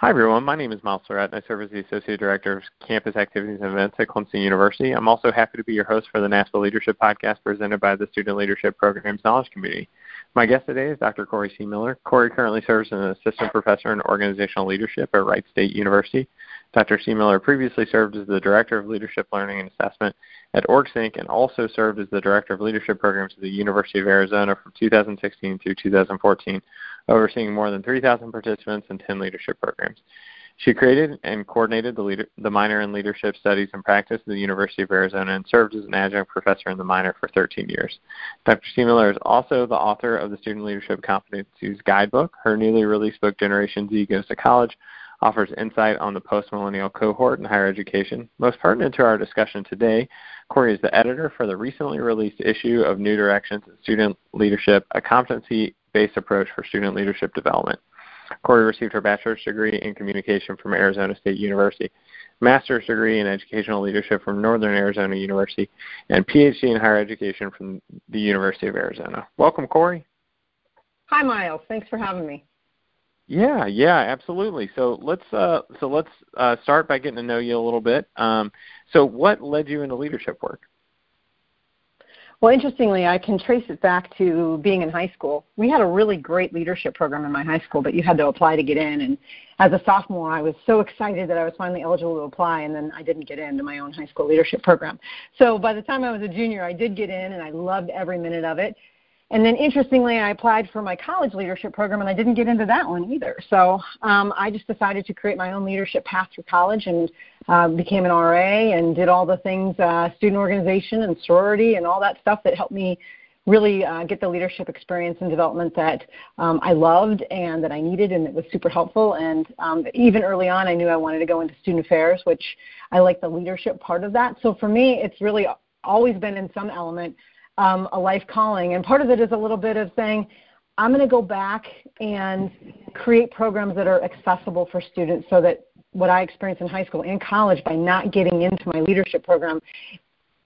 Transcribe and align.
Hi, 0.00 0.10
everyone. 0.10 0.44
My 0.44 0.54
name 0.54 0.70
is 0.70 0.80
Miles 0.84 1.02
Surratt, 1.08 1.32
and 1.32 1.42
I 1.42 1.48
serve 1.48 1.60
as 1.60 1.70
the 1.70 1.80
Associate 1.80 2.20
Director 2.20 2.58
of 2.58 2.62
Campus 2.86 3.16
Activities 3.16 3.58
and 3.60 3.72
Events 3.72 3.96
at 3.98 4.06
Clemson 4.06 4.34
University. 4.34 4.92
I'm 4.92 5.08
also 5.08 5.32
happy 5.32 5.58
to 5.58 5.64
be 5.64 5.74
your 5.74 5.86
host 5.86 6.06
for 6.12 6.20
the 6.20 6.28
NASPA 6.28 6.54
Leadership 6.54 6.96
Podcast 7.02 7.38
presented 7.42 7.80
by 7.80 7.96
the 7.96 8.06
Student 8.12 8.36
Leadership 8.36 8.78
Program's 8.78 9.24
Knowledge 9.24 9.50
Community. 9.50 9.88
My 10.36 10.46
guest 10.46 10.66
today 10.66 10.86
is 10.86 11.00
Dr. 11.00 11.26
Corey 11.26 11.52
Seemiller. 11.58 11.96
Corey 12.04 12.30
currently 12.30 12.62
serves 12.64 12.92
as 12.92 13.00
an 13.00 13.10
Assistant 13.10 13.50
Professor 13.50 13.92
in 13.92 14.00
Organizational 14.02 14.68
Leadership 14.68 15.10
at 15.12 15.24
Wright 15.24 15.44
State 15.50 15.74
University. 15.74 16.28
Dr. 16.74 16.98
Seemiller 16.98 17.42
previously 17.42 17.86
served 17.86 18.16
as 18.16 18.26
the 18.26 18.40
Director 18.40 18.78
of 18.78 18.86
Leadership 18.86 19.26
Learning 19.32 19.60
and 19.60 19.70
Assessment 19.70 20.14
at 20.54 20.66
OrgSync 20.66 21.18
and 21.18 21.28
also 21.28 21.66
served 21.66 21.98
as 21.98 22.08
the 22.10 22.20
Director 22.20 22.54
of 22.54 22.60
Leadership 22.60 23.00
Programs 23.00 23.34
at 23.36 23.40
the 23.40 23.48
University 23.48 24.00
of 24.00 24.06
Arizona 24.06 24.56
from 24.62 24.72
2016 24.78 25.58
through 25.58 25.74
2014 25.74 26.62
overseeing 27.08 27.54
more 27.54 27.70
than 27.70 27.82
3,000 27.82 28.30
participants 28.30 28.86
in 28.90 28.98
10 28.98 29.18
leadership 29.18 29.58
programs. 29.60 29.98
She 30.58 30.74
created 30.74 31.20
and 31.22 31.46
coordinated 31.46 31.94
the, 31.94 32.02
leader, 32.02 32.26
the 32.36 32.50
minor 32.50 32.80
in 32.80 32.92
leadership 32.92 33.36
studies 33.36 33.68
and 33.72 33.84
practice 33.84 34.20
at 34.20 34.26
the 34.26 34.36
University 34.36 34.82
of 34.82 34.90
Arizona 34.90 35.36
and 35.36 35.46
served 35.48 35.76
as 35.76 35.84
an 35.84 35.94
adjunct 35.94 36.30
professor 36.30 36.70
in 36.70 36.76
the 36.76 36.84
minor 36.84 37.14
for 37.20 37.28
13 37.28 37.68
years. 37.68 38.00
Dr. 38.44 38.66
Seemiller 38.76 39.12
is 39.12 39.18
also 39.22 39.66
the 39.66 39.76
author 39.76 40.16
of 40.16 40.32
the 40.32 40.36
Student 40.38 40.66
Leadership 40.66 41.00
Competencies 41.00 41.82
Guidebook. 41.84 42.34
Her 42.42 42.56
newly 42.56 42.84
released 42.84 43.20
book, 43.20 43.38
Generation 43.38 43.88
Z 43.88 44.06
Goes 44.06 44.26
to 44.26 44.34
College, 44.34 44.76
offers 45.20 45.50
insight 45.58 45.96
on 45.98 46.14
the 46.14 46.20
post-millennial 46.20 46.88
cohort 46.88 47.38
in 47.38 47.44
higher 47.44 47.66
education. 47.66 48.28
Most 48.38 48.58
pertinent 48.60 48.94
to 48.96 49.02
our 49.02 49.18
discussion 49.18 49.64
today, 49.64 50.08
Corey 50.48 50.74
is 50.74 50.80
the 50.80 50.94
editor 50.94 51.32
for 51.36 51.46
the 51.46 51.56
recently 51.56 51.98
released 51.98 52.40
issue 52.40 52.82
of 52.82 52.98
New 52.98 53.16
Directions 53.16 53.62
in 53.66 53.74
Student 53.82 54.16
Leadership, 54.32 54.86
a 54.92 55.00
competency 55.00 55.74
based 55.92 56.16
approach 56.16 56.48
for 56.54 56.64
student 56.64 56.94
leadership 56.94 57.34
development. 57.34 57.78
Corey 58.42 58.64
received 58.64 58.92
her 58.92 59.00
bachelor's 59.00 59.42
degree 59.42 59.80
in 59.80 59.94
communication 59.94 60.56
from 60.56 60.74
Arizona 60.74 61.16
State 61.16 61.38
University, 61.38 61.90
master's 62.40 62.86
degree 62.86 63.20
in 63.20 63.26
educational 63.26 63.80
leadership 63.80 64.22
from 64.22 64.42
Northern 64.42 64.74
Arizona 64.74 65.16
University, 65.16 65.68
and 66.10 66.26
PhD 66.26 66.64
in 66.64 66.76
higher 66.76 66.98
education 66.98 67.50
from 67.50 67.80
the 68.10 68.20
University 68.20 68.66
of 68.66 68.76
Arizona. 68.76 69.26
Welcome, 69.38 69.66
Corey. 69.66 70.04
Hi, 71.06 71.22
Miles. 71.22 71.62
Thanks 71.68 71.88
for 71.88 71.96
having 71.96 72.26
me. 72.26 72.44
Yeah, 73.28 73.66
yeah, 73.66 73.98
absolutely. 73.98 74.70
So 74.74 74.98
let's 75.02 75.22
uh, 75.32 75.60
so 75.80 75.88
let's 75.88 76.08
uh, 76.38 76.56
start 76.62 76.88
by 76.88 76.98
getting 76.98 77.16
to 77.16 77.22
know 77.22 77.38
you 77.38 77.58
a 77.58 77.60
little 77.60 77.82
bit. 77.82 78.08
Um, 78.16 78.50
so, 78.90 79.04
what 79.04 79.42
led 79.42 79.68
you 79.68 79.82
into 79.82 79.94
leadership 79.94 80.42
work? 80.42 80.62
Well, 82.40 82.54
interestingly, 82.54 83.06
I 83.06 83.18
can 83.18 83.38
trace 83.38 83.64
it 83.68 83.82
back 83.82 84.16
to 84.16 84.58
being 84.62 84.80
in 84.80 84.88
high 84.88 85.12
school. 85.14 85.44
We 85.56 85.68
had 85.68 85.80
a 85.80 85.86
really 85.86 86.16
great 86.16 86.54
leadership 86.54 86.94
program 86.94 87.24
in 87.24 87.32
my 87.32 87.42
high 87.42 87.58
school, 87.58 87.82
but 87.82 87.94
you 87.94 88.02
had 88.02 88.16
to 88.18 88.28
apply 88.28 88.56
to 88.56 88.62
get 88.62 88.76
in. 88.76 89.00
And 89.00 89.18
as 89.58 89.72
a 89.72 89.82
sophomore, 89.84 90.32
I 90.32 90.40
was 90.40 90.54
so 90.64 90.80
excited 90.80 91.28
that 91.28 91.36
I 91.36 91.44
was 91.44 91.52
finally 91.58 91.82
eligible 91.82 92.14
to 92.14 92.20
apply, 92.22 92.62
and 92.62 92.74
then 92.74 92.92
I 92.94 93.02
didn't 93.02 93.26
get 93.26 93.38
into 93.40 93.62
my 93.62 93.80
own 93.80 93.92
high 93.92 94.06
school 94.06 94.26
leadership 94.26 94.62
program. 94.62 94.98
So 95.36 95.58
by 95.58 95.74
the 95.74 95.82
time 95.82 96.04
I 96.04 96.12
was 96.12 96.22
a 96.22 96.28
junior, 96.28 96.62
I 96.62 96.72
did 96.72 96.96
get 96.96 97.10
in, 97.10 97.32
and 97.32 97.42
I 97.42 97.50
loved 97.50 97.90
every 97.90 98.18
minute 98.18 98.44
of 98.44 98.58
it. 98.58 98.74
And 99.30 99.44
then 99.44 99.56
interestingly, 99.56 100.18
I 100.18 100.30
applied 100.30 100.70
for 100.72 100.80
my 100.80 100.96
college 100.96 101.34
leadership 101.34 101.74
program 101.74 102.00
and 102.00 102.08
I 102.08 102.14
didn't 102.14 102.34
get 102.34 102.48
into 102.48 102.64
that 102.64 102.88
one 102.88 103.12
either. 103.12 103.36
So 103.50 103.78
um, 104.00 104.32
I 104.36 104.50
just 104.50 104.66
decided 104.66 105.04
to 105.04 105.12
create 105.12 105.36
my 105.36 105.52
own 105.52 105.66
leadership 105.66 106.04
path 106.06 106.28
through 106.34 106.44
college 106.44 106.86
and 106.86 107.10
uh, 107.46 107.68
became 107.68 108.06
an 108.06 108.10
RA 108.10 108.72
and 108.72 108.96
did 108.96 109.08
all 109.08 109.26
the 109.26 109.36
things, 109.38 109.78
uh, 109.80 110.08
student 110.16 110.38
organization 110.38 111.02
and 111.02 111.16
sorority 111.24 111.74
and 111.74 111.86
all 111.86 112.00
that 112.00 112.18
stuff 112.22 112.40
that 112.44 112.54
helped 112.54 112.72
me 112.72 112.98
really 113.48 113.84
uh, 113.84 114.04
get 114.04 114.20
the 114.20 114.28
leadership 114.28 114.68
experience 114.68 115.18
and 115.20 115.30
development 115.30 115.74
that 115.74 116.04
um, 116.36 116.60
I 116.62 116.72
loved 116.72 117.22
and 117.30 117.64
that 117.64 117.72
I 117.72 117.80
needed, 117.80 118.12
and 118.12 118.26
it 118.26 118.32
was 118.32 118.44
super 118.52 118.68
helpful. 118.68 119.14
And 119.14 119.46
um, 119.58 119.86
even 119.94 120.22
early 120.22 120.48
on, 120.48 120.68
I 120.68 120.74
knew 120.74 120.86
I 120.88 120.96
wanted 120.96 121.18
to 121.20 121.26
go 121.26 121.40
into 121.40 121.54
student 121.62 121.86
affairs, 121.86 122.20
which 122.24 122.44
I 122.92 122.98
like 123.00 123.20
the 123.20 123.28
leadership 123.28 123.80
part 123.80 124.04
of 124.04 124.12
that. 124.12 124.36
So 124.42 124.54
for 124.54 124.68
me, 124.68 125.00
it's 125.02 125.20
really 125.20 125.46
always 125.82 126.16
been 126.16 126.36
in 126.36 126.50
some 126.52 126.68
element 126.68 127.16
um, 127.58 127.88
a 127.92 127.98
life 127.98 128.22
calling. 128.26 128.74
And 128.74 128.84
part 128.84 129.02
of 129.02 129.10
it 129.10 129.20
is 129.20 129.32
a 129.32 129.36
little 129.36 129.56
bit 129.56 129.76
of 129.76 129.90
saying, 129.96 130.26
I'm 130.78 130.92
going 130.92 131.00
to 131.00 131.10
go 131.10 131.20
back 131.20 131.66
and 132.00 132.50
create 132.94 133.30
programs 133.32 133.74
that 133.74 133.86
are 133.86 134.02
accessible 134.02 134.68
for 134.70 134.80
students 134.80 135.26
so 135.28 135.42
that 135.42 135.66
what 135.92 136.08
I 136.08 136.22
experienced 136.22 136.62
in 136.62 136.68
high 136.68 136.84
school 136.84 137.02
and 137.02 137.20
college 137.20 137.62
by 137.64 137.74
not 137.74 138.12
getting 138.12 138.42
into 138.42 138.62
my 138.72 138.80
leadership 138.80 139.24
program 139.24 139.60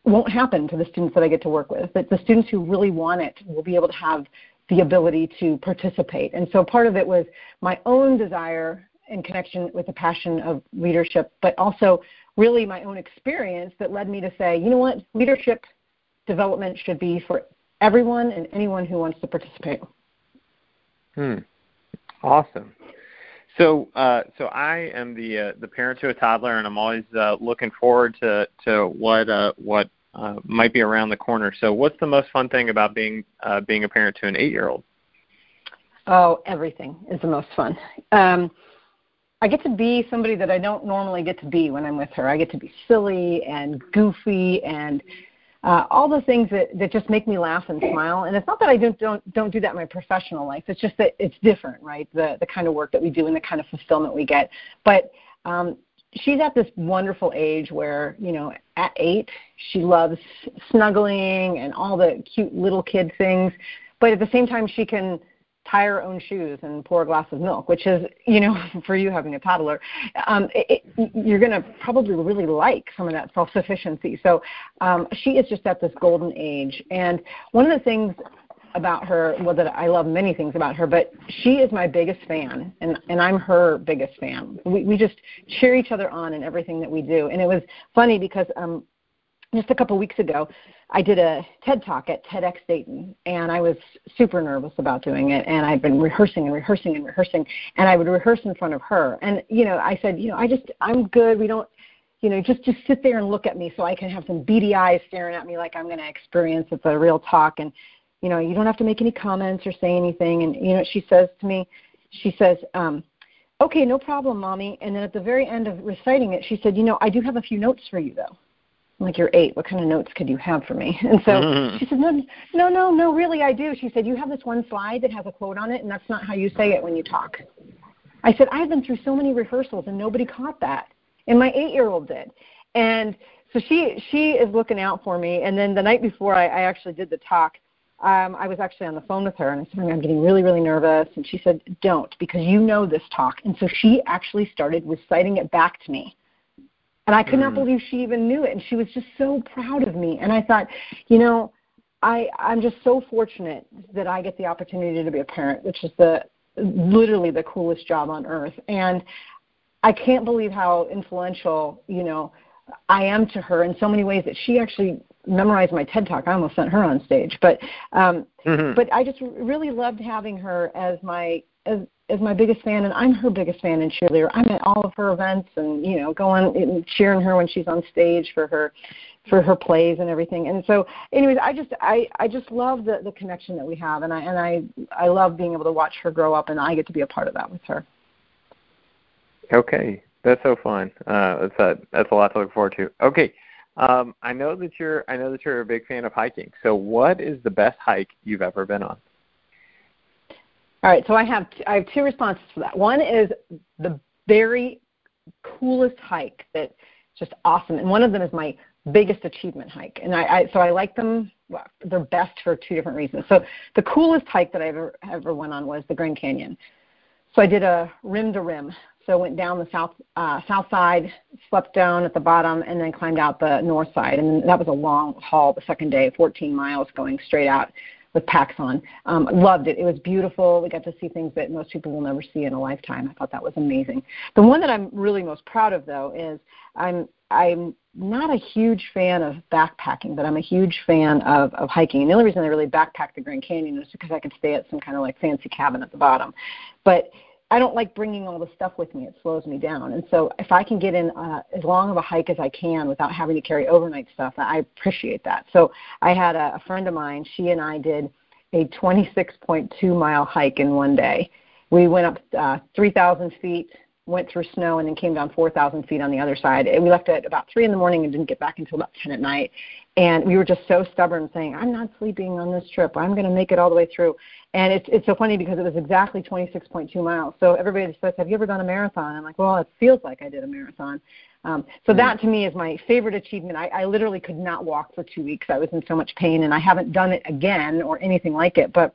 won't 0.05 0.31
happen 0.31 0.67
to 0.69 0.77
the 0.77 0.87
students 0.87 1.15
that 1.15 1.23
I 1.23 1.29
get 1.29 1.43
to 1.43 1.49
work 1.49 1.71
with. 1.71 1.93
That 1.93 2.09
the 2.09 2.19
students 2.25 2.49
who 2.49 2.65
really 2.65 2.91
want 2.91 3.21
it 3.21 3.35
will 3.47 3.63
be 3.63 3.77
able 3.77 3.89
to 3.89 3.95
have 3.95 4.25
the 4.69 4.81
ability 4.81 5.31
to 5.39 5.59
participate. 5.59 6.33
And 6.33 6.49
so 6.51 6.65
part 6.65 6.87
of 6.87 6.97
it 6.97 7.07
was 7.07 7.27
my 7.61 7.79
own 7.85 8.17
desire 8.17 8.89
in 9.09 9.23
connection 9.23 9.71
with 9.75 9.87
the 9.87 9.93
passion 9.93 10.41
of 10.41 10.63
leadership, 10.73 11.31
but 11.43 11.55
also 11.59 12.03
really 12.39 12.65
my 12.65 12.83
own 12.85 12.97
experience 12.97 13.75
that 13.79 13.93
led 13.93 14.09
me 14.09 14.21
to 14.23 14.33
say, 14.39 14.57
you 14.57 14.71
know 14.71 14.79
what, 14.79 15.05
leadership 15.13 15.67
development 16.27 16.79
should 16.85 16.99
be 16.99 17.23
for 17.27 17.43
everyone 17.81 18.33
and 18.33 18.49
anyone 18.53 18.87
who 18.87 18.99
wants 18.99 19.21
to 19.21 19.27
participate. 19.27 19.81
Hmm. 21.15 21.39
Awesome. 22.23 22.75
So, 23.59 23.89
uh, 23.95 24.23
so 24.39 24.47
I 24.47 24.91
am 24.95 25.15
the 25.15 25.39
uh, 25.39 25.53
the 25.61 25.69
parent 25.69 26.01
to 26.01 26.09
a 26.09 26.15
toddler, 26.15 26.57
and 26.57 26.67
I'm 26.67 26.79
always 26.79 27.05
uh, 27.17 27.37
looking 27.41 27.71
forward 27.79 28.17
to 28.21 28.49
to 28.65 28.87
what 28.87 29.29
uh, 29.29 29.53
what 29.57 29.91
uh, 30.15 30.37
might 30.45 30.73
be 30.73 30.81
around 30.81 31.11
the 31.11 31.17
corner. 31.17 31.53
So, 31.61 31.73
what's 31.73 31.99
the 32.01 32.07
most 32.07 32.31
fun 32.33 32.49
thing 32.49 32.71
about 32.71 32.95
being 32.95 33.25
uh, 33.43 33.61
being 33.61 33.85
a 33.85 33.89
parent 33.89 34.17
to 34.21 34.27
an 34.27 34.37
eight 34.37 34.53
year 34.53 34.69
old? 34.69 34.85
Oh, 36.07 36.43
everything 36.47 36.97
is 37.11 37.21
the 37.21 37.29
most 37.29 37.49
fun. 37.55 37.77
Um, 38.11 38.51
I 39.43 39.49
get 39.49 39.63
to 39.65 39.71
be 39.71 40.07
somebody 40.09 40.35
that 40.37 40.51
I 40.51 40.59
don't 40.59 40.87
normally 40.87 41.23
get 41.23 41.39
to 41.41 41.47
be 41.47 41.71
when 41.71 41.85
I'm 41.85 41.97
with 41.97 42.11
her. 42.11 42.29
I 42.29 42.37
get 42.37 42.51
to 42.53 42.59
be 42.59 42.73
silly 42.89 43.43
and 43.45 43.83
goofy 43.93 44.63
and 44.65 45.03
uh, 45.65 45.85
all 45.91 46.09
the 46.09 46.21
things 46.23 46.51
that, 46.51 46.77
that 46.77 46.91
just 46.91 47.09
make 47.09 47.29
me 47.29 47.39
laugh 47.39 47.65
and 47.69 47.81
smile. 47.93 48.25
And 48.25 48.37
it's 48.37 48.47
not 48.47 48.59
that 48.59 48.69
I 48.69 48.77
don't, 48.77 48.99
don't 48.99 49.33
don't 49.33 49.51
do 49.51 49.61
that 49.61 49.71
in 49.71 49.77
my 49.77 49.85
professional 49.85 50.47
life. 50.47 50.65
It's 50.67 50.81
just 50.81 50.97
that 50.99 51.15
it's 51.19 51.37
different, 51.43 51.83
right? 51.83 52.09
The 52.15 52.37
the 52.41 52.47
kind 52.47 52.67
of 52.67 52.75
work 52.75 52.91
that 52.93 53.03
we 53.03 53.11
do 53.11 53.27
and 53.27 53.37
the 53.37 53.41
kind 53.41 53.61
of 53.61 53.67
fulfillment 53.69 54.15
we 54.15 54.25
get. 54.25 54.51
But 54.85 55.13
um, 55.45 55.77
she's 56.15 56.41
at 56.41 56.55
this 56.55 56.67
wonderful 56.77 57.33
age 57.35 57.71
where 57.71 58.17
you 58.19 58.33
know 58.33 58.53
at 58.77 58.93
eight 58.97 59.31
she 59.71 59.81
loves 59.81 60.19
snuggling 60.71 61.59
and 61.59 61.73
all 61.75 61.97
the 61.97 62.23
cute 62.35 62.55
little 62.55 62.83
kid 62.83 63.13
things. 63.17 63.53
But 64.01 64.11
at 64.11 64.19
the 64.19 64.29
same 64.33 64.49
time, 64.49 64.67
she 64.67 64.85
can 64.85 65.21
tie 65.71 65.85
her 65.85 66.03
own 66.03 66.21
shoes 66.21 66.59
and 66.63 66.85
pour 66.85 67.03
a 67.03 67.07
glass 67.07 67.27
of 67.33 67.41
milk, 67.41 67.69
which 67.69 67.87
is, 67.87 68.05
you 68.27 68.41
know, 68.41 68.57
for 68.87 68.97
you 68.97 69.11
having 69.11 69.35
a 69.35 69.39
toddler, 69.39 69.81
um, 70.27 70.49
it, 70.55 70.83
it, 70.97 71.11
you're 71.15 71.39
going 71.39 71.51
to 71.51 71.65
probably 71.81 72.15
really 72.15 72.47
like 72.47 72.87
some 72.97 73.07
of 73.07 73.13
that 73.13 73.31
self-sufficiency. 73.35 74.21
So 74.23 74.43
um, 74.81 75.07
she 75.13 75.33
is 75.33 75.49
just 75.49 75.67
at 75.67 75.81
this 75.81 75.93
golden 76.01 76.33
age. 76.37 76.83
And 76.91 77.21
one 77.53 77.71
of 77.71 77.79
the 77.79 77.85
things 77.85 78.15
about 78.75 79.07
her, 79.07 79.37
well, 79.41 79.55
that 79.55 79.67
I 79.77 79.87
love 79.87 80.07
many 80.07 80.35
things 80.35 80.55
about 80.55 80.77
her, 80.77 80.87
but 80.87 81.13
she 81.43 81.57
is 81.57 81.71
my 81.73 81.87
biggest 81.87 82.21
fan, 82.27 82.73
and 82.81 82.99
and 83.09 83.21
I'm 83.21 83.39
her 83.39 83.79
biggest 83.79 84.19
fan. 84.19 84.59
We 84.65 84.85
we 84.85 84.97
just 84.97 85.15
cheer 85.61 85.75
each 85.75 85.93
other 85.93 86.11
on 86.11 86.33
in 86.33 86.43
everything 86.43 86.81
that 86.81 86.91
we 86.91 87.03
do. 87.03 87.29
And 87.29 87.41
it 87.41 87.47
was 87.47 87.63
funny 87.95 88.19
because 88.19 88.47
um, 88.57 88.83
just 89.55 89.71
a 89.71 89.75
couple 89.75 89.99
weeks 89.99 90.19
ago, 90.19 90.49
I 90.91 91.03
did 91.03 91.19
a 91.19 91.47
TED 91.65 91.85
talk 91.85 92.09
at 92.09 92.25
TEDx 92.27 92.55
Dayton, 92.69 93.15
and 93.27 93.53
I 93.53 93.61
was 93.61 93.77
super 94.17 94.41
nervous 94.41 94.73
about 94.79 95.03
doing 95.03 95.31
it. 95.31 95.47
And 95.47 95.67
I'd 95.67 95.83
been 95.83 96.01
rehearsing 96.01 96.45
and 96.45 96.55
rehearsing 96.55 96.97
and 96.97 97.05
rehearsing, 97.05 97.47
and 97.77 97.89
I 97.89 97.97
would 97.97 98.07
rehearse 98.07 98.41
in 98.45 98.55
front 98.55 98.73
of 98.73 98.81
her. 98.83 99.19
And 99.21 99.43
you 99.49 99.65
know, 99.65 99.77
I 99.77 99.99
said, 100.01 100.19
you 100.19 100.29
know, 100.29 100.37
I 100.37 100.47
just 100.47 100.65
I'm 100.81 101.09
good. 101.09 101.39
We 101.39 101.47
don't, 101.47 101.69
you 102.21 102.31
know, 102.31 102.41
just 102.41 102.63
just 102.63 102.79
sit 102.87 103.03
there 103.03 103.19
and 103.19 103.29
look 103.29 103.47
at 103.47 103.59
me 103.59 103.73
so 103.77 103.83
I 103.83 103.95
can 103.95 104.09
have 104.09 104.25
some 104.27 104.43
beady 104.43 104.75
eyes 104.75 105.01
staring 105.09 105.35
at 105.35 105.47
me 105.47 105.59
like 105.59 105.77
I'm 105.77 105.87
going 105.87 105.99
to 105.99 106.09
experience 106.09 106.69
it's 106.71 106.87
a 106.87 106.99
real 106.99 107.19
talk. 107.19 107.59
And 107.59 107.73
you 108.23 108.31
know, 108.31 108.39
you 108.39 108.55
don't 108.55 108.67
have 108.67 108.79
to 108.79 108.85
make 108.85 109.01
any 109.03 109.13
comments 109.13 109.67
or 109.67 109.73
say 109.73 109.97
anything. 109.97 110.45
And 110.45 110.55
you 110.55 110.75
know, 110.75 110.85
she 110.93 111.05
says 111.09 111.29
to 111.41 111.47
me, 111.47 111.69
she 112.11 112.35
says. 112.39 112.59
um 112.75 113.05
Okay, 113.61 113.85
no 113.85 113.97
problem, 113.97 114.39
mommy. 114.39 114.77
And 114.81 114.93
then 114.93 115.05
at 115.05 115.13
the 115.13 115.21
very 115.21 115.47
end 115.47 115.69
of 115.69 115.85
reciting 115.85 116.33
it, 116.33 116.45
she 116.49 116.59
said, 116.65 116.77
"You 116.77 116.83
know, 116.83 116.99
I 117.01 117.09
do 117.09 117.21
have 117.21 117.37
a 117.37 117.41
few 117.41 117.59
notes 117.59 117.83
for 117.89 118.01
you, 118.01 118.13
though." 118.13 118.37
I'm 119.03 119.07
like, 119.07 119.19
you're 119.19 119.31
eight. 119.33 119.57
What 119.57 119.67
kind 119.67 119.83
of 119.83 119.89
notes 119.89 120.13
could 120.15 120.29
you 120.29 120.37
have 120.37 120.63
for 120.63 120.75
me? 120.75 120.97
And 121.03 121.21
so 121.25 121.33
mm-hmm. 121.33 121.79
she 121.79 121.87
said, 121.87 121.99
no, 121.99 122.11
no, 122.55 122.69
no, 122.69 122.93
no, 122.93 123.13
really, 123.13 123.43
I 123.43 123.53
do. 123.53 123.75
She 123.75 123.91
said, 123.93 124.07
you 124.07 124.15
have 124.15 124.31
this 124.31 124.43
one 124.45 124.65
slide 124.69 125.03
that 125.03 125.11
has 125.11 125.27
a 125.27 125.33
quote 125.33 125.59
on 125.59 125.73
it, 125.73 125.83
and 125.83 125.91
that's 125.91 126.09
not 126.09 126.25
how 126.25 126.35
you 126.35 126.49
say 126.51 126.71
it 126.71 126.81
when 126.81 126.97
you 126.97 127.03
talk. 127.03 127.37
I 128.23 128.33
said, 128.35 128.47
I've 128.53 128.69
been 128.69 128.85
through 128.85 128.99
so 129.05 129.17
many 129.17 129.35
rehearsals, 129.35 129.87
and 129.89 129.99
nobody 129.99 130.25
caught 130.25 130.61
that, 130.61 130.87
and 131.27 131.37
my 131.37 131.51
eight-year-old 131.53 132.07
did. 132.07 132.31
And 132.77 133.17
so 133.53 133.61
she 133.69 134.03
she 134.11 134.33
is 134.33 134.49
looking 134.55 134.79
out 134.79 135.03
for 135.03 135.19
me. 135.19 135.43
And 135.43 135.59
then 135.59 135.75
the 135.75 135.83
night 135.83 136.01
before 136.01 136.37
I, 136.37 136.47
I 136.47 136.61
actually 136.63 136.95
did 136.95 137.11
the 137.11 137.19
talk, 137.29 137.55
um, 137.99 138.37
I 138.37 138.47
was 138.47 138.61
actually 138.61 138.87
on 138.87 138.95
the 138.95 139.03
phone 139.03 139.25
with 139.25 139.37
her, 139.39 139.53
and 139.53 139.61
I 139.61 139.65
said, 139.75 139.91
I'm 139.91 140.01
getting 140.01 140.23
really, 140.23 140.45
really 140.45 140.61
nervous. 140.61 141.09
And 141.17 141.27
she 141.27 141.41
said, 141.43 141.61
Don't, 141.81 142.15
because 142.21 142.43
you 142.43 142.61
know 142.61 142.87
this 142.87 143.03
talk. 143.15 143.39
And 143.45 143.57
so 143.59 143.67
she 143.81 144.01
actually 144.07 144.49
started 144.53 144.85
reciting 144.87 145.39
it 145.39 145.51
back 145.51 145.83
to 145.87 145.91
me 145.91 146.17
and 147.07 147.17
I 147.17 147.23
could 147.23 147.35
mm. 147.35 147.41
not 147.41 147.55
believe 147.55 147.81
she 147.91 148.03
even 148.03 148.29
knew 148.29 148.45
it. 148.45 148.53
And 148.53 148.63
she 148.69 148.77
was 148.77 148.87
just 148.95 149.07
so 149.19 149.43
proud 149.53 149.87
of 149.87 149.95
me. 149.95 150.19
And 150.21 150.33
I 150.33 150.43
thought, 150.43 150.69
you 151.09 151.19
know, 151.19 151.53
I, 152.03 152.29
I'm 152.39 152.61
just 152.61 152.77
so 152.85 153.03
fortunate 153.11 153.67
that 153.95 154.07
I 154.07 154.23
get 154.23 154.37
the 154.39 154.47
opportunity 154.47 155.03
to 155.03 155.11
be 155.11 155.21
a 155.21 155.25
parent, 155.25 155.65
which 155.65 155.83
is 155.85 155.91
the 155.99 156.25
literally 156.57 157.31
the 157.31 157.43
coolest 157.45 157.87
job 157.87 158.11
on 158.11 158.27
earth. 158.27 158.55
And 158.69 159.03
I 159.83 159.93
can't 159.93 160.25
believe 160.25 160.53
how 160.53 160.89
influential, 160.93 161.83
you 161.89 162.05
know, 162.05 162.33
I 162.89 163.05
am 163.05 163.27
to 163.29 163.41
her 163.41 163.65
in 163.65 163.77
so 163.79 163.89
many 163.89 164.05
ways 164.05 164.25
that 164.25 164.37
she 164.45 164.59
actually 164.59 165.01
memorized 165.27 165.73
my 165.73 165.85
TED 165.85 166.07
talk. 166.07 166.25
I 166.27 166.33
almost 166.33 166.55
sent 166.55 166.71
her 166.71 166.83
on 166.83 167.05
stage, 167.05 167.37
but 167.41 167.59
um, 167.93 168.27
mm-hmm. 168.47 168.75
but 168.75 168.93
I 168.93 169.05
just 169.05 169.21
really 169.21 169.71
loved 169.71 170.01
having 170.01 170.37
her 170.39 170.71
as 170.75 170.99
my 171.03 171.43
as 171.67 171.81
as 172.09 172.21
my 172.21 172.35
biggest 172.35 172.61
fan, 172.63 172.85
and 172.85 172.93
I'm 172.93 173.15
her 173.15 173.31
biggest 173.31 173.61
fan 173.61 173.81
and 173.81 173.91
cheerleader. 173.91 174.29
I'm 174.35 174.49
at 174.51 174.61
all 174.63 174.83
of 174.85 174.93
her 174.97 175.13
events, 175.13 175.49
and 175.57 175.85
you 175.85 175.99
know, 175.99 176.13
going 176.13 176.57
and 176.61 176.87
cheering 176.87 177.23
her 177.23 177.37
when 177.37 177.49
she's 177.49 177.67
on 177.67 177.83
stage 177.91 178.31
for 178.35 178.47
her 178.49 178.73
for 179.29 179.41
her 179.41 179.57
plays 179.57 179.99
and 180.01 180.11
everything. 180.11 180.49
And 180.49 180.65
so, 180.67 180.87
anyways, 181.13 181.39
I 181.41 181.53
just 181.53 181.71
I 181.81 182.09
I 182.19 182.29
just 182.29 182.51
love 182.51 182.85
the 182.85 183.01
the 183.03 183.13
connection 183.13 183.57
that 183.57 183.67
we 183.67 183.77
have, 183.77 184.03
and 184.03 184.13
I 184.13 184.21
and 184.21 184.39
I 184.39 184.63
I 184.97 185.09
love 185.09 185.37
being 185.37 185.53
able 185.53 185.65
to 185.65 185.73
watch 185.73 185.95
her 186.03 186.11
grow 186.11 186.35
up, 186.35 186.49
and 186.49 186.61
I 186.61 186.75
get 186.75 186.87
to 186.89 186.93
be 186.93 187.01
a 187.01 187.07
part 187.07 187.29
of 187.29 187.35
that 187.35 187.51
with 187.51 187.63
her. 187.67 187.87
Okay, 189.53 190.03
that's 190.23 190.43
so 190.43 190.57
fun. 190.63 190.91
Uh, 191.07 191.49
that's 191.49 191.59
a 191.59 191.79
that's 191.93 192.11
a 192.11 192.15
lot 192.15 192.33
to 192.35 192.41
look 192.41 192.53
forward 192.53 192.75
to. 192.77 192.91
Okay, 193.01 193.33
um, 193.77 194.15
I 194.23 194.33
know 194.33 194.55
that 194.57 194.73
you're 194.79 195.05
I 195.09 195.17
know 195.17 195.31
that 195.31 195.45
you're 195.45 195.61
a 195.61 195.67
big 195.67 195.87
fan 195.87 196.05
of 196.05 196.13
hiking. 196.13 196.53
So, 196.63 196.75
what 196.75 197.21
is 197.21 197.43
the 197.43 197.51
best 197.51 197.79
hike 197.79 198.11
you've 198.25 198.43
ever 198.43 198.67
been 198.67 198.83
on? 198.83 198.97
All 200.83 200.91
right, 200.91 201.05
so 201.07 201.15
I 201.15 201.23
have 201.25 201.49
t- 201.51 201.65
I 201.67 201.75
have 201.77 201.87
two 201.95 202.03
responses 202.03 202.43
for 202.53 202.61
that. 202.61 202.77
One 202.77 203.01
is 203.01 203.31
the 203.79 204.01
very 204.27 204.81
coolest 205.45 205.99
hike 206.01 206.45
that's 206.53 206.75
just 207.17 207.33
awesome, 207.45 207.79
and 207.79 207.89
one 207.89 208.03
of 208.03 208.11
them 208.11 208.21
is 208.21 208.33
my 208.33 208.57
biggest 208.91 209.25
achievement 209.25 209.71
hike. 209.71 210.01
And 210.03 210.13
I, 210.13 210.23
I 210.23 210.51
so 210.53 210.59
I 210.59 210.71
like 210.71 210.97
them. 210.97 211.31
Well, 211.49 211.65
they're 211.85 212.01
best 212.01 212.33
for 212.43 212.57
two 212.57 212.75
different 212.75 212.97
reasons. 212.97 213.25
So 213.29 213.45
the 213.77 213.83
coolest 213.83 214.27
hike 214.27 214.53
that 214.53 214.61
I 214.61 214.69
ever 214.69 214.95
ever 215.09 215.35
went 215.35 215.53
on 215.53 215.67
was 215.67 215.85
the 215.89 215.95
Grand 215.95 216.17
Canyon. 216.17 216.59
So 217.33 217.43
I 217.43 217.47
did 217.47 217.63
a 217.63 217.91
rim 218.03 218.33
to 218.33 218.43
rim, 218.43 218.75
so 219.07 219.17
went 219.19 219.37
down 219.37 219.61
the 219.61 219.69
south 219.71 219.93
uh, 220.17 220.41
south 220.49 220.67
side, 220.69 221.13
slept 221.49 221.75
down 221.75 222.03
at 222.03 222.13
the 222.13 222.21
bottom, 222.21 222.65
and 222.67 222.81
then 222.81 222.91
climbed 222.91 223.21
out 223.21 223.39
the 223.39 223.61
north 223.61 223.95
side. 223.95 224.19
And 224.19 224.43
that 224.49 224.59
was 224.59 224.67
a 224.67 224.73
long 224.73 225.15
haul 225.23 225.53
the 225.53 225.63
second 225.65 225.91
day, 225.91 226.11
14 226.17 226.53
miles 226.53 226.89
going 226.97 227.21
straight 227.25 227.47
out 227.47 227.71
with 228.15 228.27
packs 228.27 228.55
on. 228.59 228.83
Um, 229.07 229.29
loved 229.33 229.69
it. 229.69 229.79
It 229.79 229.85
was 229.85 229.99
beautiful. 230.01 230.61
We 230.63 230.69
got 230.69 230.85
to 230.85 230.95
see 231.01 231.09
things 231.09 231.33
that 231.35 231.51
most 231.51 231.71
people 231.71 231.93
will 231.93 232.01
never 232.01 232.23
see 232.23 232.45
in 232.45 232.53
a 232.53 232.61
lifetime. 232.61 233.09
I 233.09 233.15
thought 233.15 233.33
that 233.33 233.43
was 233.43 233.55
amazing. 233.57 234.03
The 234.37 234.43
one 234.43 234.61
that 234.61 234.71
I'm 234.71 234.91
really 234.93 235.23
most 235.23 235.45
proud 235.47 235.73
of, 235.73 235.87
though, 235.87 236.13
is 236.15 236.41
I'm 236.77 237.09
I'm 237.31 237.75
not 237.95 238.31
a 238.31 238.37
huge 238.37 238.91
fan 238.95 239.23
of 239.23 239.37
backpacking, 239.51 240.15
but 240.17 240.27
I'm 240.27 240.37
a 240.37 240.41
huge 240.41 240.83
fan 240.87 241.23
of, 241.23 241.53
of 241.55 241.69
hiking. 241.71 242.03
And 242.03 242.11
the 242.11 242.15
only 242.15 242.27
reason 242.27 242.43
I 242.43 242.47
really 242.47 242.67
backpacked 242.67 243.15
the 243.17 243.23
Grand 243.23 243.43
Canyon 243.43 243.81
is 243.81 243.89
because 243.91 244.11
I 244.11 244.21
could 244.21 244.33
stay 244.39 244.55
at 244.55 244.69
some 244.71 244.81
kind 244.81 244.97
of 244.97 245.03
like 245.03 245.19
fancy 245.21 245.49
cabin 245.49 245.83
at 245.83 245.91
the 245.91 245.99
bottom. 245.99 246.35
But 246.85 247.11
I 247.53 247.59
don't 247.59 247.75
like 247.75 247.95
bringing 247.95 248.27
all 248.27 248.39
the 248.39 248.49
stuff 248.55 248.73
with 248.79 248.95
me. 248.95 249.05
It 249.05 249.15
slows 249.21 249.45
me 249.45 249.59
down. 249.59 249.93
And 249.93 250.03
so 250.11 250.31
if 250.39 250.51
I 250.51 250.65
can 250.65 250.79
get 250.79 250.95
in 250.95 251.11
uh, 251.11 251.43
as 251.55 251.65
long 251.65 251.91
of 251.91 251.99
a 251.99 252.01
hike 252.01 252.31
as 252.31 252.39
I 252.39 252.49
can 252.49 252.89
without 252.89 253.13
having 253.13 253.37
to 253.37 253.43
carry 253.43 253.69
overnight 253.69 254.07
stuff, 254.15 254.33
I 254.39 254.61
appreciate 254.61 255.23
that. 255.25 255.45
So 255.53 255.71
I 256.01 256.15
had 256.15 256.35
a, 256.35 256.55
a 256.55 256.63
friend 256.67 256.89
of 256.89 256.95
mine. 256.95 257.27
She 257.37 257.51
and 257.51 257.61
I 257.61 257.77
did 257.77 258.11
a 258.55 258.65
26.2 258.69 259.99
mile 259.99 260.25
hike 260.25 260.61
in 260.61 260.71
one 260.71 260.97
day. 260.97 261.31
We 261.69 261.89
went 261.89 262.07
up 262.07 262.23
uh, 262.39 262.59
3,000 262.75 263.35
feet, 263.43 263.69
went 264.07 264.31
through 264.31 264.45
snow, 264.55 264.79
and 264.79 264.89
then 264.89 264.95
came 264.95 265.13
down 265.13 265.29
4,000 265.35 265.87
feet 265.87 266.01
on 266.01 266.11
the 266.11 266.19
other 266.19 266.35
side. 266.35 266.67
And 266.67 266.83
we 266.83 266.89
left 266.89 267.11
at 267.11 267.27
about 267.27 267.49
three 267.53 267.67
in 267.67 267.71
the 267.71 267.77
morning 267.77 268.05
and 268.05 268.13
didn't 268.13 268.31
get 268.31 268.39
back 268.39 268.61
until 268.61 268.77
about 268.77 268.95
10 269.03 269.13
at 269.13 269.21
night. 269.21 269.51
And 269.99 270.25
we 270.25 270.39
were 270.39 270.45
just 270.45 270.63
so 270.69 270.87
stubborn, 270.93 271.29
saying, 271.35 271.55
"I'm 271.55 271.71
not 271.71 271.91
sleeping 271.99 272.41
on 272.41 272.51
this 272.51 272.69
trip. 272.71 272.97
I'm 272.97 273.11
going 273.11 273.25
to 273.25 273.31
make 273.31 273.53
it 273.53 273.59
all 273.59 273.69
the 273.69 273.77
way 273.77 273.87
through." 273.95 274.17
And 274.55 274.73
it's 274.73 274.89
it's 274.91 275.05
so 275.05 275.15
funny 275.15 275.37
because 275.37 275.59
it 275.59 275.63
was 275.63 275.77
exactly 275.77 276.23
26.2 276.23 276.95
miles. 277.03 277.35
So 277.41 277.55
everybody 277.55 277.97
says, 278.01 278.15
"Have 278.17 278.29
you 278.29 278.35
ever 278.35 278.47
done 278.47 278.61
a 278.61 278.65
marathon?" 278.65 279.15
I'm 279.15 279.23
like, 279.23 279.39
"Well, 279.39 279.57
it 279.57 279.69
feels 279.79 280.01
like 280.03 280.23
I 280.23 280.31
did 280.31 280.45
a 280.45 280.47
marathon." 280.47 281.01
Um, 281.45 281.65
so 281.85 281.93
mm-hmm. 281.93 281.99
that 281.99 282.21
to 282.21 282.27
me 282.27 282.47
is 282.47 282.55
my 282.55 282.79
favorite 282.87 283.15
achievement. 283.15 283.57
I, 283.57 283.67
I 283.69 283.85
literally 283.85 284.21
could 284.21 284.39
not 284.39 284.65
walk 284.65 284.95
for 284.95 285.05
two 285.05 285.23
weeks. 285.23 285.47
I 285.51 285.59
was 285.59 285.69
in 285.73 285.83
so 285.87 285.95
much 285.95 286.15
pain, 286.17 286.45
and 286.45 286.55
I 286.55 286.59
haven't 286.59 286.93
done 286.93 287.13
it 287.13 287.23
again 287.27 287.83
or 287.83 288.01
anything 288.01 288.33
like 288.33 288.57
it. 288.57 288.73
But 288.73 288.95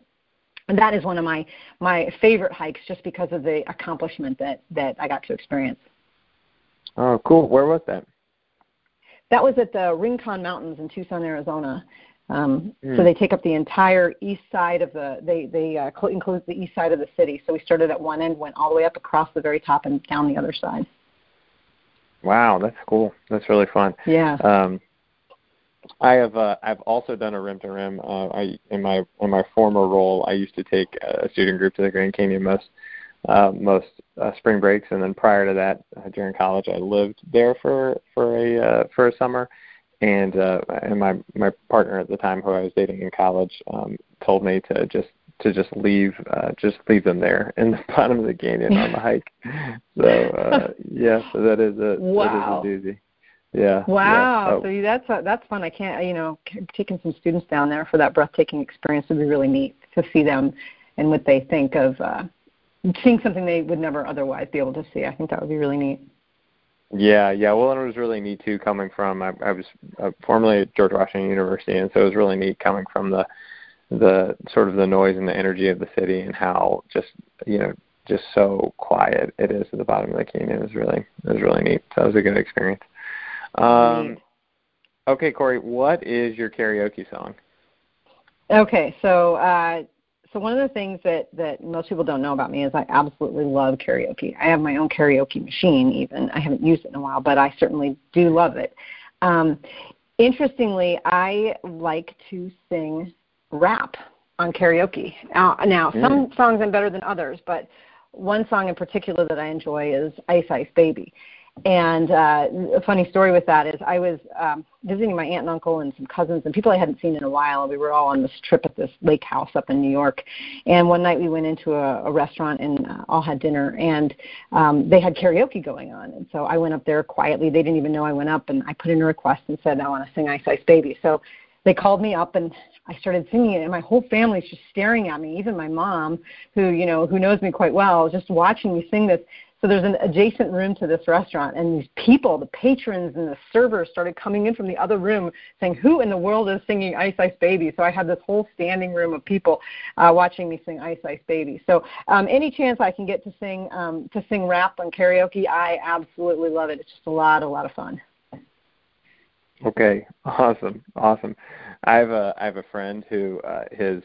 that 0.67 0.93
is 0.93 1.03
one 1.03 1.17
of 1.19 1.23
my 1.23 1.45
my 1.79 2.09
favorite 2.21 2.51
hikes, 2.51 2.81
just 2.87 3.03
because 3.03 3.29
of 3.31 3.43
the 3.43 3.69
accomplishment 3.69 4.39
that 4.39 4.63
that 4.71 4.95
I 4.99 5.07
got 5.07 5.21
to 5.23 5.33
experience. 5.33 5.79
Oh, 6.95 7.21
cool! 7.23 7.47
Where 7.47 7.67
was 7.67 7.81
that? 7.85 8.05
That 9.29 9.43
was 9.43 9.55
at 9.57 9.73
the 9.73 9.93
Rincon 9.93 10.41
Mountains 10.41 10.79
in 10.79 10.89
Tucson, 10.89 11.23
Arizona. 11.23 11.85
Um, 12.29 12.73
mm. 12.83 12.97
So 12.97 13.03
they 13.03 13.13
take 13.13 13.31
up 13.31 13.41
the 13.43 13.53
entire 13.53 14.13
east 14.21 14.41
side 14.51 14.81
of 14.81 14.91
the. 14.93 15.19
They 15.23 15.45
they 15.45 15.77
uh, 15.77 15.91
include 16.07 16.43
the 16.47 16.53
east 16.53 16.75
side 16.75 16.91
of 16.91 16.99
the 16.99 17.07
city. 17.15 17.41
So 17.45 17.53
we 17.53 17.59
started 17.59 17.89
at 17.89 17.99
one 17.99 18.21
end, 18.21 18.37
went 18.37 18.55
all 18.57 18.69
the 18.69 18.75
way 18.75 18.85
up 18.85 18.97
across 18.97 19.29
the 19.33 19.41
very 19.41 19.59
top, 19.59 19.85
and 19.85 20.03
down 20.03 20.27
the 20.27 20.37
other 20.37 20.53
side. 20.53 20.85
Wow, 22.23 22.59
that's 22.59 22.75
cool. 22.89 23.13
That's 23.29 23.47
really 23.47 23.67
fun. 23.73 23.93
Yeah. 24.05 24.35
Um, 24.43 24.81
I 26.01 26.13
have 26.13 26.35
uh, 26.35 26.57
I've 26.63 26.81
also 26.81 27.15
done 27.15 27.33
a 27.33 27.41
rim 27.41 27.59
to 27.59 27.71
rim. 27.71 28.01
Uh, 28.01 28.27
I 28.27 28.59
in 28.71 28.81
my 28.81 29.03
in 29.21 29.29
my 29.29 29.43
former 29.55 29.87
role, 29.87 30.25
I 30.27 30.33
used 30.33 30.55
to 30.55 30.63
take 30.63 30.89
a 31.01 31.29
student 31.31 31.59
group 31.59 31.75
to 31.75 31.81
the 31.81 31.91
Grand 31.91 32.13
Canyon 32.13 32.43
most 32.43 32.65
uh, 33.27 33.51
most 33.53 33.87
uh, 34.21 34.31
spring 34.37 34.59
breaks, 34.59 34.87
and 34.91 35.01
then 35.01 35.13
prior 35.13 35.45
to 35.45 35.53
that, 35.53 35.83
uh, 35.97 36.09
during 36.09 36.33
college, 36.33 36.67
I 36.67 36.77
lived 36.77 37.21
there 37.31 37.55
for 37.61 37.99
for 38.13 38.37
a 38.37 38.59
uh, 38.59 38.83
for 38.95 39.07
a 39.07 39.15
summer, 39.17 39.49
and 40.01 40.37
uh, 40.37 40.61
and 40.83 40.99
my 40.99 41.15
my 41.35 41.51
partner 41.69 41.99
at 41.99 42.07
the 42.07 42.17
time, 42.17 42.41
who 42.41 42.51
I 42.51 42.61
was 42.61 42.71
dating 42.75 43.01
in 43.01 43.11
college, 43.11 43.61
um, 43.73 43.97
told 44.25 44.43
me 44.43 44.61
to 44.71 44.85
just 44.87 45.09
to 45.39 45.53
just 45.53 45.75
leave 45.75 46.13
uh, 46.31 46.51
just 46.57 46.77
leave 46.87 47.03
them 47.03 47.19
there 47.19 47.53
in 47.57 47.71
the 47.71 47.79
bottom 47.89 48.19
of 48.19 48.25
the 48.25 48.33
canyon 48.33 48.77
on 48.77 48.91
the 48.91 48.99
hike. 48.99 49.31
So 49.97 50.07
uh, 50.07 50.67
yeah, 50.91 51.21
so 51.33 51.41
that 51.41 51.59
is 51.59 51.77
a 51.79 51.99
wow. 51.99 52.61
that 52.61 52.69
is 52.69 52.83
a 52.83 52.87
doozy. 52.87 52.99
Yeah. 53.53 53.83
Wow. 53.87 54.03
Yeah. 54.03 54.55
Oh. 54.55 54.61
So 54.63 54.81
that's 54.81 55.25
that's 55.25 55.47
fun. 55.47 55.63
I 55.63 55.69
can't 55.69 56.05
you 56.05 56.13
know 56.13 56.37
taking 56.73 56.99
some 57.01 57.15
students 57.19 57.47
down 57.47 57.69
there 57.69 57.85
for 57.85 57.97
that 57.97 58.13
breathtaking 58.13 58.61
experience 58.61 59.07
would 59.09 59.19
be 59.19 59.25
really 59.25 59.47
neat 59.47 59.75
to 59.95 60.03
see 60.13 60.23
them 60.23 60.53
and 60.97 61.09
what 61.09 61.25
they 61.25 61.41
think 61.49 61.75
of 61.75 61.99
uh, 62.01 62.23
seeing 63.03 63.19
something 63.21 63.45
they 63.45 63.61
would 63.61 63.79
never 63.79 64.05
otherwise 64.05 64.47
be 64.51 64.59
able 64.59 64.73
to 64.73 64.85
see. 64.93 65.05
I 65.05 65.15
think 65.15 65.29
that 65.29 65.39
would 65.39 65.49
be 65.49 65.57
really 65.57 65.77
neat. 65.77 66.01
Yeah, 66.93 67.31
yeah. 67.31 67.51
Well, 67.53 67.71
and 67.71 67.81
it 67.81 67.85
was 67.85 67.97
really 67.97 68.21
neat 68.21 68.41
too, 68.45 68.59
coming 68.59 68.89
from 68.95 69.21
I, 69.21 69.33
I 69.43 69.51
was 69.51 69.65
uh, 70.01 70.11
formerly 70.25 70.59
at 70.61 70.75
George 70.75 70.93
Washington 70.93 71.29
University, 71.29 71.77
and 71.77 71.89
so 71.93 72.01
it 72.01 72.05
was 72.05 72.15
really 72.15 72.37
neat 72.37 72.59
coming 72.59 72.85
from 72.91 73.09
the 73.09 73.25
the 73.89 74.35
sort 74.53 74.67
of 74.67 74.75
the 74.75 74.87
noise 74.87 75.17
and 75.17 75.27
the 75.27 75.35
energy 75.35 75.69
of 75.69 75.79
the 75.79 75.87
city, 75.97 76.21
and 76.21 76.33
how 76.33 76.83
just 76.91 77.07
you 77.45 77.57
know 77.57 77.73
just 78.07 78.23
so 78.33 78.73
quiet 78.77 79.33
it 79.37 79.51
is 79.51 79.67
at 79.71 79.79
the 79.79 79.83
bottom 79.83 80.11
of 80.11 80.17
the 80.17 80.25
canyon. 80.25 80.59
It 80.59 80.61
was 80.61 80.75
really 80.75 80.99
it 80.99 81.33
was 81.33 81.41
really 81.41 81.63
neat. 81.63 81.81
So 81.93 82.03
it 82.03 82.07
was 82.07 82.15
a 82.15 82.21
good 82.21 82.37
experience. 82.37 82.83
Um, 83.55 84.17
okay, 85.07 85.31
Corey, 85.31 85.59
what 85.59 86.05
is 86.05 86.37
your 86.37 86.49
karaoke 86.49 87.09
song? 87.09 87.35
Okay, 88.49 88.95
so 89.01 89.35
uh, 89.35 89.83
so 90.31 90.39
one 90.39 90.57
of 90.57 90.67
the 90.67 90.73
things 90.73 90.99
that 91.03 91.29
that 91.33 91.63
most 91.63 91.89
people 91.89 92.03
don't 92.03 92.21
know 92.21 92.33
about 92.33 92.51
me 92.51 92.65
is 92.65 92.71
I 92.73 92.85
absolutely 92.89 93.45
love 93.45 93.75
karaoke. 93.75 94.35
I 94.39 94.45
have 94.45 94.59
my 94.59 94.77
own 94.77 94.89
karaoke 94.89 95.43
machine. 95.43 95.91
Even 95.91 96.29
I 96.31 96.39
haven't 96.39 96.63
used 96.63 96.85
it 96.85 96.89
in 96.89 96.95
a 96.95 97.01
while, 97.01 97.21
but 97.21 97.37
I 97.37 97.53
certainly 97.59 97.97
do 98.13 98.29
love 98.29 98.57
it. 98.57 98.75
Um, 99.21 99.59
interestingly, 100.17 100.99
I 101.05 101.55
like 101.63 102.15
to 102.29 102.51
sing 102.69 103.13
rap 103.51 103.95
on 104.39 104.51
karaoke. 104.51 105.15
Now, 105.33 105.57
now 105.65 105.91
mm. 105.91 106.01
some 106.01 106.31
songs 106.35 106.61
I'm 106.61 106.71
better 106.71 106.89
than 106.89 107.03
others, 107.03 107.39
but 107.45 107.67
one 108.11 108.47
song 108.49 108.69
in 108.69 108.75
particular 108.75 109.25
that 109.27 109.39
I 109.39 109.47
enjoy 109.47 109.93
is 109.93 110.13
Ice 110.27 110.45
Ice 110.49 110.67
Baby. 110.75 111.13
And 111.65 112.11
uh, 112.11 112.47
a 112.75 112.81
funny 112.81 113.09
story 113.09 113.31
with 113.31 113.45
that 113.45 113.67
is 113.67 113.75
I 113.85 113.99
was 113.99 114.19
um, 114.39 114.65
visiting 114.83 115.15
my 115.15 115.25
aunt 115.25 115.41
and 115.41 115.49
uncle 115.49 115.79
and 115.79 115.93
some 115.97 116.05
cousins 116.05 116.43
and 116.45 116.53
people 116.53 116.71
I 116.71 116.77
hadn't 116.77 117.01
seen 117.01 117.15
in 117.15 117.23
a 117.23 117.29
while. 117.29 117.63
And 117.63 117.71
we 117.71 117.77
were 117.77 117.91
all 117.91 118.07
on 118.07 118.21
this 118.21 118.31
trip 118.43 118.65
at 118.65 118.75
this 118.75 118.91
lake 119.01 119.23
house 119.23 119.49
up 119.55 119.69
in 119.69 119.81
New 119.81 119.89
York. 119.89 120.23
And 120.65 120.87
one 120.87 121.01
night 121.01 121.19
we 121.19 121.29
went 121.29 121.45
into 121.45 121.73
a, 121.73 122.03
a 122.03 122.11
restaurant 122.11 122.59
and 122.59 122.85
uh, 122.85 123.05
all 123.09 123.21
had 123.21 123.39
dinner. 123.39 123.75
And 123.79 124.13
um, 124.51 124.89
they 124.89 125.01
had 125.01 125.15
karaoke 125.15 125.63
going 125.63 125.93
on. 125.93 126.11
And 126.11 126.25
so 126.31 126.45
I 126.45 126.57
went 126.57 126.73
up 126.73 126.85
there 126.85 127.03
quietly. 127.03 127.49
They 127.49 127.63
didn't 127.63 127.77
even 127.77 127.91
know 127.91 128.05
I 128.05 128.13
went 128.13 128.29
up. 128.29 128.49
And 128.49 128.63
I 128.67 128.73
put 128.73 128.91
in 128.91 129.01
a 129.01 129.05
request 129.05 129.41
and 129.47 129.57
said, 129.63 129.79
I 129.79 129.89
want 129.89 130.05
to 130.05 130.13
sing 130.13 130.29
Ice 130.29 130.43
Ice 130.47 130.61
Baby. 130.67 130.97
So 131.01 131.21
they 131.67 131.73
called 131.73 132.01
me 132.01 132.15
up 132.15 132.35
and 132.35 132.53
I 132.87 132.95
started 132.99 133.27
singing 133.29 133.51
it 133.51 133.61
and 133.61 133.69
my 133.69 133.81
whole 133.81 134.05
family's 134.09 134.49
just 134.49 134.61
staring 134.71 135.09
at 135.09 135.19
me, 135.19 135.37
even 135.37 135.57
my 135.57 135.67
mom, 135.67 136.17
who, 136.55 136.69
you 136.69 136.85
know, 136.85 137.05
who 137.05 137.19
knows 137.19 137.41
me 137.41 137.51
quite 137.51 137.73
well, 137.73 138.09
just 138.09 138.29
watching 138.29 138.73
me 138.73 138.87
sing 138.89 139.05
this. 139.05 139.19
So 139.59 139.67
there's 139.67 139.83
an 139.83 139.97
adjacent 140.01 140.51
room 140.51 140.75
to 140.75 140.85
this 140.85 141.07
restaurant, 141.07 141.57
and 141.57 141.81
these 141.81 141.89
people, 141.95 142.37
the 142.37 142.45
patrons 142.47 143.15
and 143.15 143.27
the 143.27 143.37
servers, 143.51 143.89
started 143.89 144.15
coming 144.15 144.45
in 144.45 144.53
from 144.53 144.67
the 144.67 144.77
other 144.77 144.99
room 144.99 145.31
saying, 145.59 145.75
"Who 145.75 146.01
in 146.01 146.09
the 146.09 146.17
world 146.17 146.47
is 146.47 146.61
singing 146.67 146.95
Ice 146.95 147.15
Ice 147.17 147.33
Baby?" 147.41 147.73
So 147.75 147.81
I 147.81 147.89
had 147.89 148.05
this 148.05 148.19
whole 148.23 148.47
standing 148.53 148.93
room 148.93 149.13
of 149.13 149.25
people 149.25 149.59
uh, 149.97 150.11
watching 150.13 150.47
me 150.47 150.61
sing 150.63 150.79
Ice 150.79 150.99
Ice 151.03 151.21
Baby. 151.27 151.61
So 151.65 151.83
um, 152.07 152.27
any 152.29 152.51
chance 152.51 152.79
I 152.79 152.91
can 152.91 153.07
get 153.07 153.23
to 153.23 153.33
sing 153.39 153.67
um, 153.71 154.07
to 154.13 154.23
sing 154.29 154.45
rap 154.45 154.79
on 154.79 154.91
karaoke, 154.91 155.47
I 155.47 155.79
absolutely 155.83 156.49
love 156.49 156.69
it. 156.69 156.79
It's 156.79 156.91
just 156.91 157.07
a 157.07 157.11
lot, 157.11 157.41
a 157.41 157.47
lot 157.47 157.65
of 157.65 157.71
fun. 157.71 157.99
Okay, 159.65 160.05
awesome, 160.25 160.83
awesome. 160.95 161.35
I 161.83 161.95
have 161.95 162.11
a 162.11 162.35
I 162.37 162.45
have 162.45 162.57
a 162.57 162.63
friend 162.71 163.03
who 163.09 163.39
uh, 163.41 163.63
his 163.71 164.03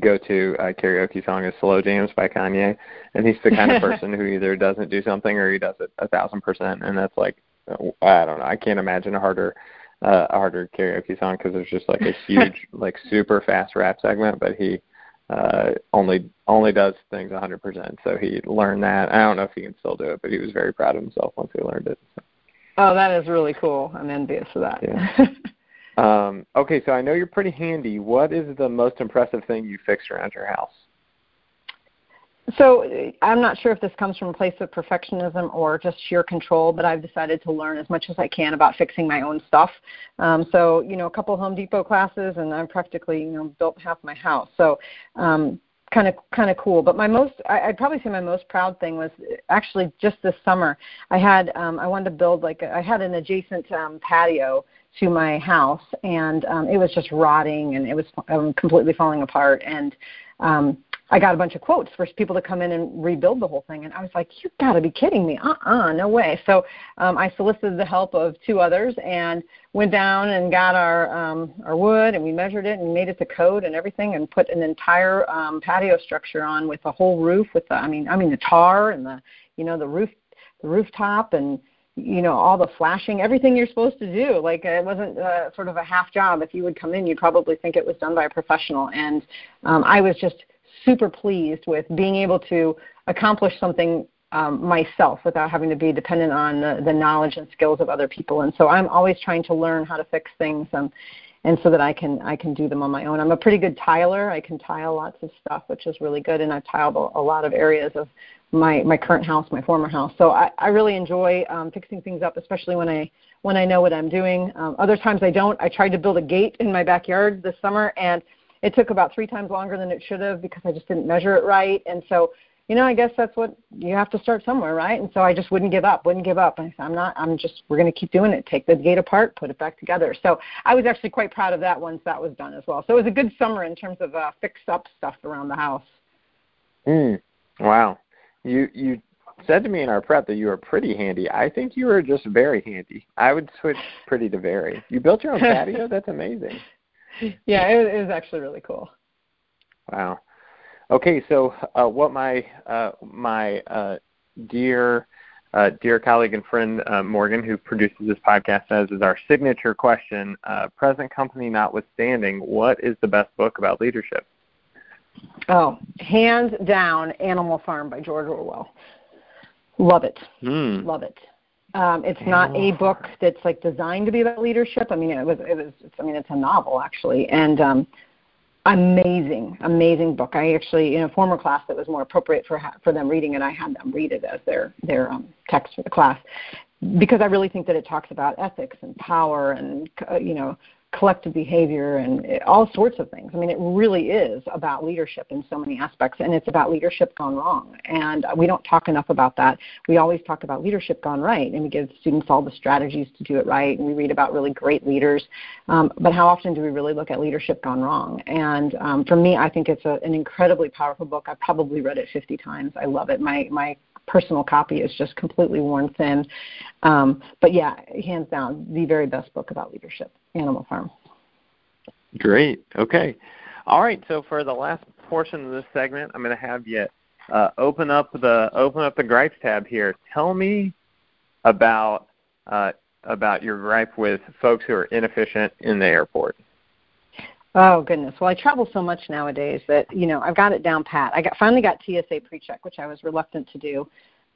go-to 0.00 0.56
uh, 0.58 0.72
karaoke 0.72 1.24
song 1.24 1.44
is 1.44 1.54
"Slow 1.60 1.82
Jamz" 1.82 2.14
by 2.14 2.28
Kanye, 2.28 2.76
and 3.14 3.26
he's 3.26 3.36
the 3.44 3.50
kind 3.50 3.70
of 3.72 3.82
person 3.82 4.12
who 4.12 4.24
either 4.24 4.56
doesn't 4.56 4.90
do 4.90 5.02
something 5.02 5.36
or 5.36 5.52
he 5.52 5.58
does 5.58 5.74
it 5.80 5.90
a 5.98 6.08
thousand 6.08 6.42
percent, 6.42 6.82
and 6.82 6.96
that's 6.96 7.16
like 7.16 7.36
I 7.68 8.24
don't 8.24 8.38
know. 8.38 8.44
I 8.44 8.56
can't 8.56 8.78
imagine 8.78 9.14
a 9.14 9.20
harder 9.20 9.54
uh, 10.04 10.26
a 10.30 10.36
harder 10.36 10.68
karaoke 10.76 11.18
song 11.18 11.36
because 11.36 11.52
there's 11.52 11.70
just 11.70 11.88
like 11.88 12.00
a 12.02 12.12
huge 12.26 12.66
like 12.72 12.96
super 13.08 13.40
fast 13.40 13.76
rap 13.76 13.98
segment, 14.00 14.40
but 14.40 14.56
he 14.56 14.80
uh 15.30 15.70
only 15.92 16.28
only 16.48 16.72
does 16.72 16.94
things 17.10 17.30
a 17.30 17.34
100%. 17.34 17.96
So 18.04 18.16
he 18.16 18.40
learned 18.44 18.82
that. 18.82 19.12
I 19.12 19.18
don't 19.18 19.36
know 19.36 19.44
if 19.44 19.52
he 19.54 19.62
can 19.62 19.74
still 19.78 19.96
do 19.96 20.04
it, 20.04 20.20
but 20.22 20.30
he 20.30 20.38
was 20.38 20.50
very 20.50 20.72
proud 20.72 20.96
of 20.96 21.02
himself 21.02 21.32
once 21.36 21.50
he 21.54 21.62
learned 21.62 21.86
it. 21.86 21.98
So. 22.16 22.22
Oh, 22.78 22.94
that 22.94 23.10
is 23.20 23.28
really 23.28 23.54
cool. 23.54 23.92
I'm 23.94 24.10
envious 24.10 24.48
of 24.54 24.62
that. 24.62 24.80
Yeah. 24.82 25.26
um, 25.96 26.46
okay, 26.56 26.82
so 26.84 26.92
I 26.92 27.02
know 27.02 27.12
you're 27.12 27.26
pretty 27.26 27.50
handy. 27.50 27.98
What 27.98 28.32
is 28.32 28.56
the 28.56 28.68
most 28.68 29.00
impressive 29.00 29.44
thing 29.46 29.64
you 29.64 29.78
fixed 29.84 30.10
around 30.10 30.32
your 30.34 30.46
house? 30.46 30.72
So 32.58 33.12
I'm 33.22 33.40
not 33.40 33.56
sure 33.58 33.70
if 33.70 33.80
this 33.80 33.92
comes 33.98 34.18
from 34.18 34.28
a 34.28 34.32
place 34.32 34.54
of 34.58 34.70
perfectionism 34.72 35.54
or 35.54 35.78
just 35.78 35.96
sheer 36.08 36.24
control, 36.24 36.72
but 36.72 36.84
I've 36.84 37.00
decided 37.00 37.40
to 37.44 37.52
learn 37.52 37.78
as 37.78 37.88
much 37.88 38.06
as 38.08 38.18
I 38.18 38.26
can 38.26 38.52
about 38.52 38.74
fixing 38.76 39.06
my 39.06 39.22
own 39.22 39.40
stuff. 39.46 39.70
Um, 40.18 40.46
so 40.50 40.80
you 40.80 40.96
know, 40.96 41.06
a 41.06 41.10
couple 41.10 41.36
Home 41.36 41.54
Depot 41.54 41.84
classes, 41.84 42.34
and 42.36 42.52
I've 42.52 42.68
practically 42.68 43.22
you 43.22 43.30
know 43.30 43.44
built 43.58 43.80
half 43.80 43.98
my 44.02 44.14
house. 44.14 44.48
So 44.56 44.78
um, 45.14 45.60
kind 45.92 46.08
of 46.08 46.14
kind 46.34 46.50
of 46.50 46.56
cool. 46.56 46.82
But 46.82 46.96
my 46.96 47.06
most 47.06 47.34
I, 47.48 47.60
I'd 47.60 47.76
probably 47.76 48.00
say 48.02 48.10
my 48.10 48.20
most 48.20 48.48
proud 48.48 48.78
thing 48.80 48.96
was 48.96 49.10
actually 49.48 49.92
just 50.00 50.16
this 50.22 50.34
summer. 50.44 50.78
I 51.10 51.18
had 51.18 51.52
um, 51.54 51.78
I 51.78 51.86
wanted 51.86 52.04
to 52.06 52.10
build 52.10 52.42
like 52.42 52.62
a, 52.62 52.74
I 52.74 52.80
had 52.80 53.00
an 53.00 53.14
adjacent 53.14 53.70
um, 53.72 54.00
patio 54.00 54.64
to 55.00 55.10
my 55.10 55.38
house, 55.38 55.82
and 56.02 56.44
um, 56.46 56.68
it 56.68 56.76
was 56.76 56.90
just 56.92 57.10
rotting 57.12 57.76
and 57.76 57.86
it 57.86 57.94
was 57.94 58.06
um, 58.28 58.52
completely 58.54 58.92
falling 58.92 59.22
apart. 59.22 59.62
And 59.64 59.94
um, 60.40 60.78
I 61.12 61.18
got 61.18 61.34
a 61.34 61.36
bunch 61.36 61.54
of 61.54 61.60
quotes 61.60 61.90
for 61.94 62.06
people 62.16 62.34
to 62.34 62.40
come 62.40 62.62
in 62.62 62.72
and 62.72 63.04
rebuild 63.04 63.40
the 63.40 63.46
whole 63.46 63.64
thing, 63.68 63.84
and 63.84 63.92
I 63.92 64.00
was 64.00 64.10
like, 64.14 64.42
"You've 64.42 64.56
got 64.58 64.72
to 64.72 64.80
be 64.80 64.90
kidding 64.90 65.26
me! 65.26 65.38
Uh-uh, 65.38 65.92
no 65.92 66.08
way!" 66.08 66.40
So 66.46 66.64
um, 66.96 67.18
I 67.18 67.30
solicited 67.36 67.78
the 67.78 67.84
help 67.84 68.14
of 68.14 68.34
two 68.46 68.60
others 68.60 68.94
and 69.04 69.42
went 69.74 69.92
down 69.92 70.30
and 70.30 70.50
got 70.50 70.74
our 70.74 71.14
um, 71.14 71.52
our 71.66 71.76
wood, 71.76 72.14
and 72.14 72.24
we 72.24 72.32
measured 72.32 72.64
it 72.64 72.78
and 72.78 72.94
made 72.94 73.08
it 73.08 73.18
to 73.18 73.26
code 73.26 73.64
and 73.64 73.74
everything, 73.74 74.14
and 74.14 74.30
put 74.30 74.48
an 74.48 74.62
entire 74.62 75.28
um, 75.28 75.60
patio 75.60 75.98
structure 75.98 76.44
on 76.44 76.66
with 76.66 76.80
a 76.86 76.90
whole 76.90 77.20
roof 77.20 77.46
with 77.52 77.68
the, 77.68 77.74
I 77.74 77.86
mean, 77.86 78.08
I 78.08 78.16
mean 78.16 78.30
the 78.30 78.38
tar 78.38 78.92
and 78.92 79.04
the, 79.04 79.20
you 79.58 79.64
know, 79.64 79.76
the 79.76 79.86
roof, 79.86 80.08
the 80.62 80.68
rooftop 80.68 81.34
and 81.34 81.60
you 81.94 82.22
know 82.22 82.32
all 82.32 82.56
the 82.56 82.70
flashing 82.78 83.20
everything 83.20 83.54
you're 83.54 83.66
supposed 83.66 83.98
to 83.98 84.10
do 84.10 84.38
like 84.38 84.64
it 84.64 84.82
wasn't 84.82 85.18
uh, 85.18 85.52
sort 85.54 85.68
of 85.68 85.76
a 85.76 85.84
half 85.84 86.10
job 86.10 86.40
if 86.40 86.54
you 86.54 86.64
would 86.64 86.74
come 86.74 86.94
in 86.94 87.06
you'd 87.06 87.18
probably 87.18 87.54
think 87.56 87.76
it 87.76 87.86
was 87.86 87.94
done 87.96 88.14
by 88.14 88.24
a 88.24 88.30
professional 88.30 88.88
and 88.94 89.20
um, 89.64 89.84
i 89.84 90.00
was 90.00 90.16
just 90.16 90.36
super 90.84 91.08
pleased 91.08 91.64
with 91.66 91.86
being 91.94 92.16
able 92.16 92.38
to 92.38 92.76
accomplish 93.06 93.54
something 93.58 94.06
um, 94.32 94.64
myself 94.64 95.20
without 95.24 95.50
having 95.50 95.68
to 95.68 95.76
be 95.76 95.92
dependent 95.92 96.32
on 96.32 96.60
the, 96.60 96.80
the 96.84 96.92
knowledge 96.92 97.36
and 97.36 97.46
skills 97.52 97.80
of 97.80 97.88
other 97.88 98.08
people. 98.08 98.42
And 98.42 98.52
so 98.56 98.68
I'm 98.68 98.88
always 98.88 99.16
trying 99.20 99.42
to 99.44 99.54
learn 99.54 99.84
how 99.84 99.96
to 99.96 100.04
fix 100.04 100.30
things, 100.38 100.66
um, 100.72 100.90
and 101.44 101.58
so 101.62 101.70
that 101.70 101.80
I 101.80 101.92
can 101.92 102.22
I 102.22 102.36
can 102.36 102.54
do 102.54 102.68
them 102.68 102.82
on 102.82 102.90
my 102.90 103.04
own. 103.04 103.18
I'm 103.18 103.32
a 103.32 103.36
pretty 103.36 103.58
good 103.58 103.76
tiler. 103.76 104.30
I 104.30 104.40
can 104.40 104.58
tile 104.58 104.94
lots 104.94 105.16
of 105.22 105.30
stuff, 105.44 105.64
which 105.66 105.86
is 105.86 106.00
really 106.00 106.20
good, 106.20 106.40
and 106.40 106.52
I've 106.52 106.64
tiled 106.64 106.94
a, 106.94 107.18
a 107.18 107.20
lot 107.20 107.44
of 107.44 107.52
areas 107.52 107.92
of 107.96 108.08
my 108.52 108.82
my 108.84 108.96
current 108.96 109.26
house, 109.26 109.46
my 109.50 109.60
former 109.60 109.88
house. 109.88 110.12
So 110.18 110.30
I, 110.30 110.50
I 110.58 110.68
really 110.68 110.94
enjoy 110.94 111.44
um, 111.50 111.70
fixing 111.72 112.00
things 112.00 112.22
up, 112.22 112.36
especially 112.36 112.76
when 112.76 112.88
I 112.88 113.10
when 113.42 113.56
I 113.56 113.64
know 113.64 113.80
what 113.80 113.92
I'm 113.92 114.08
doing. 114.08 114.52
Um, 114.54 114.76
other 114.78 114.96
times 114.96 115.22
I 115.22 115.30
don't. 115.30 115.60
I 115.60 115.68
tried 115.68 115.90
to 115.90 115.98
build 115.98 116.16
a 116.16 116.22
gate 116.22 116.56
in 116.60 116.72
my 116.72 116.84
backyard 116.84 117.42
this 117.42 117.56
summer, 117.60 117.92
and 117.96 118.22
it 118.62 118.74
took 118.74 118.90
about 118.90 119.12
three 119.12 119.26
times 119.26 119.50
longer 119.50 119.76
than 119.76 119.90
it 119.90 120.02
should 120.06 120.20
have 120.20 120.40
because 120.40 120.62
I 120.64 120.72
just 120.72 120.86
didn't 120.86 121.06
measure 121.06 121.36
it 121.36 121.44
right. 121.44 121.82
And 121.86 122.02
so, 122.08 122.32
you 122.68 122.76
know, 122.76 122.84
I 122.84 122.94
guess 122.94 123.10
that's 123.16 123.36
what 123.36 123.56
you 123.76 123.94
have 123.94 124.08
to 124.10 124.18
start 124.20 124.44
somewhere, 124.44 124.74
right? 124.74 125.00
And 125.00 125.10
so 125.12 125.20
I 125.20 125.34
just 125.34 125.50
wouldn't 125.50 125.72
give 125.72 125.84
up, 125.84 126.06
wouldn't 126.06 126.24
give 126.24 126.38
up. 126.38 126.58
And 126.58 126.68
I 126.68 126.74
said, 126.76 126.84
I'm 126.84 126.94
not, 126.94 127.12
I'm 127.16 127.36
just, 127.36 127.64
we're 127.68 127.76
going 127.76 127.92
to 127.92 127.98
keep 127.98 128.12
doing 128.12 128.32
it. 128.32 128.46
Take 128.46 128.66
the 128.66 128.76
gate 128.76 128.98
apart, 128.98 129.34
put 129.34 129.50
it 129.50 129.58
back 129.58 129.78
together. 129.78 130.14
So 130.22 130.38
I 130.64 130.76
was 130.76 130.86
actually 130.86 131.10
quite 131.10 131.32
proud 131.32 131.52
of 131.52 131.60
that 131.60 131.78
once 131.78 132.00
that 132.04 132.20
was 132.20 132.32
done 132.38 132.54
as 132.54 132.62
well. 132.68 132.84
So 132.86 132.94
it 132.94 133.02
was 133.02 133.06
a 133.06 133.14
good 133.14 133.32
summer 133.36 133.64
in 133.64 133.74
terms 133.74 133.96
of 134.00 134.14
uh, 134.14 134.30
fix 134.40 134.60
up 134.68 134.86
stuff 134.96 135.16
around 135.24 135.48
the 135.48 135.56
house. 135.56 135.82
Mm. 136.86 137.20
Wow. 137.58 137.98
You, 138.44 138.68
you 138.72 139.02
said 139.44 139.64
to 139.64 139.68
me 139.68 139.82
in 139.82 139.88
our 139.88 140.00
prep 140.00 140.28
that 140.28 140.36
you 140.36 140.46
were 140.46 140.56
pretty 140.56 140.96
handy. 140.96 141.28
I 141.28 141.50
think 141.50 141.76
you 141.76 141.86
were 141.86 142.00
just 142.00 142.24
very 142.26 142.62
handy. 142.64 143.06
I 143.16 143.32
would 143.32 143.50
switch 143.60 143.76
pretty 144.06 144.28
to 144.28 144.38
very. 144.38 144.82
You 144.88 145.00
built 145.00 145.24
your 145.24 145.34
own 145.34 145.40
patio? 145.40 145.88
That's 145.88 146.06
amazing 146.06 146.60
yeah, 147.46 147.68
it, 147.68 147.94
it 147.94 148.02
was 148.02 148.10
actually 148.10 148.40
really 148.40 148.60
cool. 148.60 148.90
Wow. 149.90 150.20
Okay, 150.90 151.24
so 151.28 151.54
uh, 151.74 151.88
what 151.88 152.12
my 152.12 152.44
uh, 152.66 152.92
my 153.02 153.60
uh, 153.60 153.96
dear 154.48 155.06
uh, 155.54 155.70
dear 155.80 155.98
colleague 155.98 156.34
and 156.34 156.44
friend 156.44 156.82
uh, 156.86 157.02
Morgan, 157.02 157.42
who 157.42 157.56
produces 157.56 157.96
this 158.00 158.18
podcast, 158.26 158.68
says 158.68 158.88
is 158.90 159.02
our 159.02 159.18
signature 159.28 159.74
question. 159.74 160.36
Uh, 160.44 160.68
present 160.76 161.10
company 161.10 161.48
notwithstanding, 161.48 162.40
what 162.40 162.82
is 162.82 162.96
the 163.00 163.08
best 163.08 163.34
book 163.36 163.58
about 163.58 163.80
leadership? 163.80 164.26
Oh, 165.48 165.78
hands 166.00 166.52
down, 166.64 167.12
Animal 167.12 167.60
Farm 167.64 167.90
by 167.90 168.00
George 168.00 168.28
Orwell. 168.28 168.72
Love 169.78 170.04
it. 170.04 170.18
Mm. 170.42 170.84
Love 170.84 171.02
it. 171.02 171.18
Um, 171.74 172.04
it's 172.04 172.20
not 172.26 172.54
a 172.54 172.72
book 172.72 173.06
that's 173.20 173.42
like 173.44 173.62
designed 173.62 174.06
to 174.06 174.12
be 174.12 174.20
about 174.20 174.40
leadership. 174.40 174.88
I 174.90 174.96
mean, 174.96 175.10
it 175.10 175.24
was, 175.24 175.38
it 175.40 175.56
was. 175.56 175.72
It's, 175.82 175.94
I 175.98 176.02
mean, 176.02 176.16
it's 176.16 176.28
a 176.30 176.36
novel 176.36 176.82
actually, 176.82 177.28
and 177.30 177.60
um, 177.60 177.86
amazing, 178.66 179.56
amazing 179.62 180.14
book. 180.14 180.30
I 180.34 180.54
actually, 180.54 180.96
in 180.96 181.04
a 181.04 181.08
former 181.08 181.38
class 181.38 181.62
that 181.68 181.76
was 181.76 181.88
more 181.88 182.02
appropriate 182.02 182.44
for 182.46 182.60
for 182.84 182.92
them 182.92 183.08
reading 183.08 183.34
it, 183.34 183.42
I 183.42 183.50
had 183.50 183.74
them 183.74 183.90
read 183.90 184.12
it 184.12 184.22
as 184.24 184.40
their 184.44 184.74
their 184.82 185.10
um, 185.10 185.28
text 185.48 185.74
for 185.74 185.82
the 185.82 185.90
class 185.90 186.18
because 186.98 187.20
I 187.20 187.26
really 187.26 187.48
think 187.48 187.66
that 187.68 187.76
it 187.76 187.86
talks 187.86 188.10
about 188.10 188.34
ethics 188.38 188.76
and 188.82 188.96
power 188.96 189.52
and 189.52 189.88
uh, 190.10 190.16
you 190.16 190.34
know 190.34 190.58
collective 190.92 191.32
behavior 191.32 191.96
and 191.96 192.40
all 192.46 192.70
sorts 192.74 192.98
of 192.98 193.10
things. 193.10 193.30
I 193.34 193.38
mean, 193.38 193.50
it 193.50 193.56
really 193.58 194.10
is 194.10 194.42
about 194.52 194.84
leadership 194.84 195.26
in 195.30 195.44
so 195.48 195.58
many 195.58 195.78
aspects, 195.78 196.20
and 196.20 196.34
it's 196.34 196.48
about 196.48 196.70
leadership 196.70 197.16
gone 197.16 197.34
wrong. 197.34 197.76
And 197.86 198.26
we 198.36 198.46
don't 198.46 198.62
talk 198.64 198.88
enough 198.88 199.08
about 199.08 199.36
that. 199.36 199.58
We 199.88 199.96
always 199.96 200.20
talk 200.26 200.44
about 200.44 200.62
leadership 200.62 201.02
gone 201.02 201.20
right, 201.20 201.50
and 201.50 201.62
we 201.62 201.68
give 201.68 201.88
students 202.00 202.26
all 202.28 202.42
the 202.42 202.52
strategies 202.52 203.08
to 203.18 203.24
do 203.24 203.38
it 203.38 203.46
right, 203.46 203.78
and 203.78 203.86
we 203.86 203.94
read 203.94 204.10
about 204.10 204.32
really 204.32 204.52
great 204.52 204.86
leaders. 204.86 205.24
Um, 205.68 205.90
but 205.98 206.12
how 206.12 206.26
often 206.26 206.52
do 206.54 206.60
we 206.60 206.68
really 206.68 206.92
look 206.92 207.10
at 207.10 207.20
leadership 207.20 207.62
gone 207.62 207.80
wrong? 207.80 208.20
And 208.26 208.74
um, 208.76 209.04
for 209.04 209.16
me, 209.16 209.36
I 209.36 209.48
think 209.48 209.68
it's 209.68 209.84
a, 209.84 209.98
an 210.04 210.14
incredibly 210.14 210.68
powerful 210.68 211.06
book. 211.06 211.26
I've 211.26 211.40
probably 211.40 211.80
read 211.80 211.98
it 211.98 212.08
50 212.12 212.36
times. 212.36 212.72
I 212.80 212.84
love 212.84 213.08
it. 213.08 213.20
My 213.20 213.48
my 213.50 213.76
personal 214.06 214.44
copy 214.44 214.80
is 214.80 214.92
just 214.96 215.14
completely 215.16 215.60
worn 215.60 215.92
thin. 215.94 216.26
Um, 216.82 217.22
but 217.40 217.52
yeah, 217.52 217.76
hands 218.04 218.28
down, 218.30 218.66
the 218.70 218.84
very 218.84 219.06
best 219.06 219.32
book 219.34 219.50
about 219.50 219.72
leadership, 219.72 220.12
Animal 220.34 220.66
Farm. 220.68 220.90
Great. 222.18 222.64
Okay. 222.76 223.16
All 223.66 223.82
right. 223.82 224.02
So 224.08 224.22
for 224.28 224.44
the 224.44 224.52
last 224.52 224.84
portion 225.08 225.46
of 225.46 225.52
this 225.52 225.64
segment, 225.72 226.10
I'm 226.14 226.22
going 226.22 226.36
to 226.36 226.40
have 226.40 226.66
you 226.66 226.86
uh, 227.32 227.50
open 227.58 227.90
up 227.90 228.12
the 228.12 228.50
open 228.52 228.82
up 228.82 228.96
the 228.96 229.02
gripes 229.02 229.36
tab 229.40 229.66
here. 229.66 229.94
Tell 230.12 230.34
me 230.34 230.72
about 231.44 232.08
uh, 232.46 232.72
about 233.04 233.42
your 233.42 233.58
gripe 233.58 233.96
with 233.96 234.20
folks 234.40 234.64
who 234.66 234.74
are 234.74 234.84
inefficient 234.86 235.52
in 235.60 235.78
the 235.78 235.86
airport. 235.86 236.36
Oh 237.54 237.82
goodness. 237.82 238.14
Well, 238.18 238.30
I 238.30 238.34
travel 238.34 238.66
so 238.72 238.80
much 238.80 239.00
nowadays 239.10 239.60
that 239.68 239.86
you 239.94 240.06
know 240.06 240.20
I've 240.20 240.36
got 240.36 240.52
it 240.52 240.62
down 240.62 240.84
pat. 240.84 241.12
I 241.14 241.20
got 241.20 241.36
finally 241.36 241.60
got 241.60 241.82
TSA 241.84 242.22
pre-check, 242.24 242.64
which 242.64 242.78
I 242.78 242.86
was 242.86 243.02
reluctant 243.04 243.48
to 243.52 243.58
do 243.58 243.86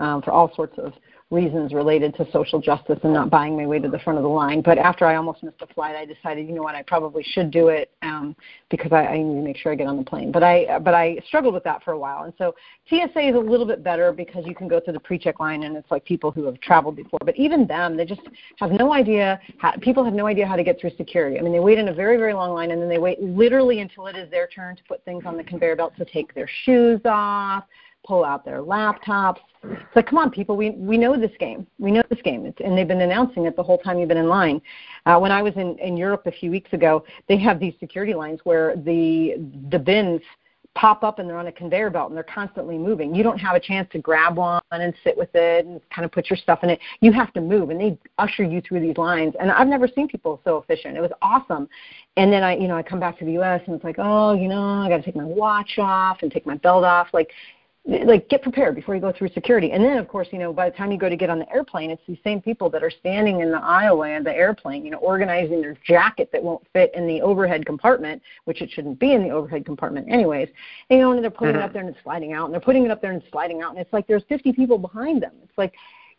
um, 0.00 0.22
for 0.22 0.30
all 0.30 0.54
sorts 0.54 0.78
of 0.78 0.92
reasons 1.32 1.72
related 1.72 2.14
to 2.14 2.30
social 2.30 2.60
justice 2.60 2.98
and 3.02 3.12
not 3.12 3.30
buying 3.30 3.56
my 3.56 3.66
way 3.66 3.80
to 3.80 3.88
the 3.88 3.98
front 4.00 4.16
of 4.16 4.22
the 4.22 4.28
line. 4.28 4.60
But 4.60 4.78
after 4.78 5.04
I 5.06 5.16
almost 5.16 5.42
missed 5.42 5.60
a 5.60 5.66
flight, 5.66 5.96
I 5.96 6.04
decided, 6.04 6.46
you 6.46 6.54
know 6.54 6.62
what, 6.62 6.76
I 6.76 6.82
probably 6.82 7.24
should 7.24 7.50
do 7.50 7.66
it 7.68 7.90
um, 8.02 8.36
because 8.70 8.92
I, 8.92 9.06
I 9.06 9.16
need 9.18 9.34
to 9.34 9.42
make 9.42 9.56
sure 9.56 9.72
I 9.72 9.74
get 9.74 9.88
on 9.88 9.96
the 9.96 10.04
plane. 10.04 10.30
But 10.30 10.44
I 10.44 10.78
but 10.78 10.94
I 10.94 11.16
struggled 11.26 11.54
with 11.54 11.64
that 11.64 11.82
for 11.82 11.92
a 11.92 11.98
while, 11.98 12.24
and 12.24 12.32
so 12.38 12.54
TSA 12.88 13.28
is 13.28 13.34
a 13.34 13.38
little 13.38 13.66
bit 13.66 13.82
better 13.82 14.12
because 14.12 14.46
you 14.46 14.54
can 14.54 14.68
go 14.68 14.78
through 14.78 14.92
the 14.92 15.00
pre-check 15.00 15.40
line 15.40 15.64
and 15.64 15.76
it's 15.76 15.90
like 15.90 16.04
people 16.04 16.30
who 16.30 16.44
have 16.44 16.60
traveled 16.60 16.94
before. 16.94 17.18
But 17.24 17.36
even 17.36 17.66
them, 17.66 17.96
they 17.96 18.04
just 18.04 18.22
have 18.58 18.70
no 18.70 18.92
idea. 18.92 19.40
How, 19.58 19.72
people 19.80 20.04
have 20.04 20.14
no 20.14 20.26
idea 20.26 20.46
how 20.46 20.54
to 20.54 20.62
get 20.62 20.80
through 20.80 20.92
security. 20.96 21.40
I 21.40 21.42
mean, 21.42 21.52
they 21.52 21.60
wait 21.60 21.78
in 21.78 21.88
a 21.88 21.94
very 21.94 22.16
very 22.18 22.34
long 22.34 22.52
line 22.52 22.70
and 22.70 22.80
then 22.80 22.88
they 22.88 22.98
wait 22.98 23.20
literally 23.20 23.80
until 23.80 24.06
it 24.06 24.14
is 24.14 24.30
their 24.30 24.46
turn 24.46 24.76
to 24.76 24.84
put 24.84 25.04
things 25.04 25.24
on 25.26 25.36
the 25.36 25.42
conveyor 25.42 25.74
belt 25.74 25.94
to 25.98 26.04
take 26.04 26.34
their 26.34 26.48
shoes 26.64 27.00
off 27.04 27.64
pull 28.06 28.24
out 28.24 28.44
their 28.44 28.62
laptops. 28.62 29.38
It's 29.64 29.96
like, 29.96 30.06
come 30.06 30.18
on, 30.18 30.30
people, 30.30 30.56
we 30.56 30.70
we 30.70 30.96
know 30.96 31.18
this 31.18 31.32
game. 31.38 31.66
We 31.78 31.90
know 31.90 32.02
this 32.08 32.22
game, 32.22 32.46
it's, 32.46 32.58
and 32.64 32.76
they've 32.76 32.86
been 32.86 33.00
announcing 33.00 33.46
it 33.46 33.56
the 33.56 33.62
whole 33.62 33.78
time 33.78 33.98
you've 33.98 34.08
been 34.08 34.16
in 34.16 34.28
line. 34.28 34.60
Uh, 35.06 35.18
when 35.18 35.32
I 35.32 35.42
was 35.42 35.54
in 35.56 35.78
in 35.78 35.96
Europe 35.96 36.22
a 36.26 36.32
few 36.32 36.50
weeks 36.50 36.72
ago, 36.72 37.04
they 37.28 37.36
have 37.38 37.58
these 37.58 37.74
security 37.80 38.14
lines 38.14 38.40
where 38.44 38.76
the 38.76 39.34
the 39.70 39.78
bins 39.78 40.20
pop 40.76 41.02
up 41.02 41.18
and 41.18 41.28
they're 41.28 41.38
on 41.38 41.46
a 41.46 41.52
conveyor 41.52 41.90
belt 41.90 42.10
and 42.10 42.16
they're 42.16 42.22
constantly 42.22 42.76
moving. 42.76 43.14
You 43.14 43.22
don't 43.22 43.38
have 43.38 43.56
a 43.56 43.60
chance 43.60 43.88
to 43.92 43.98
grab 43.98 44.36
one 44.36 44.60
and 44.70 44.94
sit 45.02 45.16
with 45.16 45.34
it 45.34 45.64
and 45.64 45.80
kind 45.90 46.04
of 46.04 46.12
put 46.12 46.28
your 46.28 46.36
stuff 46.36 46.60
in 46.62 46.70
it. 46.70 46.78
You 47.00 47.12
have 47.12 47.32
to 47.32 47.40
move 47.40 47.70
and 47.70 47.80
they 47.80 47.98
usher 48.18 48.44
you 48.44 48.60
through 48.60 48.80
these 48.80 48.96
lines. 48.98 49.34
And 49.40 49.50
I've 49.50 49.66
never 49.68 49.88
seen 49.88 50.06
people 50.06 50.40
so 50.44 50.58
efficient. 50.58 50.96
It 50.96 51.00
was 51.00 51.10
awesome. 51.22 51.66
And 52.18 52.30
then 52.30 52.42
I, 52.42 52.56
you 52.56 52.68
know, 52.68 52.76
I 52.76 52.82
come 52.82 53.00
back 53.00 53.18
to 53.18 53.24
the 53.24 53.38
US 53.40 53.62
and 53.66 53.74
it's 53.74 53.84
like, 53.84 53.96
oh, 53.98 54.34
you 54.34 54.48
know, 54.48 54.62
I 54.62 54.88
got 54.88 54.98
to 54.98 55.02
take 55.02 55.16
my 55.16 55.24
watch 55.24 55.78
off 55.78 56.18
and 56.20 56.30
take 56.30 56.46
my 56.46 56.56
belt 56.58 56.84
off. 56.84 57.08
Like 57.14 57.30
like 57.86 58.28
get 58.28 58.42
prepared 58.42 58.74
before 58.74 58.96
you 58.96 59.00
go 59.00 59.12
through 59.12 59.28
security. 59.28 59.70
And 59.70 59.84
then 59.84 59.96
of 59.98 60.08
course, 60.08 60.28
you 60.32 60.38
know, 60.38 60.52
by 60.52 60.68
the 60.68 60.76
time 60.76 60.90
you 60.90 60.98
go 60.98 61.08
to 61.08 61.16
get 61.16 61.30
on 61.30 61.38
the 61.38 61.48
airplane, 61.52 61.90
it's 61.90 62.02
these 62.06 62.18
same 62.24 62.42
people 62.42 62.68
that 62.70 62.82
are 62.82 62.90
standing 62.90 63.40
in 63.40 63.52
the 63.52 63.58
aisleway 63.58 64.18
of 64.18 64.24
the 64.24 64.34
airplane, 64.34 64.84
you 64.84 64.90
know, 64.90 64.98
organizing 64.98 65.60
their 65.60 65.76
jacket 65.86 66.28
that 66.32 66.42
won't 66.42 66.66
fit 66.72 66.92
in 66.94 67.06
the 67.06 67.20
overhead 67.22 67.64
compartment, 67.64 68.20
which 68.44 68.60
it 68.60 68.70
shouldn't 68.70 68.98
be 68.98 69.12
in 69.12 69.22
the 69.22 69.30
overhead 69.30 69.64
compartment 69.64 70.08
anyways. 70.10 70.48
And, 70.90 70.98
you 70.98 71.04
know, 71.04 71.12
and 71.12 71.22
they're 71.22 71.30
putting 71.30 71.54
mm-hmm. 71.54 71.62
it 71.62 71.64
up 71.64 71.72
there 71.72 71.82
and 71.82 71.90
it's 71.90 72.02
sliding 72.02 72.32
out 72.32 72.46
and 72.46 72.52
they're 72.52 72.60
putting 72.60 72.84
it 72.84 72.90
up 72.90 73.00
there 73.00 73.12
and 73.12 73.22
sliding 73.30 73.62
out 73.62 73.70
and 73.70 73.78
it's 73.78 73.92
like 73.92 74.08
there's 74.08 74.24
50 74.28 74.52
people 74.52 74.78
behind 74.78 75.22
them. 75.22 75.32
It's 75.44 75.56
like 75.56 75.74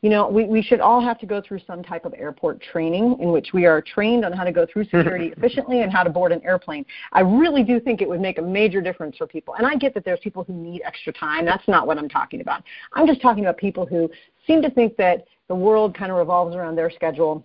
you 0.08 0.14
know, 0.14 0.26
we, 0.26 0.46
we 0.46 0.62
should 0.62 0.80
all 0.80 1.02
have 1.02 1.20
to 1.20 1.26
go 1.26 1.42
through 1.42 1.60
some 1.68 1.84
type 1.84 2.06
of 2.06 2.14
airport 2.14 2.62
training 2.62 3.18
in 3.20 3.34
which 3.34 3.50
we 3.54 3.66
are 3.66 3.82
trained 3.82 4.24
on 4.24 4.32
how 4.32 4.46
to 4.46 4.54
go 4.54 4.66
through 4.66 4.84
security 4.86 5.34
efficiently 5.36 5.82
and 5.82 5.92
how 5.92 6.02
to 6.02 6.10
board 6.10 6.32
an 6.32 6.42
airplane. 6.46 6.86
I 7.12 7.20
really 7.20 7.62
do 7.62 7.78
think 7.78 8.02
it 8.02 8.08
would 8.08 8.22
make 8.22 8.38
a 8.38 8.42
major 8.42 8.80
difference 8.80 9.18
for 9.18 9.28
people. 9.28 9.56
And 9.56 9.68
I 9.68 9.76
get 9.76 9.94
that 9.96 10.06
there's 10.06 10.22
people 10.22 10.46
who 10.46 10.54
need 10.54 10.82
extra 10.86 11.12
time. 11.12 11.44
That's 11.44 11.68
not 11.68 11.88
what 11.88 11.98
I'm 11.98 12.08
talking 12.08 12.40
about. 12.40 12.64
I'm 12.94 13.06
just 13.06 13.22
talking 13.22 13.44
about 13.44 13.58
people 13.58 13.86
who 13.86 14.10
seem 14.46 14.62
to 14.62 14.70
think 14.70 14.96
that 14.96 15.26
the 15.50 15.56
world 15.56 15.94
kind 15.94 16.10
of 16.10 16.18
revolves 16.18 16.56
around 16.56 16.78
their 16.78 16.90
schedule 16.90 17.44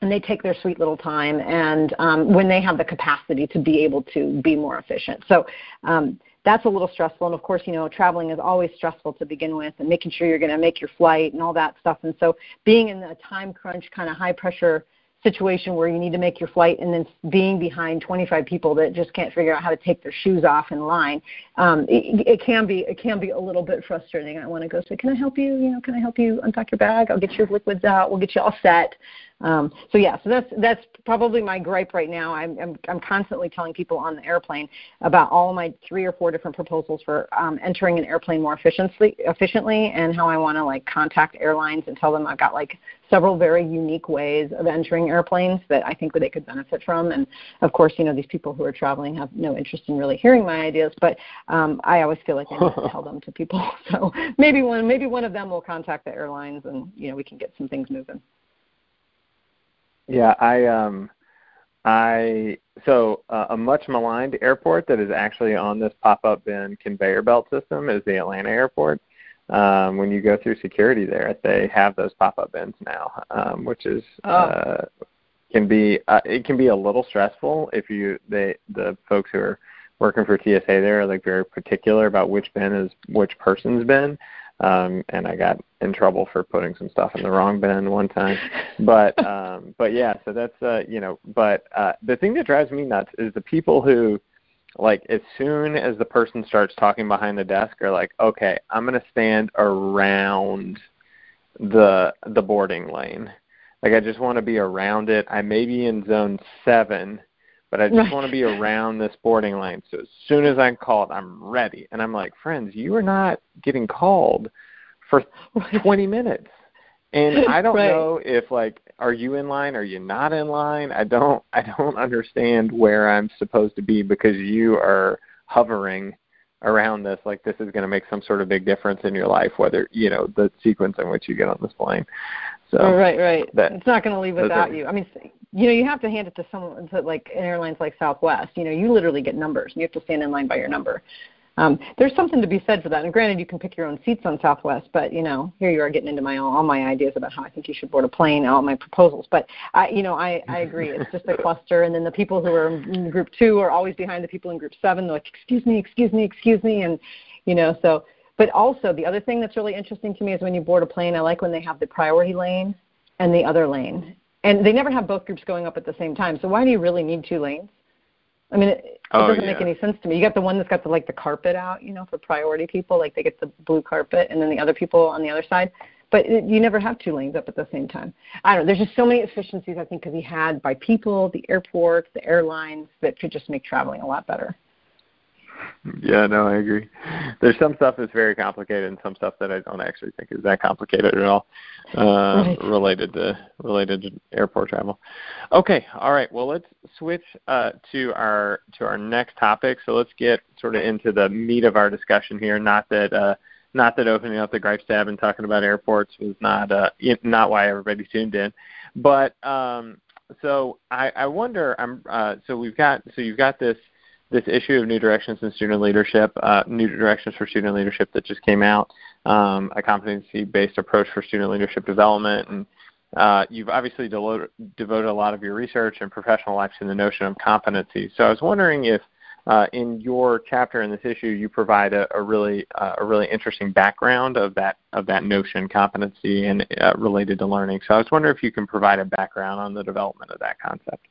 and 0.00 0.08
they 0.08 0.20
take 0.20 0.40
their 0.40 0.54
sweet 0.62 0.78
little 0.78 0.96
time 0.96 1.40
and 1.40 1.96
um, 1.98 2.32
when 2.32 2.48
they 2.48 2.62
have 2.62 2.78
the 2.78 2.84
capacity 2.84 3.48
to 3.48 3.58
be 3.58 3.82
able 3.82 4.02
to 4.14 4.40
be 4.40 4.54
more 4.54 4.78
efficient. 4.78 5.24
So 5.26 5.46
um, 5.82 6.20
that's 6.48 6.64
a 6.64 6.68
little 6.68 6.88
stressful. 6.88 7.26
And 7.26 7.34
of 7.34 7.42
course, 7.42 7.60
you 7.66 7.74
know, 7.74 7.88
traveling 7.88 8.30
is 8.30 8.38
always 8.38 8.70
stressful 8.74 9.12
to 9.14 9.26
begin 9.26 9.54
with 9.54 9.74
and 9.78 9.86
making 9.86 10.12
sure 10.12 10.26
you're 10.26 10.38
going 10.38 10.50
to 10.50 10.56
make 10.56 10.80
your 10.80 10.88
flight 10.96 11.34
and 11.34 11.42
all 11.42 11.52
that 11.52 11.74
stuff. 11.78 11.98
And 12.04 12.14
so 12.18 12.36
being 12.64 12.88
in 12.88 13.02
a 13.02 13.14
time 13.16 13.52
crunch 13.52 13.84
kind 13.94 14.08
of 14.08 14.16
high 14.16 14.32
pressure 14.32 14.86
situation 15.22 15.74
where 15.74 15.88
you 15.88 15.98
need 15.98 16.12
to 16.12 16.18
make 16.18 16.40
your 16.40 16.48
flight 16.48 16.78
and 16.78 16.94
then 16.94 17.04
being 17.28 17.58
behind 17.58 18.00
25 18.00 18.46
people 18.46 18.74
that 18.76 18.94
just 18.94 19.12
can't 19.12 19.34
figure 19.34 19.54
out 19.54 19.62
how 19.62 19.68
to 19.68 19.76
take 19.76 20.00
their 20.02 20.12
shoes 20.22 20.44
off 20.44 20.70
in 20.70 20.78
line 20.78 21.20
um, 21.56 21.84
it, 21.88 22.24
it 22.24 22.40
can 22.40 22.68
be 22.68 22.84
it 22.88 22.96
can 23.00 23.18
be 23.18 23.30
a 23.30 23.38
little 23.38 23.64
bit 23.64 23.84
frustrating. 23.84 24.38
I 24.38 24.46
want 24.46 24.62
to 24.62 24.68
go 24.68 24.80
say 24.88 24.96
can 24.96 25.10
i 25.10 25.14
help 25.14 25.36
you? 25.36 25.56
You 25.56 25.72
know 25.72 25.80
can 25.80 25.94
i 25.94 25.98
help 25.98 26.20
you 26.20 26.40
unpack 26.44 26.70
your 26.70 26.78
bag? 26.78 27.10
I'll 27.10 27.18
get 27.18 27.32
your 27.32 27.48
liquids 27.48 27.84
out. 27.84 28.10
We'll 28.10 28.20
get 28.20 28.36
you 28.36 28.42
all 28.42 28.54
set 28.62 28.94
um, 29.40 29.72
so 29.92 29.98
yeah, 29.98 30.18
so 30.24 30.30
that's 30.30 30.52
that's 30.58 30.84
probably 31.04 31.40
my 31.40 31.60
gripe 31.60 31.94
right 31.94 32.10
now. 32.10 32.34
I'm, 32.34 32.58
I'm 32.58 32.76
I'm 32.88 32.98
constantly 32.98 33.48
telling 33.48 33.72
people 33.72 33.96
on 33.96 34.16
the 34.16 34.24
airplane 34.24 34.68
about 35.00 35.30
all 35.30 35.54
my 35.54 35.72
three 35.86 36.04
or 36.04 36.12
four 36.12 36.32
different 36.32 36.56
proposals 36.56 37.02
for 37.04 37.28
um, 37.38 37.60
entering 37.62 37.98
an 37.98 38.04
airplane 38.04 38.42
more 38.42 38.54
efficiently 38.54 39.14
efficiently 39.20 39.92
and 39.94 40.14
how 40.14 40.28
I 40.28 40.36
want 40.36 40.56
to 40.56 40.64
like 40.64 40.84
contact 40.86 41.36
airlines 41.38 41.84
and 41.86 41.96
tell 41.96 42.10
them 42.10 42.26
I've 42.26 42.38
got 42.38 42.52
like 42.52 42.78
several 43.10 43.38
very 43.38 43.64
unique 43.64 44.08
ways 44.08 44.50
of 44.58 44.66
entering 44.66 45.08
airplanes 45.08 45.60
that 45.68 45.86
I 45.86 45.94
think 45.94 46.12
that 46.14 46.20
they 46.20 46.30
could 46.30 46.44
benefit 46.44 46.82
from. 46.82 47.12
And 47.12 47.24
of 47.60 47.72
course, 47.72 47.92
you 47.96 48.04
know 48.04 48.14
these 48.14 48.26
people 48.26 48.52
who 48.52 48.64
are 48.64 48.72
traveling 48.72 49.14
have 49.14 49.30
no 49.32 49.56
interest 49.56 49.84
in 49.86 49.96
really 49.96 50.16
hearing 50.16 50.44
my 50.44 50.62
ideas, 50.62 50.92
but 51.00 51.16
um, 51.46 51.80
I 51.84 52.02
always 52.02 52.18
feel 52.26 52.34
like 52.34 52.48
I 52.50 52.58
need 52.58 52.74
to 52.74 52.88
tell 52.90 53.02
them 53.02 53.20
to 53.20 53.32
people. 53.32 53.58
So 53.90 54.12
maybe 54.36 54.60
one 54.62 54.86
maybe 54.86 55.06
one 55.06 55.24
of 55.24 55.32
them 55.32 55.48
will 55.48 55.62
contact 55.62 56.04
the 56.04 56.10
airlines 56.10 56.64
and 56.66 56.92
you 56.94 57.08
know 57.08 57.16
we 57.16 57.24
can 57.24 57.38
get 57.38 57.52
some 57.56 57.68
things 57.68 57.88
moving. 57.90 58.20
Yeah, 60.08 60.34
I 60.40 60.66
um 60.66 61.10
I 61.84 62.58
so 62.84 63.22
uh, 63.28 63.46
a 63.50 63.56
much 63.56 63.88
maligned 63.88 64.38
airport 64.40 64.86
that 64.88 64.98
is 64.98 65.10
actually 65.10 65.54
on 65.54 65.78
this 65.78 65.92
pop-up 66.02 66.44
bin 66.44 66.76
conveyor 66.80 67.22
belt 67.22 67.48
system 67.50 67.88
is 67.88 68.02
the 68.04 68.16
Atlanta 68.16 68.48
airport. 68.48 69.00
Um, 69.50 69.96
when 69.96 70.10
you 70.10 70.20
go 70.20 70.36
through 70.36 70.60
security 70.60 71.06
there, 71.06 71.34
they 71.42 71.70
have 71.72 71.96
those 71.96 72.12
pop-up 72.14 72.52
bins 72.52 72.74
now, 72.84 73.22
um, 73.30 73.64
which 73.64 73.86
is 73.86 74.02
oh. 74.24 74.30
uh, 74.30 74.84
can 75.52 75.66
be 75.66 76.00
uh, 76.08 76.20
it 76.24 76.44
can 76.44 76.56
be 76.56 76.68
a 76.68 76.76
little 76.76 77.04
stressful 77.04 77.70
if 77.72 77.88
you 77.90 78.18
they 78.28 78.56
the 78.74 78.96
folks 79.08 79.30
who 79.32 79.38
are 79.38 79.58
working 79.98 80.24
for 80.24 80.38
TSA 80.38 80.62
there 80.66 81.00
are 81.00 81.06
like 81.06 81.24
very 81.24 81.44
particular 81.44 82.06
about 82.06 82.30
which 82.30 82.52
bin 82.54 82.72
is 82.72 82.90
which 83.08 83.36
person's 83.38 83.84
bin 83.84 84.18
um, 84.60 85.04
and 85.10 85.26
I 85.26 85.36
got 85.36 85.60
in 85.80 85.92
trouble 85.92 86.28
for 86.32 86.42
putting 86.42 86.74
some 86.74 86.88
stuff 86.88 87.12
in 87.14 87.22
the 87.22 87.30
wrong 87.30 87.60
bin 87.60 87.90
one 87.90 88.08
time. 88.08 88.36
But 88.80 89.18
um, 89.24 89.74
but 89.78 89.92
yeah, 89.92 90.14
so 90.24 90.32
that's 90.32 90.60
uh, 90.62 90.82
you 90.88 91.00
know. 91.00 91.18
But 91.34 91.64
uh, 91.76 91.92
the 92.02 92.16
thing 92.16 92.34
that 92.34 92.46
drives 92.46 92.70
me 92.70 92.84
nuts 92.84 93.10
is 93.18 93.32
the 93.34 93.40
people 93.40 93.82
who, 93.82 94.20
like, 94.76 95.04
as 95.08 95.20
soon 95.36 95.76
as 95.76 95.96
the 95.98 96.04
person 96.04 96.44
starts 96.46 96.74
talking 96.76 97.08
behind 97.08 97.38
the 97.38 97.44
desk, 97.44 97.80
are 97.82 97.90
like, 97.90 98.12
okay, 98.20 98.58
I'm 98.70 98.84
gonna 98.84 99.02
stand 99.10 99.50
around 99.56 100.78
the 101.60 102.14
the 102.26 102.42
boarding 102.42 102.92
lane. 102.92 103.32
Like 103.82 103.92
I 103.92 104.00
just 104.00 104.18
want 104.18 104.36
to 104.36 104.42
be 104.42 104.58
around 104.58 105.08
it. 105.08 105.26
I 105.30 105.42
may 105.42 105.64
be 105.64 105.86
in 105.86 106.04
zone 106.04 106.38
seven, 106.64 107.20
but 107.70 107.80
I 107.80 107.88
just 107.88 107.98
right. 107.98 108.12
want 108.12 108.26
to 108.26 108.32
be 108.32 108.42
around 108.42 108.98
this 108.98 109.14
boarding 109.22 109.58
line. 109.58 109.82
So 109.90 109.98
as 110.00 110.08
soon 110.26 110.44
as 110.44 110.58
I'm 110.58 110.76
called, 110.76 111.10
I'm 111.10 111.42
ready. 111.42 111.86
And 111.92 112.00
I'm 112.00 112.12
like, 112.12 112.32
friends, 112.42 112.74
you 112.74 112.94
are 112.94 113.02
not 113.02 113.40
getting 113.62 113.86
called 113.86 114.50
for 115.10 115.24
20 115.82 116.06
minutes. 116.06 116.46
And 117.12 117.38
I 117.48 117.62
don't 117.62 117.76
right. 117.76 117.86
know 117.86 118.20
if 118.24 118.50
like, 118.50 118.80
are 118.98 119.12
you 119.12 119.34
in 119.34 119.48
line? 119.48 119.76
Are 119.76 119.84
you 119.84 119.98
not 119.98 120.32
in 120.32 120.48
line? 120.48 120.92
I 120.92 121.04
don't, 121.04 121.42
I 121.52 121.62
don't 121.62 121.96
understand 121.98 122.72
where 122.72 123.10
I'm 123.10 123.30
supposed 123.38 123.76
to 123.76 123.82
be 123.82 124.02
because 124.02 124.36
you 124.36 124.74
are 124.74 125.18
hovering 125.46 126.14
around 126.62 127.02
this 127.02 127.18
like 127.24 127.42
this 127.44 127.54
is 127.60 127.70
going 127.70 127.82
to 127.82 127.88
make 127.88 128.02
some 128.10 128.20
sort 128.22 128.40
of 128.40 128.48
big 128.48 128.64
difference 128.64 129.00
in 129.04 129.14
your 129.14 129.26
life 129.26 129.52
whether 129.58 129.88
you 129.92 130.10
know 130.10 130.26
the 130.36 130.50
sequence 130.62 130.96
in 130.98 131.08
which 131.08 131.28
you 131.28 131.34
get 131.34 131.48
on 131.48 131.58
this 131.62 131.72
plane 131.72 132.04
so 132.70 132.78
oh, 132.78 132.94
right 132.94 133.18
right 133.18 133.54
that, 133.54 133.72
it's 133.72 133.86
not 133.86 134.02
going 134.02 134.14
to 134.14 134.20
leave 134.20 134.34
without 134.34 134.70
are, 134.70 134.74
you 134.74 134.86
i 134.86 134.92
mean 134.92 135.06
you 135.52 135.66
know, 135.66 135.72
you 135.72 135.84
have 135.84 136.00
to 136.02 136.10
hand 136.10 136.28
it 136.28 136.36
to 136.36 136.46
someone 136.50 136.88
to 136.88 137.00
like 137.00 137.30
airlines 137.32 137.78
like 137.80 137.94
Southwest. 137.98 138.50
You 138.54 138.64
know, 138.64 138.70
you 138.70 138.92
literally 138.92 139.22
get 139.22 139.34
numbers. 139.34 139.72
And 139.72 139.80
you 139.80 139.82
have 139.84 139.92
to 139.92 140.02
stand 140.02 140.22
in 140.22 140.30
line 140.30 140.46
by 140.46 140.56
your 140.56 140.68
number. 140.68 141.02
Um, 141.58 141.78
there's 141.98 142.14
something 142.14 142.40
to 142.40 142.46
be 142.46 142.62
said 142.66 142.82
for 142.84 142.88
that. 142.88 143.04
And 143.04 143.12
granted, 143.12 143.40
you 143.40 143.46
can 143.46 143.58
pick 143.58 143.76
your 143.76 143.86
own 143.86 143.98
seats 144.04 144.22
on 144.24 144.40
Southwest, 144.40 144.88
but 144.92 145.12
you 145.12 145.22
know, 145.22 145.52
here 145.58 145.70
you 145.70 145.82
are 145.82 145.90
getting 145.90 146.08
into 146.08 146.22
my 146.22 146.36
all 146.38 146.62
my 146.62 146.86
ideas 146.86 147.14
about 147.16 147.32
how 147.32 147.42
I 147.42 147.50
think 147.50 147.66
you 147.66 147.74
should 147.74 147.90
board 147.90 148.04
a 148.04 148.08
plane, 148.08 148.46
all 148.46 148.62
my 148.62 148.76
proposals. 148.76 149.26
But 149.30 149.48
I, 149.74 149.88
you 149.88 150.02
know, 150.02 150.14
I 150.14 150.42
I 150.48 150.60
agree. 150.60 150.90
It's 150.90 151.10
just 151.10 151.26
a 151.26 151.36
cluster, 151.36 151.82
and 151.82 151.94
then 151.94 152.04
the 152.04 152.12
people 152.12 152.40
who 152.40 152.52
are 152.54 152.68
in 152.68 153.10
group 153.10 153.28
two 153.36 153.58
are 153.58 153.70
always 153.70 153.96
behind 153.96 154.22
the 154.22 154.28
people 154.28 154.52
in 154.52 154.58
group 154.58 154.72
seven. 154.80 155.06
They're 155.06 155.14
like, 155.14 155.28
excuse 155.28 155.66
me, 155.66 155.78
excuse 155.78 156.12
me, 156.12 156.22
excuse 156.22 156.62
me, 156.62 156.82
and 156.82 156.98
you 157.44 157.54
know, 157.54 157.76
so. 157.82 158.04
But 158.36 158.50
also, 158.50 158.92
the 158.92 159.04
other 159.04 159.18
thing 159.18 159.40
that's 159.40 159.56
really 159.56 159.74
interesting 159.74 160.14
to 160.14 160.22
me 160.22 160.32
is 160.32 160.40
when 160.40 160.54
you 160.54 160.60
board 160.60 160.84
a 160.84 160.86
plane. 160.86 161.16
I 161.16 161.20
like 161.20 161.42
when 161.42 161.50
they 161.50 161.60
have 161.60 161.80
the 161.80 161.88
priority 161.88 162.34
lane 162.34 162.72
and 163.18 163.34
the 163.34 163.42
other 163.44 163.66
lane 163.66 164.14
and 164.44 164.64
they 164.64 164.72
never 164.72 164.90
have 164.90 165.06
both 165.06 165.26
groups 165.26 165.42
going 165.44 165.66
up 165.66 165.76
at 165.76 165.84
the 165.84 165.94
same 165.98 166.14
time. 166.14 166.38
So 166.40 166.48
why 166.48 166.64
do 166.64 166.70
you 166.70 166.78
really 166.78 167.02
need 167.02 167.24
two 167.28 167.40
lanes? 167.40 167.68
I 168.50 168.56
mean, 168.56 168.70
it, 168.70 168.84
it 168.84 169.00
oh, 169.12 169.28
doesn't 169.28 169.44
yeah. 169.44 169.52
make 169.52 169.60
any 169.60 169.78
sense 169.78 169.96
to 170.02 170.08
me. 170.08 170.16
You 170.16 170.22
got 170.22 170.34
the 170.34 170.40
one 170.40 170.56
that's 170.56 170.68
got 170.68 170.82
the 170.82 170.88
like 170.88 171.06
the 171.06 171.12
carpet 171.12 171.56
out, 171.56 171.82
you 171.82 171.92
know, 171.92 172.06
for 172.08 172.18
priority 172.18 172.66
people, 172.66 172.98
like 172.98 173.14
they 173.14 173.22
get 173.22 173.38
the 173.40 173.50
blue 173.66 173.82
carpet, 173.82 174.28
and 174.30 174.40
then 174.40 174.50
the 174.50 174.58
other 174.58 174.74
people 174.74 175.06
on 175.06 175.22
the 175.22 175.30
other 175.30 175.44
side. 175.48 175.70
But 176.10 176.24
it, 176.24 176.44
you 176.44 176.58
never 176.58 176.80
have 176.80 176.98
two 176.98 177.14
lanes 177.14 177.36
up 177.36 177.48
at 177.48 177.56
the 177.56 177.68
same 177.70 177.86
time. 177.86 178.14
I 178.44 178.56
don't 178.56 178.64
know. 178.64 178.74
There's 178.74 178.86
just 178.86 178.96
so 178.96 179.04
many 179.04 179.20
efficiencies 179.20 179.76
I 179.78 179.84
think 179.84 180.02
could 180.02 180.14
be 180.14 180.22
had 180.22 180.62
by 180.62 180.74
people, 180.74 181.28
the 181.30 181.44
airports, 181.50 182.08
the 182.14 182.24
airlines 182.24 182.88
that 183.02 183.18
could 183.18 183.30
just 183.30 183.50
make 183.50 183.64
traveling 183.64 184.00
a 184.00 184.06
lot 184.06 184.26
better. 184.26 184.56
Yeah, 186.02 186.26
no, 186.26 186.46
I 186.46 186.56
agree. 186.56 186.88
There's 187.40 187.58
some 187.58 187.74
stuff 187.76 187.94
that's 187.96 188.12
very 188.12 188.34
complicated, 188.34 188.88
and 188.88 188.98
some 189.02 189.14
stuff 189.14 189.34
that 189.40 189.50
I 189.50 189.60
don't 189.60 189.80
actually 189.80 190.10
think 190.12 190.32
is 190.32 190.42
that 190.42 190.60
complicated 190.60 191.14
at 191.14 191.22
all, 191.22 191.46
uh, 191.96 192.44
right. 192.46 192.58
related 192.62 193.12
to 193.14 193.38
related 193.62 194.02
to 194.02 194.10
airport 194.32 194.70
travel. 194.70 194.98
Okay, 195.52 195.86
all 195.98 196.12
right. 196.12 196.30
Well, 196.32 196.46
let's 196.46 196.66
switch 196.98 197.22
uh, 197.46 197.72
to 197.92 198.12
our 198.14 198.60
to 198.78 198.84
our 198.84 198.98
next 198.98 199.36
topic. 199.36 199.78
So 199.86 199.94
let's 199.94 200.12
get 200.18 200.40
sort 200.60 200.76
of 200.76 200.82
into 200.82 201.12
the 201.12 201.28
meat 201.28 201.64
of 201.64 201.76
our 201.76 201.90
discussion 201.90 202.38
here. 202.38 202.58
Not 202.58 202.88
that 202.90 203.12
uh, 203.12 203.36
not 203.74 203.96
that 203.96 204.08
opening 204.08 204.38
up 204.38 204.50
the 204.50 204.60
gripes 204.60 204.84
tab 204.86 205.08
and 205.08 205.18
talking 205.18 205.44
about 205.44 205.62
airports 205.62 206.14
was 206.20 206.34
not 206.40 206.70
uh, 206.70 206.90
not 207.22 207.50
why 207.50 207.68
everybody 207.68 208.06
tuned 208.10 208.34
in, 208.34 208.52
but 208.96 209.34
um, 209.46 209.98
so 210.42 210.78
I, 210.90 211.10
I 211.16 211.26
wonder. 211.26 211.74
I'm 211.78 212.02
uh, 212.08 212.36
so 212.46 212.56
we've 212.56 212.76
got 212.76 213.02
so 213.14 213.22
you've 213.22 213.38
got 213.38 213.58
this 213.58 213.76
this 214.30 214.44
issue 214.46 214.74
of 214.74 214.86
New 214.86 214.98
Directions 214.98 215.38
in 215.42 215.50
Student 215.52 215.80
Leadership, 215.80 216.32
uh, 216.42 216.62
New 216.66 216.88
Directions 216.88 217.34
for 217.36 217.46
Student 217.46 217.74
Leadership 217.74 218.10
that 218.12 218.24
just 218.24 218.42
came 218.42 218.62
out, 218.62 218.90
um, 219.24 219.72
a 219.76 219.82
competency-based 219.82 220.78
approach 220.78 221.06
for 221.14 221.22
student 221.22 221.50
leadership 221.50 221.86
development, 221.86 222.48
and 222.48 222.66
uh, 223.16 223.46
you've 223.48 223.70
obviously 223.70 224.08
devoted, 224.08 224.50
devoted 224.76 225.08
a 225.08 225.12
lot 225.12 225.32
of 225.32 225.42
your 225.42 225.54
research 225.54 225.98
and 226.00 226.10
professional 226.10 226.56
life 226.56 226.70
to 226.78 226.86
the 226.86 226.94
notion 226.94 227.26
of 227.26 227.36
competency. 227.42 228.10
So 228.16 228.24
I 228.24 228.30
was 228.30 228.42
wondering 228.42 228.84
if 228.84 229.00
uh, 229.46 229.66
in 229.72 229.98
your 230.02 230.42
chapter 230.48 230.82
in 230.82 230.90
this 230.90 231.00
issue, 231.04 231.28
you 231.28 231.48
provide 231.48 231.94
a, 231.94 232.06
a 232.14 232.20
really 232.20 232.66
uh, 232.74 232.96
a 232.98 233.04
really 233.04 233.26
interesting 233.32 233.72
background 233.72 234.36
of 234.36 234.54
that 234.54 234.76
of 234.92 235.06
that 235.06 235.24
notion, 235.24 235.68
competency, 235.68 236.44
and 236.46 236.66
uh, 236.82 236.92
related 236.98 237.38
to 237.38 237.46
learning. 237.46 237.80
So 237.88 237.94
I 237.94 237.98
was 237.98 238.06
wondering 238.12 238.36
if 238.36 238.42
you 238.42 238.52
can 238.52 238.66
provide 238.66 238.98
a 238.98 239.06
background 239.06 239.58
on 239.58 239.72
the 239.72 239.82
development 239.82 240.30
of 240.30 240.38
that 240.40 240.60
concept. 240.60 241.08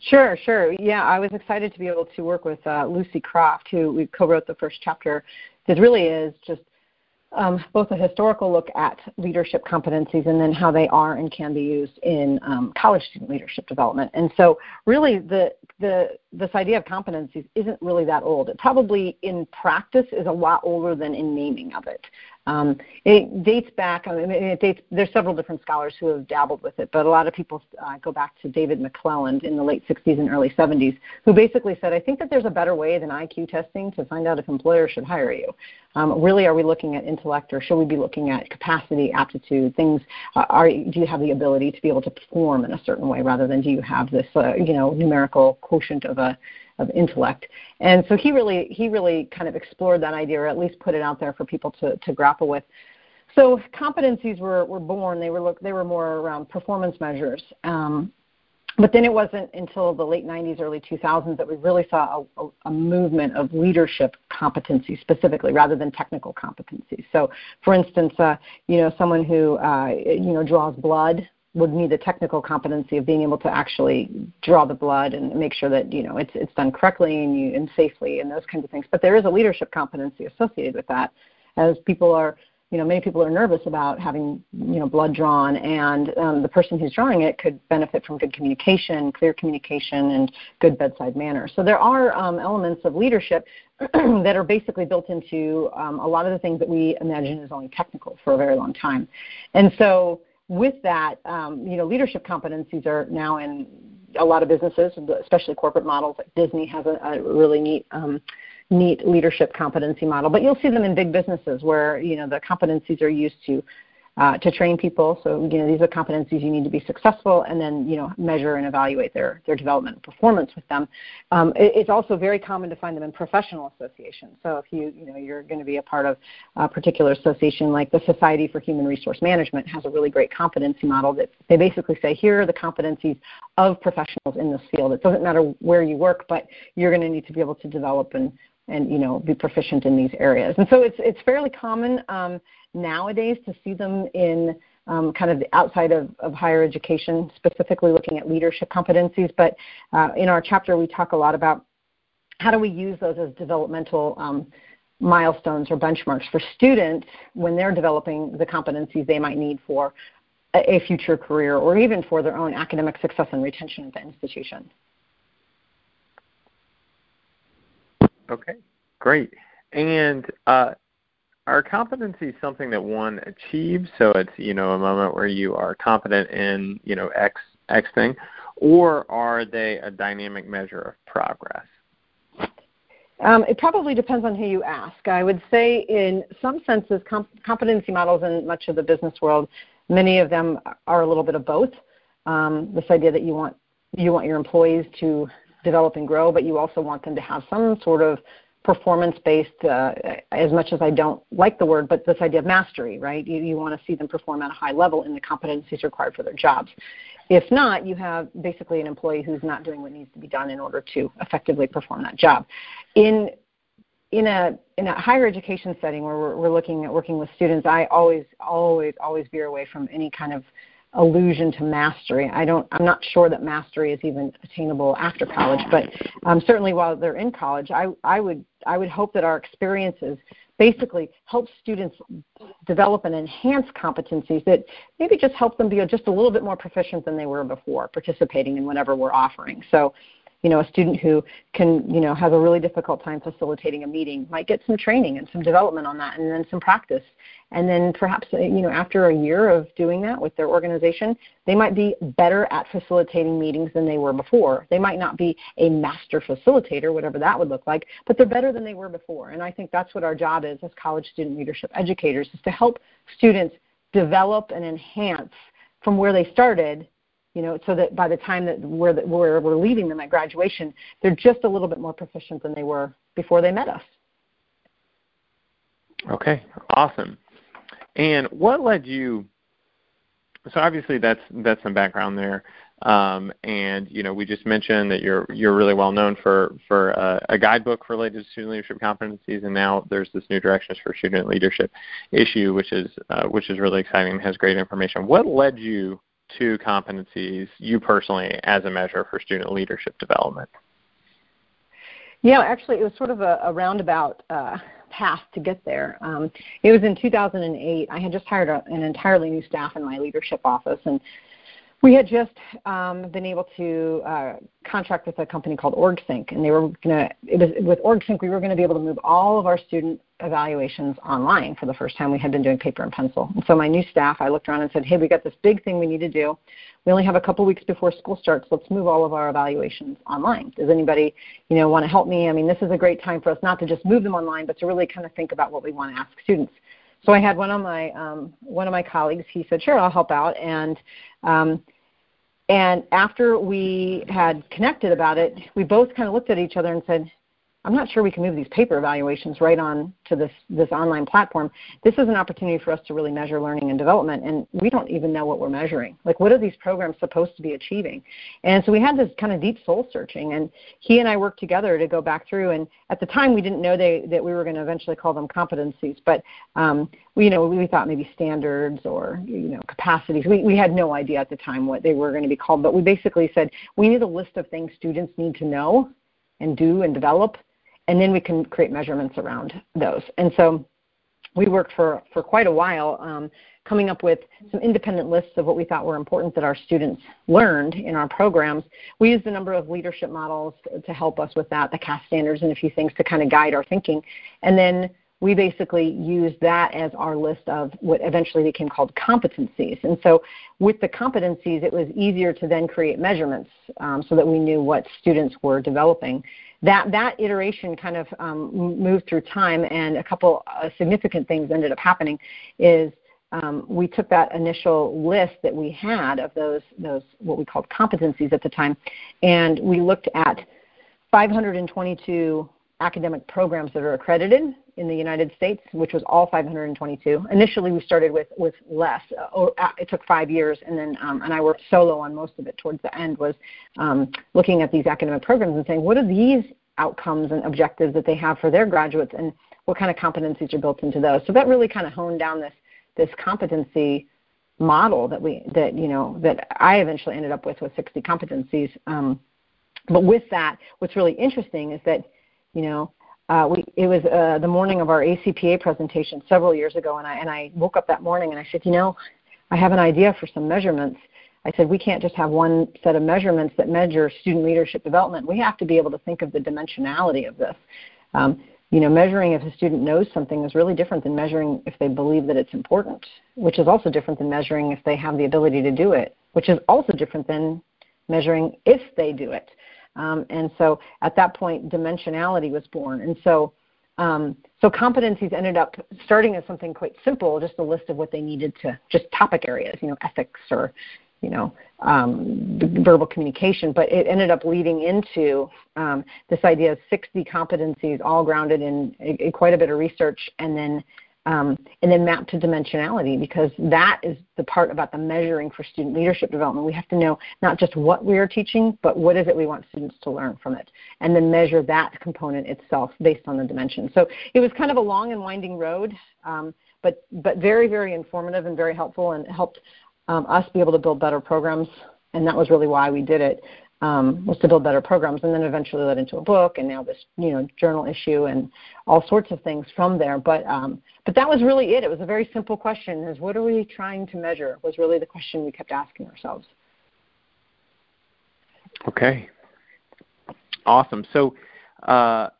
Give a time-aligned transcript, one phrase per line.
[0.00, 0.72] Sure, sure.
[0.78, 4.06] Yeah, I was excited to be able to work with uh, Lucy Croft, who we
[4.06, 5.24] co-wrote the first chapter.
[5.66, 6.62] This really is just
[7.32, 11.52] um, both a historical look at leadership competencies and then how they are and can
[11.52, 14.10] be used in um, college student leadership development.
[14.14, 18.48] And so, really, the the this idea of competencies isn't really that old.
[18.48, 22.04] It probably in practice is a lot older than in naming of it.
[22.48, 24.08] Um, it dates back.
[24.08, 24.80] I mean, it dates.
[24.90, 27.98] There's several different scholars who have dabbled with it, but a lot of people uh,
[27.98, 31.92] go back to David McClelland in the late 60s and early 70s, who basically said,
[31.92, 34.90] "I think that there's a better way than IQ testing to find out if employers
[34.92, 35.52] should hire you.
[35.94, 39.76] Um, really, are we looking at intellect, or should we be looking at capacity, aptitude,
[39.76, 40.00] things?
[40.34, 43.08] Uh, are do you have the ability to be able to perform in a certain
[43.08, 46.38] way, rather than do you have this, uh, you know, numerical quotient of a
[46.78, 47.46] of intellect.
[47.80, 50.94] And so he really he really kind of explored that idea, or at least put
[50.94, 52.64] it out there for people to to grapple with.
[53.34, 55.20] So competencies were were born.
[55.20, 57.42] They were look they were more around performance measures.
[57.64, 58.12] Um,
[58.80, 62.44] but then it wasn't until the late 90s, early 2000s that we really saw a,
[62.44, 67.04] a, a movement of leadership competency specifically, rather than technical competencies.
[67.10, 67.28] So,
[67.64, 68.36] for instance, uh,
[68.68, 73.06] you know, someone who uh, you know draws blood would need the technical competency of
[73.06, 74.10] being able to actually
[74.42, 77.54] draw the blood and make sure that you know it's it's done correctly and you
[77.54, 78.84] and safely and those kinds of things.
[78.90, 81.12] But there is a leadership competency associated with that,
[81.56, 82.36] as people are
[82.70, 86.48] you know many people are nervous about having you know blood drawn and um, the
[86.48, 91.48] person who's drawing it could benefit from good communication clear communication and good bedside manner.
[91.56, 93.46] So there are um, elements of leadership
[93.80, 97.50] that are basically built into um, a lot of the things that we imagine as
[97.52, 99.08] only technical for a very long time.
[99.54, 103.66] And so with that, um, you know, leadership competencies are now in
[104.18, 106.16] a lot of businesses, especially corporate models.
[106.18, 108.20] Like Disney has a, a really neat, um,
[108.70, 110.30] neat leadership competency model.
[110.30, 113.62] But you'll see them in big businesses where you know the competencies are used to
[114.18, 115.20] uh, to train people.
[115.22, 118.12] So you know these are competencies you need to be successful, and then you know
[118.18, 120.88] measure and evaluate their their development and performance with them.
[121.30, 124.32] Um, it, it's also very common to find them in professional associations.
[124.42, 126.16] So if you you know you're going to be a part of
[126.56, 130.86] a particular association like the Society for Human Resource Management has a really great competency
[130.86, 133.18] model that they basically say here are the competencies
[133.56, 134.92] of professionals in this field.
[134.92, 137.68] It doesn't matter where you work, but you're going to need to be able to
[137.68, 138.32] develop and
[138.66, 140.54] and you know be proficient in these areas.
[140.58, 142.40] And so it's it's fairly common um,
[142.74, 148.18] nowadays to see them in um, kind of outside of, of higher education, specifically looking
[148.18, 149.30] at leadership competencies.
[149.36, 149.54] But
[149.92, 151.64] uh, in our chapter, we talk a lot about
[152.38, 154.46] how do we use those as developmental um,
[155.00, 159.92] milestones or benchmarks for students when they're developing the competencies they might need for
[160.54, 164.70] a, future career or even for their own academic success and retention at the institution.
[168.30, 168.54] Okay,
[168.98, 169.32] great.
[169.72, 170.72] And uh,
[171.48, 173.88] are competencies something that one achieves?
[173.98, 177.88] So it's you know a moment where you are confident in you know X X
[177.94, 178.14] thing,
[178.56, 181.64] or are they a dynamic measure of progress?
[183.20, 185.08] Um, it probably depends on who you ask.
[185.08, 187.00] I would say, in some senses,
[187.44, 189.48] competency models in much of the business world,
[189.88, 191.70] many of them are a little bit of both.
[192.26, 193.56] Um, this idea that you want
[193.96, 195.26] you want your employees to
[195.64, 198.18] develop and grow, but you also want them to have some sort of
[198.68, 199.94] performance based uh,
[200.30, 203.26] as much as I don't like the word, but this idea of mastery, right?
[203.26, 206.14] You, you want to see them perform at a high level in the competencies required
[206.14, 206.70] for their jobs.
[207.30, 210.50] If not, you have basically an employee who's not doing what needs to be done
[210.50, 212.44] in order to effectively perform that job.
[212.94, 213.30] In
[214.12, 217.66] in a in a higher education setting where we're, we're looking at working with students,
[217.66, 220.44] I always always always veer away from any kind of
[220.98, 222.28] allusion to mastery.
[222.32, 222.66] I don't.
[222.72, 225.84] I'm not sure that mastery is even attainable after college, but
[226.26, 230.18] um, certainly while they're in college, I, I would I would hope that our experiences
[230.58, 231.96] basically help students
[232.66, 234.64] develop and enhance competencies that
[234.98, 237.86] maybe just help them be just a little bit more proficient than they were before
[237.86, 239.62] participating in whatever we're offering.
[239.70, 239.94] So
[240.42, 241.22] you know, a student who
[241.52, 245.18] can, you know, has a really difficult time facilitating a meeting might get some training
[245.18, 247.02] and some development on that and then some practice.
[247.50, 251.16] And then perhaps, uh, you know, after a year of doing that with their organization,
[251.46, 254.66] they might be better at facilitating meetings than they were before.
[254.70, 258.52] They might not be a master facilitator, whatever that would look like, but they're better
[258.52, 259.30] than they were before.
[259.30, 262.50] And I think that's what our job is as college student leadership educators is to
[262.50, 262.78] help
[263.16, 263.56] students
[263.92, 265.32] develop and enhance
[265.82, 266.86] from where they started
[267.38, 270.74] you know, so that by the time that we're, we're, we're leaving them at graduation,
[271.00, 273.82] they're just a little bit more proficient than they were before they met us.
[276.10, 277.16] Okay, awesome.
[277.94, 279.24] And what led you?
[280.52, 282.42] So obviously that's that's some background there,
[282.82, 286.98] um, and you know we just mentioned that you're you're really well known for for
[286.98, 290.92] uh, a guidebook related to student leadership competencies, and now there's this new directions for
[290.96, 291.70] student leadership
[292.10, 295.06] issue, which is uh, which is really exciting and has great information.
[295.06, 296.00] What led you
[296.38, 300.48] to competencies you personally as a measure for student leadership development?
[302.22, 304.58] Yeah, actually, it was sort of a, a roundabout uh,
[304.90, 305.98] path to get there.
[306.00, 306.30] Um,
[306.62, 307.88] it was in 2008.
[307.90, 311.00] I had just hired a, an entirely new staff in my leadership office, and
[311.80, 312.32] we had just
[312.66, 314.36] um, been able to uh,
[314.66, 317.08] contract with a company called OrgSync, and they were going to.
[317.26, 319.56] It was with OrgSync we were going to be able to move all of our
[319.56, 322.10] student evaluations online for the first time.
[322.10, 324.62] We had been doing paper and pencil, and so my new staff, I looked around
[324.62, 326.36] and said, "Hey, we got this big thing we need to do.
[326.84, 328.48] We only have a couple weeks before school starts.
[328.50, 330.52] Let's move all of our evaluations online.
[330.56, 331.14] Does anybody,
[331.48, 332.28] you know, want to help me?
[332.28, 334.46] I mean, this is a great time for us not to just move them online,
[334.46, 336.52] but to really kind of think about what we want to ask students."
[337.04, 339.24] So I had one of my um, one of my colleagues.
[339.30, 340.78] He said, "Sure, I'll help out," and
[341.22, 341.62] um,
[342.48, 346.72] and after we had connected about it, we both kind of looked at each other
[346.72, 347.10] and said,
[347.64, 351.04] I'm not sure we can move these paper evaluations right on to this, this online
[351.04, 351.50] platform.
[351.82, 354.88] This is an opportunity for us to really measure learning and development, and we don't
[354.88, 355.98] even know what we're measuring.
[356.04, 358.02] Like, what are these programs supposed to be achieving?
[358.44, 361.40] And so we had this kind of deep soul searching, and he and I worked
[361.40, 362.52] together to go back through.
[362.52, 365.12] And at the time, we didn't know they, that we were going to eventually call
[365.12, 366.22] them competencies, but
[366.54, 370.24] um, we, you know, we thought maybe standards or you know capacities.
[370.26, 372.62] We, we had no idea at the time what they were going to be called,
[372.62, 375.90] but we basically said we need a list of things students need to know
[376.40, 377.36] and do and develop
[377.88, 380.02] and then we can create measurements around those.
[380.18, 380.64] And so
[381.34, 383.30] we worked for, for quite a while um,
[383.64, 384.20] coming up with
[384.50, 388.08] some independent lists of what we thought were important that our students learned in our
[388.08, 388.64] programs.
[388.98, 392.42] We used a number of leadership models to help us with that, the CAS standards
[392.42, 394.02] and a few things to kind of guide our thinking.
[394.42, 399.82] And then we basically used that as our list of what eventually became called competencies.
[399.82, 400.22] And so
[400.60, 404.62] with the competencies, it was easier to then create measurements um, so that we knew
[404.62, 406.22] what students were developing
[406.62, 411.50] that that iteration kind of um, moved through time, and a couple uh, significant things
[411.50, 412.18] ended up happening.
[412.58, 412.92] Is
[413.32, 417.68] um, we took that initial list that we had of those those what we called
[417.68, 418.76] competencies at the time,
[419.22, 420.44] and we looked at
[421.10, 422.48] 522
[422.80, 427.26] academic programs that are accredited in the United States, which was all 522.
[427.30, 429.02] Initially, we started with with less.
[429.18, 432.34] Uh, uh, it took five years, and then um, and I worked solo on most
[432.38, 432.56] of it.
[432.58, 433.34] Towards the end, was
[433.76, 436.44] um, looking at these academic programs and saying, what are these
[436.78, 439.32] outcomes and objectives that they have for their graduates, and
[439.64, 441.20] what kind of competencies are built into those.
[441.26, 442.54] So that really kind of honed down this
[442.96, 444.06] this competency
[444.60, 448.70] model that we that you know that I eventually ended up with with 60 competencies.
[448.86, 449.20] Um,
[449.88, 452.04] but with that, what's really interesting is that
[452.54, 452.92] you know
[453.28, 457.06] uh, we, it was uh, the morning of our ACPA presentation several years ago, and
[457.06, 458.96] I, and I woke up that morning and I said, you know,
[459.50, 460.98] I have an idea for some measurements.
[461.44, 465.26] I said, we can't just have one set of measurements that measure student leadership development.
[465.26, 467.54] We have to be able to think of the dimensionality of this.
[468.14, 471.74] Um, you know, measuring if a student knows something is really different than measuring if
[471.78, 475.24] they believe that it's important, which is also different than measuring if they have the
[475.24, 477.62] ability to do it, which is also different than
[478.08, 479.50] measuring if they do it.
[479.98, 483.02] Um, and so at that point, dimensionality was born.
[483.02, 483.52] And so,
[483.98, 488.10] um, so competencies ended up starting as something quite simple, just a list of what
[488.10, 490.72] they needed to, just topic areas, you know, ethics or,
[491.20, 493.72] you know, um, verbal communication.
[493.72, 498.94] But it ended up leading into um, this idea of 60 competencies, all grounded in,
[499.00, 500.82] in quite a bit of research, and then
[501.28, 505.62] um, and then map to dimensionality because that is the part about the measuring for
[505.62, 506.66] student leadership development.
[506.66, 509.44] We have to know not just what we are teaching, but what is it we
[509.44, 510.70] want students to learn from it,
[511.02, 513.90] and then measure that component itself based on the dimension.
[513.94, 517.92] So it was kind of a long and winding road, um, but but very very
[517.92, 519.60] informative and very helpful, and helped
[520.08, 521.68] um, us be able to build better programs.
[522.14, 523.44] And that was really why we did it
[523.80, 526.82] um, was to build better programs, and then eventually led into a book, and now
[526.82, 528.50] this you know journal issue and
[528.86, 530.18] all sorts of things from there.
[530.18, 531.84] But um, but that was really it.
[531.84, 534.58] It was a very simple question: is what are we trying to measure?
[534.62, 536.46] Was really the question we kept asking ourselves.
[538.88, 539.28] Okay,
[540.66, 541.04] awesome.
[541.12, 541.34] So.
[541.84, 542.30] Uh,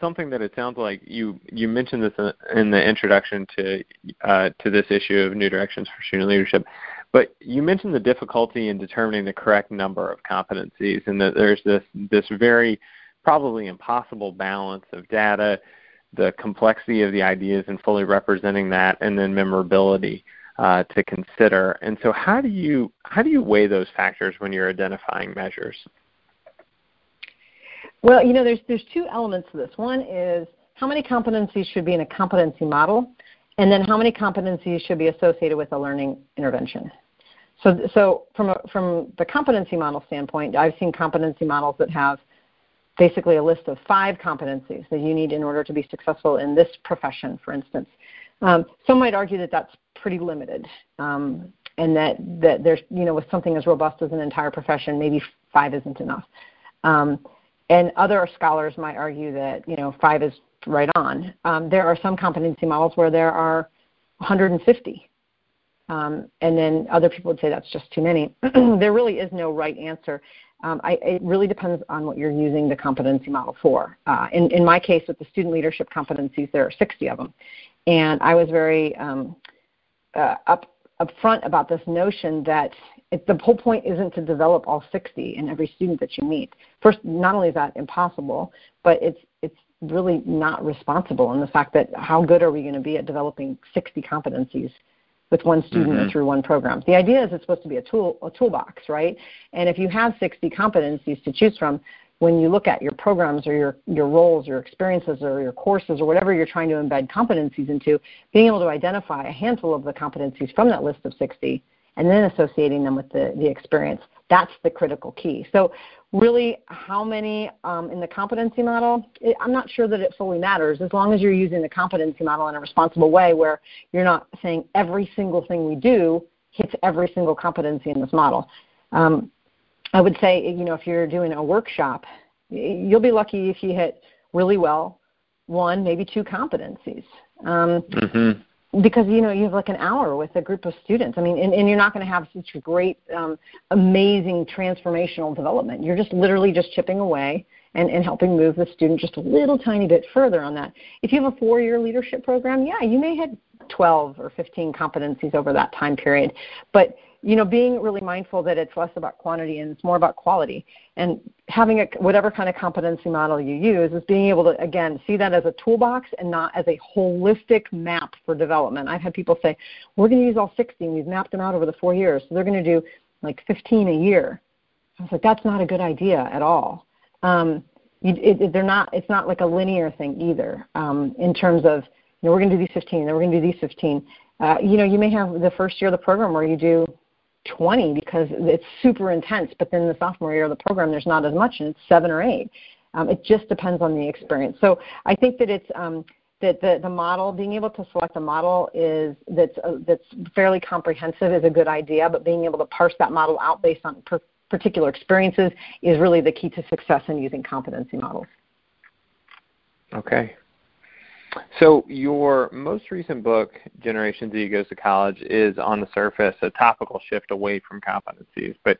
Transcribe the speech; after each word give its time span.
something 0.00 0.30
that 0.30 0.40
it 0.40 0.52
sounds 0.54 0.76
like 0.76 1.00
you 1.04 1.40
you 1.50 1.66
mentioned 1.66 2.02
this 2.02 2.12
in 2.54 2.70
the 2.70 2.80
introduction 2.88 3.46
to 3.56 3.82
uh, 4.22 4.50
to 4.60 4.70
this 4.70 4.86
issue 4.90 5.18
of 5.18 5.34
new 5.34 5.48
directions 5.48 5.88
for 5.88 6.02
student 6.04 6.28
leadership. 6.28 6.64
But 7.12 7.34
you 7.40 7.62
mentioned 7.62 7.94
the 7.94 8.00
difficulty 8.00 8.68
in 8.68 8.78
determining 8.78 9.24
the 9.24 9.32
correct 9.32 9.70
number 9.70 10.10
of 10.10 10.22
competencies, 10.22 11.06
and 11.06 11.20
that 11.20 11.34
there's 11.34 11.60
this 11.64 11.82
this 11.94 12.26
very 12.38 12.78
probably 13.24 13.66
impossible 13.66 14.32
balance 14.32 14.84
of 14.92 15.08
data, 15.08 15.60
the 16.14 16.32
complexity 16.38 17.02
of 17.02 17.12
the 17.12 17.22
ideas, 17.22 17.64
and 17.68 17.80
fully 17.82 18.04
representing 18.04 18.70
that, 18.70 18.98
and 19.00 19.18
then 19.18 19.34
memorability 19.34 20.24
uh, 20.58 20.82
to 20.84 21.04
consider. 21.04 21.72
And 21.82 21.96
so, 22.02 22.12
how 22.12 22.40
do 22.40 22.48
you 22.48 22.92
how 23.04 23.22
do 23.22 23.30
you 23.30 23.42
weigh 23.42 23.66
those 23.66 23.86
factors 23.96 24.34
when 24.38 24.52
you're 24.52 24.68
identifying 24.68 25.32
measures? 25.34 25.76
Well, 28.02 28.24
you 28.24 28.32
know, 28.32 28.44
there's 28.44 28.60
there's 28.68 28.84
two 28.92 29.06
elements 29.10 29.48
to 29.52 29.56
this. 29.56 29.70
One 29.76 30.02
is 30.02 30.46
how 30.74 30.86
many 30.86 31.02
competencies 31.02 31.66
should 31.72 31.84
be 31.84 31.94
in 31.94 32.00
a 32.00 32.06
competency 32.06 32.64
model, 32.64 33.10
and 33.58 33.70
then 33.70 33.82
how 33.82 33.96
many 33.96 34.12
competencies 34.12 34.84
should 34.86 34.98
be 34.98 35.08
associated 35.08 35.56
with 35.56 35.72
a 35.72 35.78
learning 35.78 36.16
intervention. 36.36 36.90
So, 37.62 37.88
so 37.92 38.22
from, 38.36 38.50
a, 38.50 38.60
from 38.70 39.12
the 39.18 39.24
competency 39.24 39.76
model 39.76 40.02
standpoint, 40.06 40.54
I've 40.56 40.74
seen 40.78 40.92
competency 40.92 41.44
models 41.44 41.74
that 41.78 41.90
have 41.90 42.20
basically 42.96 43.36
a 43.36 43.42
list 43.42 43.62
of 43.66 43.78
five 43.86 44.16
competencies 44.16 44.88
that 44.90 45.00
you 45.00 45.12
need 45.12 45.32
in 45.32 45.42
order 45.42 45.64
to 45.64 45.72
be 45.72 45.86
successful 45.90 46.36
in 46.36 46.54
this 46.54 46.68
profession, 46.84 47.38
for 47.44 47.52
instance. 47.52 47.88
Um, 48.42 48.64
some 48.86 48.98
might 48.98 49.14
argue 49.14 49.38
that 49.38 49.50
that's 49.50 49.74
pretty 50.00 50.18
limited. 50.18 50.66
Um, 51.00 51.52
and 51.78 51.96
that 51.96 52.16
that 52.40 52.62
there's 52.62 52.80
you 52.90 53.04
know 53.04 53.14
with 53.14 53.24
something 53.30 53.56
as 53.56 53.66
robust 53.66 54.02
as 54.02 54.12
an 54.12 54.20
entire 54.20 54.50
profession, 54.50 54.98
maybe 54.98 55.22
five 55.52 55.72
isn't 55.72 56.00
enough. 56.00 56.24
Um, 56.84 57.20
and 57.70 57.92
other 57.96 58.28
scholars 58.34 58.76
might 58.76 58.96
argue 58.96 59.32
that 59.32 59.66
you 59.68 59.76
know 59.76 59.94
five 60.00 60.22
is 60.22 60.32
right 60.66 60.90
on. 60.94 61.34
Um, 61.44 61.68
there 61.68 61.86
are 61.86 61.96
some 62.02 62.16
competency 62.16 62.66
models 62.66 62.92
where 62.96 63.10
there 63.10 63.32
are 63.32 63.68
150, 64.18 65.08
um, 65.88 66.28
and 66.40 66.58
then 66.58 66.86
other 66.90 67.08
people 67.08 67.30
would 67.30 67.40
say 67.40 67.48
that's 67.48 67.70
just 67.70 67.90
too 67.92 68.02
many. 68.02 68.34
there 68.42 68.92
really 68.92 69.18
is 69.18 69.30
no 69.32 69.52
right 69.52 69.76
answer. 69.78 70.20
Um, 70.64 70.80
I, 70.82 70.98
it 71.02 71.22
really 71.22 71.46
depends 71.46 71.82
on 71.88 72.04
what 72.04 72.18
you're 72.18 72.32
using 72.32 72.68
the 72.68 72.74
competency 72.74 73.30
model 73.30 73.56
for. 73.62 73.96
Uh, 74.06 74.26
in, 74.32 74.50
in 74.50 74.64
my 74.64 74.80
case, 74.80 75.04
with 75.06 75.18
the 75.18 75.26
student 75.26 75.54
leadership 75.54 75.88
competencies, 75.94 76.50
there 76.50 76.64
are 76.64 76.72
60 76.72 77.08
of 77.08 77.18
them, 77.18 77.32
and 77.86 78.20
I 78.20 78.34
was 78.34 78.48
very 78.50 78.96
um, 78.96 79.36
uh, 80.14 80.34
up 80.46 80.66
upfront 81.00 81.46
about 81.46 81.68
this 81.68 81.80
notion 81.86 82.42
that 82.42 82.72
it, 83.12 83.26
the 83.26 83.38
whole 83.42 83.56
point 83.56 83.86
isn't 83.86 84.14
to 84.14 84.20
develop 84.20 84.66
all 84.66 84.82
60 84.90 85.36
in 85.36 85.48
every 85.48 85.68
student 85.76 86.00
that 86.00 86.18
you 86.18 86.26
meet. 86.26 86.52
First, 86.82 86.98
not 87.04 87.36
only 87.36 87.48
is 87.48 87.54
that 87.54 87.76
impossible, 87.76 88.52
but 88.82 88.98
it's 89.00 89.18
it's 89.20 89.27
really 89.80 90.22
not 90.26 90.64
responsible 90.64 91.32
in 91.32 91.40
the 91.40 91.46
fact 91.46 91.72
that 91.74 91.90
how 91.94 92.24
good 92.24 92.42
are 92.42 92.50
we 92.50 92.62
going 92.62 92.74
to 92.74 92.80
be 92.80 92.96
at 92.96 93.06
developing 93.06 93.56
60 93.74 94.02
competencies 94.02 94.70
with 95.30 95.44
one 95.44 95.62
student 95.66 95.90
mm-hmm. 95.90 96.10
through 96.10 96.24
one 96.24 96.42
program. 96.42 96.82
The 96.86 96.94
idea 96.94 97.22
is 97.22 97.32
it's 97.32 97.42
supposed 97.42 97.62
to 97.62 97.68
be 97.68 97.76
a 97.76 97.82
tool 97.82 98.16
a 98.22 98.30
toolbox, 98.30 98.88
right? 98.88 99.16
And 99.52 99.68
if 99.68 99.78
you 99.78 99.88
have 99.88 100.14
60 100.18 100.48
competencies 100.50 101.22
to 101.24 101.32
choose 101.32 101.56
from, 101.58 101.80
when 102.18 102.40
you 102.40 102.48
look 102.48 102.66
at 102.66 102.82
your 102.82 102.92
programs 102.92 103.46
or 103.46 103.54
your, 103.54 103.76
your 103.86 104.08
roles, 104.08 104.46
your 104.46 104.58
experiences, 104.58 105.18
or 105.22 105.40
your 105.40 105.52
courses, 105.52 106.00
or 106.00 106.06
whatever 106.06 106.32
you're 106.32 106.46
trying 106.46 106.68
to 106.68 106.74
embed 106.74 107.08
competencies 107.10 107.68
into, 107.68 108.00
being 108.32 108.46
able 108.46 108.58
to 108.58 108.66
identify 108.66 109.28
a 109.28 109.32
handful 109.32 109.72
of 109.72 109.84
the 109.84 109.92
competencies 109.92 110.52
from 110.54 110.68
that 110.68 110.82
list 110.82 110.98
of 111.04 111.14
60 111.18 111.62
and 111.96 112.08
then 112.08 112.24
associating 112.24 112.84
them 112.84 112.96
with 112.96 113.08
the, 113.10 113.34
the 113.36 113.46
experience, 113.46 114.00
that's 114.30 114.52
the 114.62 114.70
critical 114.70 115.12
key. 115.12 115.46
So, 115.52 115.72
really, 116.12 116.58
how 116.66 117.04
many 117.04 117.50
um, 117.64 117.90
in 117.90 118.00
the 118.00 118.06
competency 118.06 118.62
model, 118.62 119.10
it, 119.20 119.36
I'm 119.40 119.52
not 119.52 119.68
sure 119.70 119.86
that 119.88 120.00
it 120.00 120.14
fully 120.16 120.38
matters 120.38 120.80
as 120.80 120.92
long 120.92 121.12
as 121.12 121.20
you're 121.20 121.32
using 121.32 121.60
the 121.60 121.68
competency 121.68 122.24
model 122.24 122.48
in 122.48 122.54
a 122.54 122.60
responsible 122.60 123.10
way 123.10 123.34
where 123.34 123.60
you're 123.92 124.04
not 124.04 124.26
saying 124.42 124.64
every 124.74 125.10
single 125.14 125.44
thing 125.46 125.68
we 125.68 125.74
do 125.74 126.24
hits 126.50 126.72
every 126.82 127.10
single 127.14 127.34
competency 127.34 127.90
in 127.90 128.00
this 128.00 128.12
model. 128.12 128.48
Um, 128.92 129.30
I 129.92 130.00
would 130.00 130.16
say, 130.20 130.42
you 130.46 130.64
know, 130.64 130.74
if 130.74 130.86
you're 130.86 131.06
doing 131.06 131.32
a 131.32 131.42
workshop, 131.42 132.04
you'll 132.48 133.00
be 133.00 133.12
lucky 133.12 133.50
if 133.50 133.62
you 133.62 133.74
hit 133.74 134.02
really 134.32 134.56
well 134.56 135.00
one, 135.46 135.82
maybe 135.82 136.04
two 136.04 136.24
competencies. 136.24 137.04
Um, 137.44 137.82
mm-hmm 137.82 138.42
because 138.82 139.06
you 139.06 139.20
know 139.20 139.30
you 139.30 139.44
have 139.44 139.52
like 139.52 139.68
an 139.68 139.76
hour 139.76 140.16
with 140.16 140.34
a 140.36 140.42
group 140.42 140.64
of 140.64 140.74
students. 140.84 141.16
I 141.18 141.22
mean 141.22 141.38
and, 141.38 141.54
and 141.54 141.68
you're 141.68 141.78
not 141.78 141.92
going 141.94 142.04
to 142.04 142.12
have 142.12 142.26
such 142.34 142.50
a 142.54 142.60
great 142.60 142.98
um, 143.14 143.38
amazing 143.70 144.46
transformational 144.46 145.34
development. 145.34 145.82
You're 145.82 145.96
just 145.96 146.12
literally 146.12 146.52
just 146.52 146.72
chipping 146.72 147.00
away 147.00 147.46
and, 147.74 147.90
and 147.90 148.04
helping 148.04 148.36
move 148.36 148.56
the 148.56 148.66
student 148.74 149.00
just 149.00 149.16
a 149.16 149.20
little 149.20 149.58
tiny 149.58 149.86
bit 149.86 150.04
further 150.12 150.42
on 150.42 150.54
that. 150.54 150.72
If 151.02 151.12
you 151.12 151.22
have 151.22 151.32
a 151.32 151.36
four 151.36 151.60
year 151.60 151.78
leadership 151.78 152.24
program 152.24 152.66
yeah 152.66 152.82
you 152.82 152.98
may 152.98 153.16
hit 153.16 153.30
12 153.68 154.18
or 154.18 154.30
15 154.30 154.72
competencies 154.72 155.34
over 155.34 155.52
that 155.52 155.72
time 155.72 155.96
period. 155.96 156.32
But 156.72 156.96
you 157.22 157.34
know, 157.34 157.44
being 157.44 157.80
really 157.82 158.00
mindful 158.00 158.42
that 158.44 158.58
it's 158.58 158.76
less 158.76 158.90
about 158.94 159.18
quantity 159.18 159.58
and 159.58 159.72
it's 159.72 159.82
more 159.82 159.96
about 159.96 160.14
quality. 160.14 160.64
And 160.96 161.20
having 161.48 161.80
a, 161.80 161.88
whatever 161.98 162.30
kind 162.30 162.48
of 162.48 162.54
competency 162.54 163.08
model 163.08 163.40
you 163.40 163.56
use 163.56 163.92
is 163.92 164.04
being 164.06 164.28
able 164.28 164.44
to, 164.44 164.60
again, 164.62 165.00
see 165.06 165.16
that 165.16 165.32
as 165.32 165.44
a 165.44 165.54
toolbox 165.62 166.08
and 166.18 166.30
not 166.30 166.56
as 166.56 166.64
a 166.68 166.78
holistic 166.96 167.64
map 167.72 168.14
for 168.24 168.36
development. 168.36 168.88
I've 168.88 169.00
had 169.00 169.14
people 169.14 169.36
say, 169.42 169.56
we're 169.96 170.08
going 170.08 170.20
to 170.20 170.26
use 170.26 170.36
all 170.36 170.52
60 170.56 170.84
and 170.84 170.94
we've 170.94 171.06
mapped 171.06 171.32
them 171.32 171.40
out 171.40 171.54
over 171.54 171.66
the 171.66 171.72
four 171.74 171.92
years. 171.92 172.22
So 172.28 172.34
they're 172.34 172.44
going 172.44 172.62
to 172.62 172.80
do 172.80 172.86
like 173.22 173.42
15 173.48 173.88
a 173.88 173.92
year. 173.92 174.40
I 175.00 175.02
was 175.02 175.12
like, 175.12 175.22
that's 175.22 175.44
not 175.44 175.60
a 175.60 175.66
good 175.66 175.80
idea 175.80 176.28
at 176.32 176.42
all. 176.42 176.86
Um, 177.24 177.64
it, 178.00 178.52
they're 178.52 178.62
not, 178.62 178.90
it's 178.92 179.08
not 179.08 179.26
like 179.26 179.40
a 179.40 179.46
linear 179.46 179.90
thing 179.90 180.20
either 180.20 180.68
um, 180.76 181.16
in 181.18 181.34
terms 181.34 181.64
of, 181.64 181.82
you 182.22 182.28
know, 182.28 182.32
we're 182.32 182.38
going 182.38 182.50
to 182.50 182.56
do 182.56 182.60
these 182.60 182.74
15, 182.74 183.06
then 183.06 183.14
we're 183.14 183.20
going 183.20 183.32
to 183.32 183.40
do 183.40 183.52
these 183.52 183.60
15. 183.60 184.06
Uh, 184.40 184.56
you 184.62 184.76
know, 184.76 184.84
you 184.84 184.98
may 184.98 185.10
have 185.10 185.32
the 185.40 185.50
first 185.56 185.80
year 185.80 185.88
of 185.88 185.92
the 185.92 186.04
program 186.04 186.32
where 186.32 186.44
you 186.44 186.56
do 186.56 186.86
20 187.56 187.94
because 187.94 188.28
it's 188.30 188.64
super 188.82 189.10
intense. 189.10 189.52
But 189.58 189.70
then 189.70 189.88
the 189.88 189.96
sophomore 189.98 190.34
year 190.34 190.44
of 190.44 190.50
the 190.50 190.56
program, 190.56 190.90
there's 190.90 191.06
not 191.06 191.24
as 191.24 191.34
much, 191.34 191.56
and 191.60 191.68
it's 191.68 191.80
seven 191.88 192.10
or 192.10 192.22
eight. 192.22 192.50
Um, 192.94 193.08
it 193.08 193.24
just 193.24 193.48
depends 193.48 193.82
on 193.82 193.94
the 193.94 194.08
experience. 194.08 194.56
So 194.60 194.80
I 195.06 195.14
think 195.14 195.38
that 195.38 195.50
it's 195.50 195.70
um, 195.74 196.04
that 196.40 196.60
the, 196.60 196.78
the 196.80 196.88
model, 196.88 197.32
being 197.32 197.52
able 197.54 197.70
to 197.70 197.86
select 197.92 198.16
a 198.16 198.20
model 198.20 198.70
is 198.72 199.16
that's 199.28 199.56
uh, 199.64 199.78
that's 199.86 200.04
fairly 200.34 200.60
comprehensive 200.60 201.32
is 201.32 201.44
a 201.44 201.50
good 201.50 201.68
idea. 201.68 202.08
But 202.08 202.24
being 202.24 202.44
able 202.44 202.58
to 202.58 202.66
parse 202.66 202.94
that 202.98 203.12
model 203.12 203.38
out 203.40 203.62
based 203.62 203.80
on 203.84 204.02
per- 204.02 204.20
particular 204.50 204.88
experiences 204.88 205.50
is 205.82 205.98
really 205.98 206.20
the 206.20 206.32
key 206.32 206.48
to 206.50 206.66
success 206.68 207.02
in 207.08 207.18
using 207.18 207.42
competency 207.42 207.96
models. 207.96 208.26
Okay, 209.94 210.36
so 211.60 211.84
your 211.88 212.50
most 212.52 212.90
recent 212.90 213.22
book, 213.22 213.52
Generation 213.80 214.30
Z 214.30 214.48
Goes 214.48 214.68
to 214.68 214.76
College, 214.76 215.18
is 215.22 215.58
on 215.58 215.80
the 215.80 215.88
surface 215.94 216.34
a 216.42 216.50
topical 216.50 217.00
shift 217.08 217.30
away 217.30 217.60
from 217.60 217.80
competencies, 217.80 218.54
but 218.64 218.78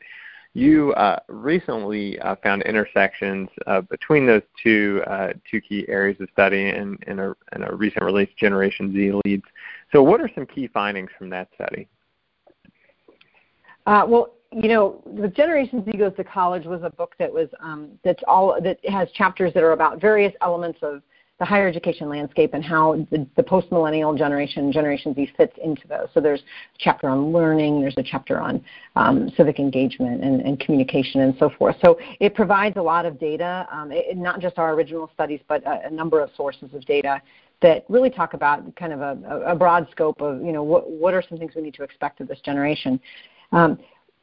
you 0.53 0.93
uh, 0.93 1.19
recently 1.27 2.19
uh, 2.19 2.35
found 2.41 2.63
intersections 2.63 3.49
uh, 3.67 3.81
between 3.81 4.25
those 4.25 4.41
two 4.61 5.01
uh, 5.07 5.33
two 5.49 5.61
key 5.61 5.85
areas 5.87 6.19
of 6.19 6.27
study 6.33 6.69
in, 6.69 6.97
in, 7.07 7.19
a, 7.19 7.35
in 7.55 7.63
a 7.63 7.75
recent 7.75 8.03
release, 8.03 8.29
Generation 8.37 8.91
Z 8.91 9.11
Leads. 9.25 9.43
So, 9.91 10.01
what 10.01 10.21
are 10.21 10.29
some 10.33 10.45
key 10.45 10.67
findings 10.67 11.11
from 11.17 11.29
that 11.29 11.49
study? 11.53 11.87
Uh, 13.85 14.05
well, 14.07 14.33
you 14.51 14.67
know, 14.67 15.03
the 15.19 15.27
Generation 15.27 15.85
Z 15.85 15.97
Goes 15.97 16.15
to 16.17 16.23
College 16.23 16.65
was 16.65 16.81
a 16.83 16.89
book 16.89 17.13
that 17.19 17.31
was 17.31 17.49
um, 17.61 17.91
that's 18.03 18.23
all 18.27 18.59
that 18.61 18.79
has 18.89 19.11
chapters 19.11 19.53
that 19.53 19.63
are 19.63 19.73
about 19.73 20.01
various 20.01 20.33
elements 20.41 20.79
of 20.81 21.03
the 21.39 21.45
higher 21.45 21.67
education 21.67 22.09
landscape 22.09 22.53
and 22.53 22.63
how 22.63 22.95
the, 23.11 23.25
the 23.37 23.43
post 23.43 23.71
millennial 23.71 24.13
generation, 24.13 24.71
Generation 24.71 25.15
Z, 25.15 25.31
fits 25.37 25.53
into 25.63 25.87
those. 25.87 26.07
So 26.13 26.19
there's 26.19 26.41
a 26.41 26.77
chapter 26.77 27.07
on 27.07 27.31
learning, 27.31 27.79
there's 27.79 27.97
a 27.97 28.03
chapter 28.03 28.41
on 28.41 28.61
um, 28.97 29.31
civic 29.37 29.57
engagement 29.57 30.21
and, 30.21 30.41
and, 30.41 30.59
communication 30.59 31.21
and 31.21 31.33
so 31.39 31.49
forth. 31.57 31.77
So 31.81 31.97
it 32.19 32.35
provides 32.35 32.75
a 32.75 32.81
lot 32.81 33.05
of 33.05 33.17
data, 33.17 33.65
um, 33.71 33.91
it, 33.93 34.17
not 34.17 34.41
just 34.41 34.57
our 34.57 34.73
original 34.73 35.09
studies, 35.13 35.39
but 35.47 35.65
a, 35.65 35.87
a, 35.87 35.89
number 35.89 36.19
of 36.19 36.29
sources 36.35 36.73
of 36.73 36.85
data 36.85 37.21
that 37.61 37.85
really 37.87 38.09
talk 38.09 38.33
about 38.33 38.75
kind 38.75 38.91
of 38.91 38.99
a, 38.99 39.41
a 39.45 39.55
broad 39.55 39.87
scope 39.91 40.21
of, 40.21 40.43
you 40.43 40.51
know, 40.51 40.63
what, 40.63 40.89
what 40.91 41.13
are 41.13 41.23
some 41.27 41.37
things 41.37 41.53
we 41.55 41.61
need 41.61 41.73
to 41.75 41.83
expect 41.83 42.19
of 42.19 42.27
this 42.27 42.39
generation. 42.41 42.99
Um, 43.53 43.79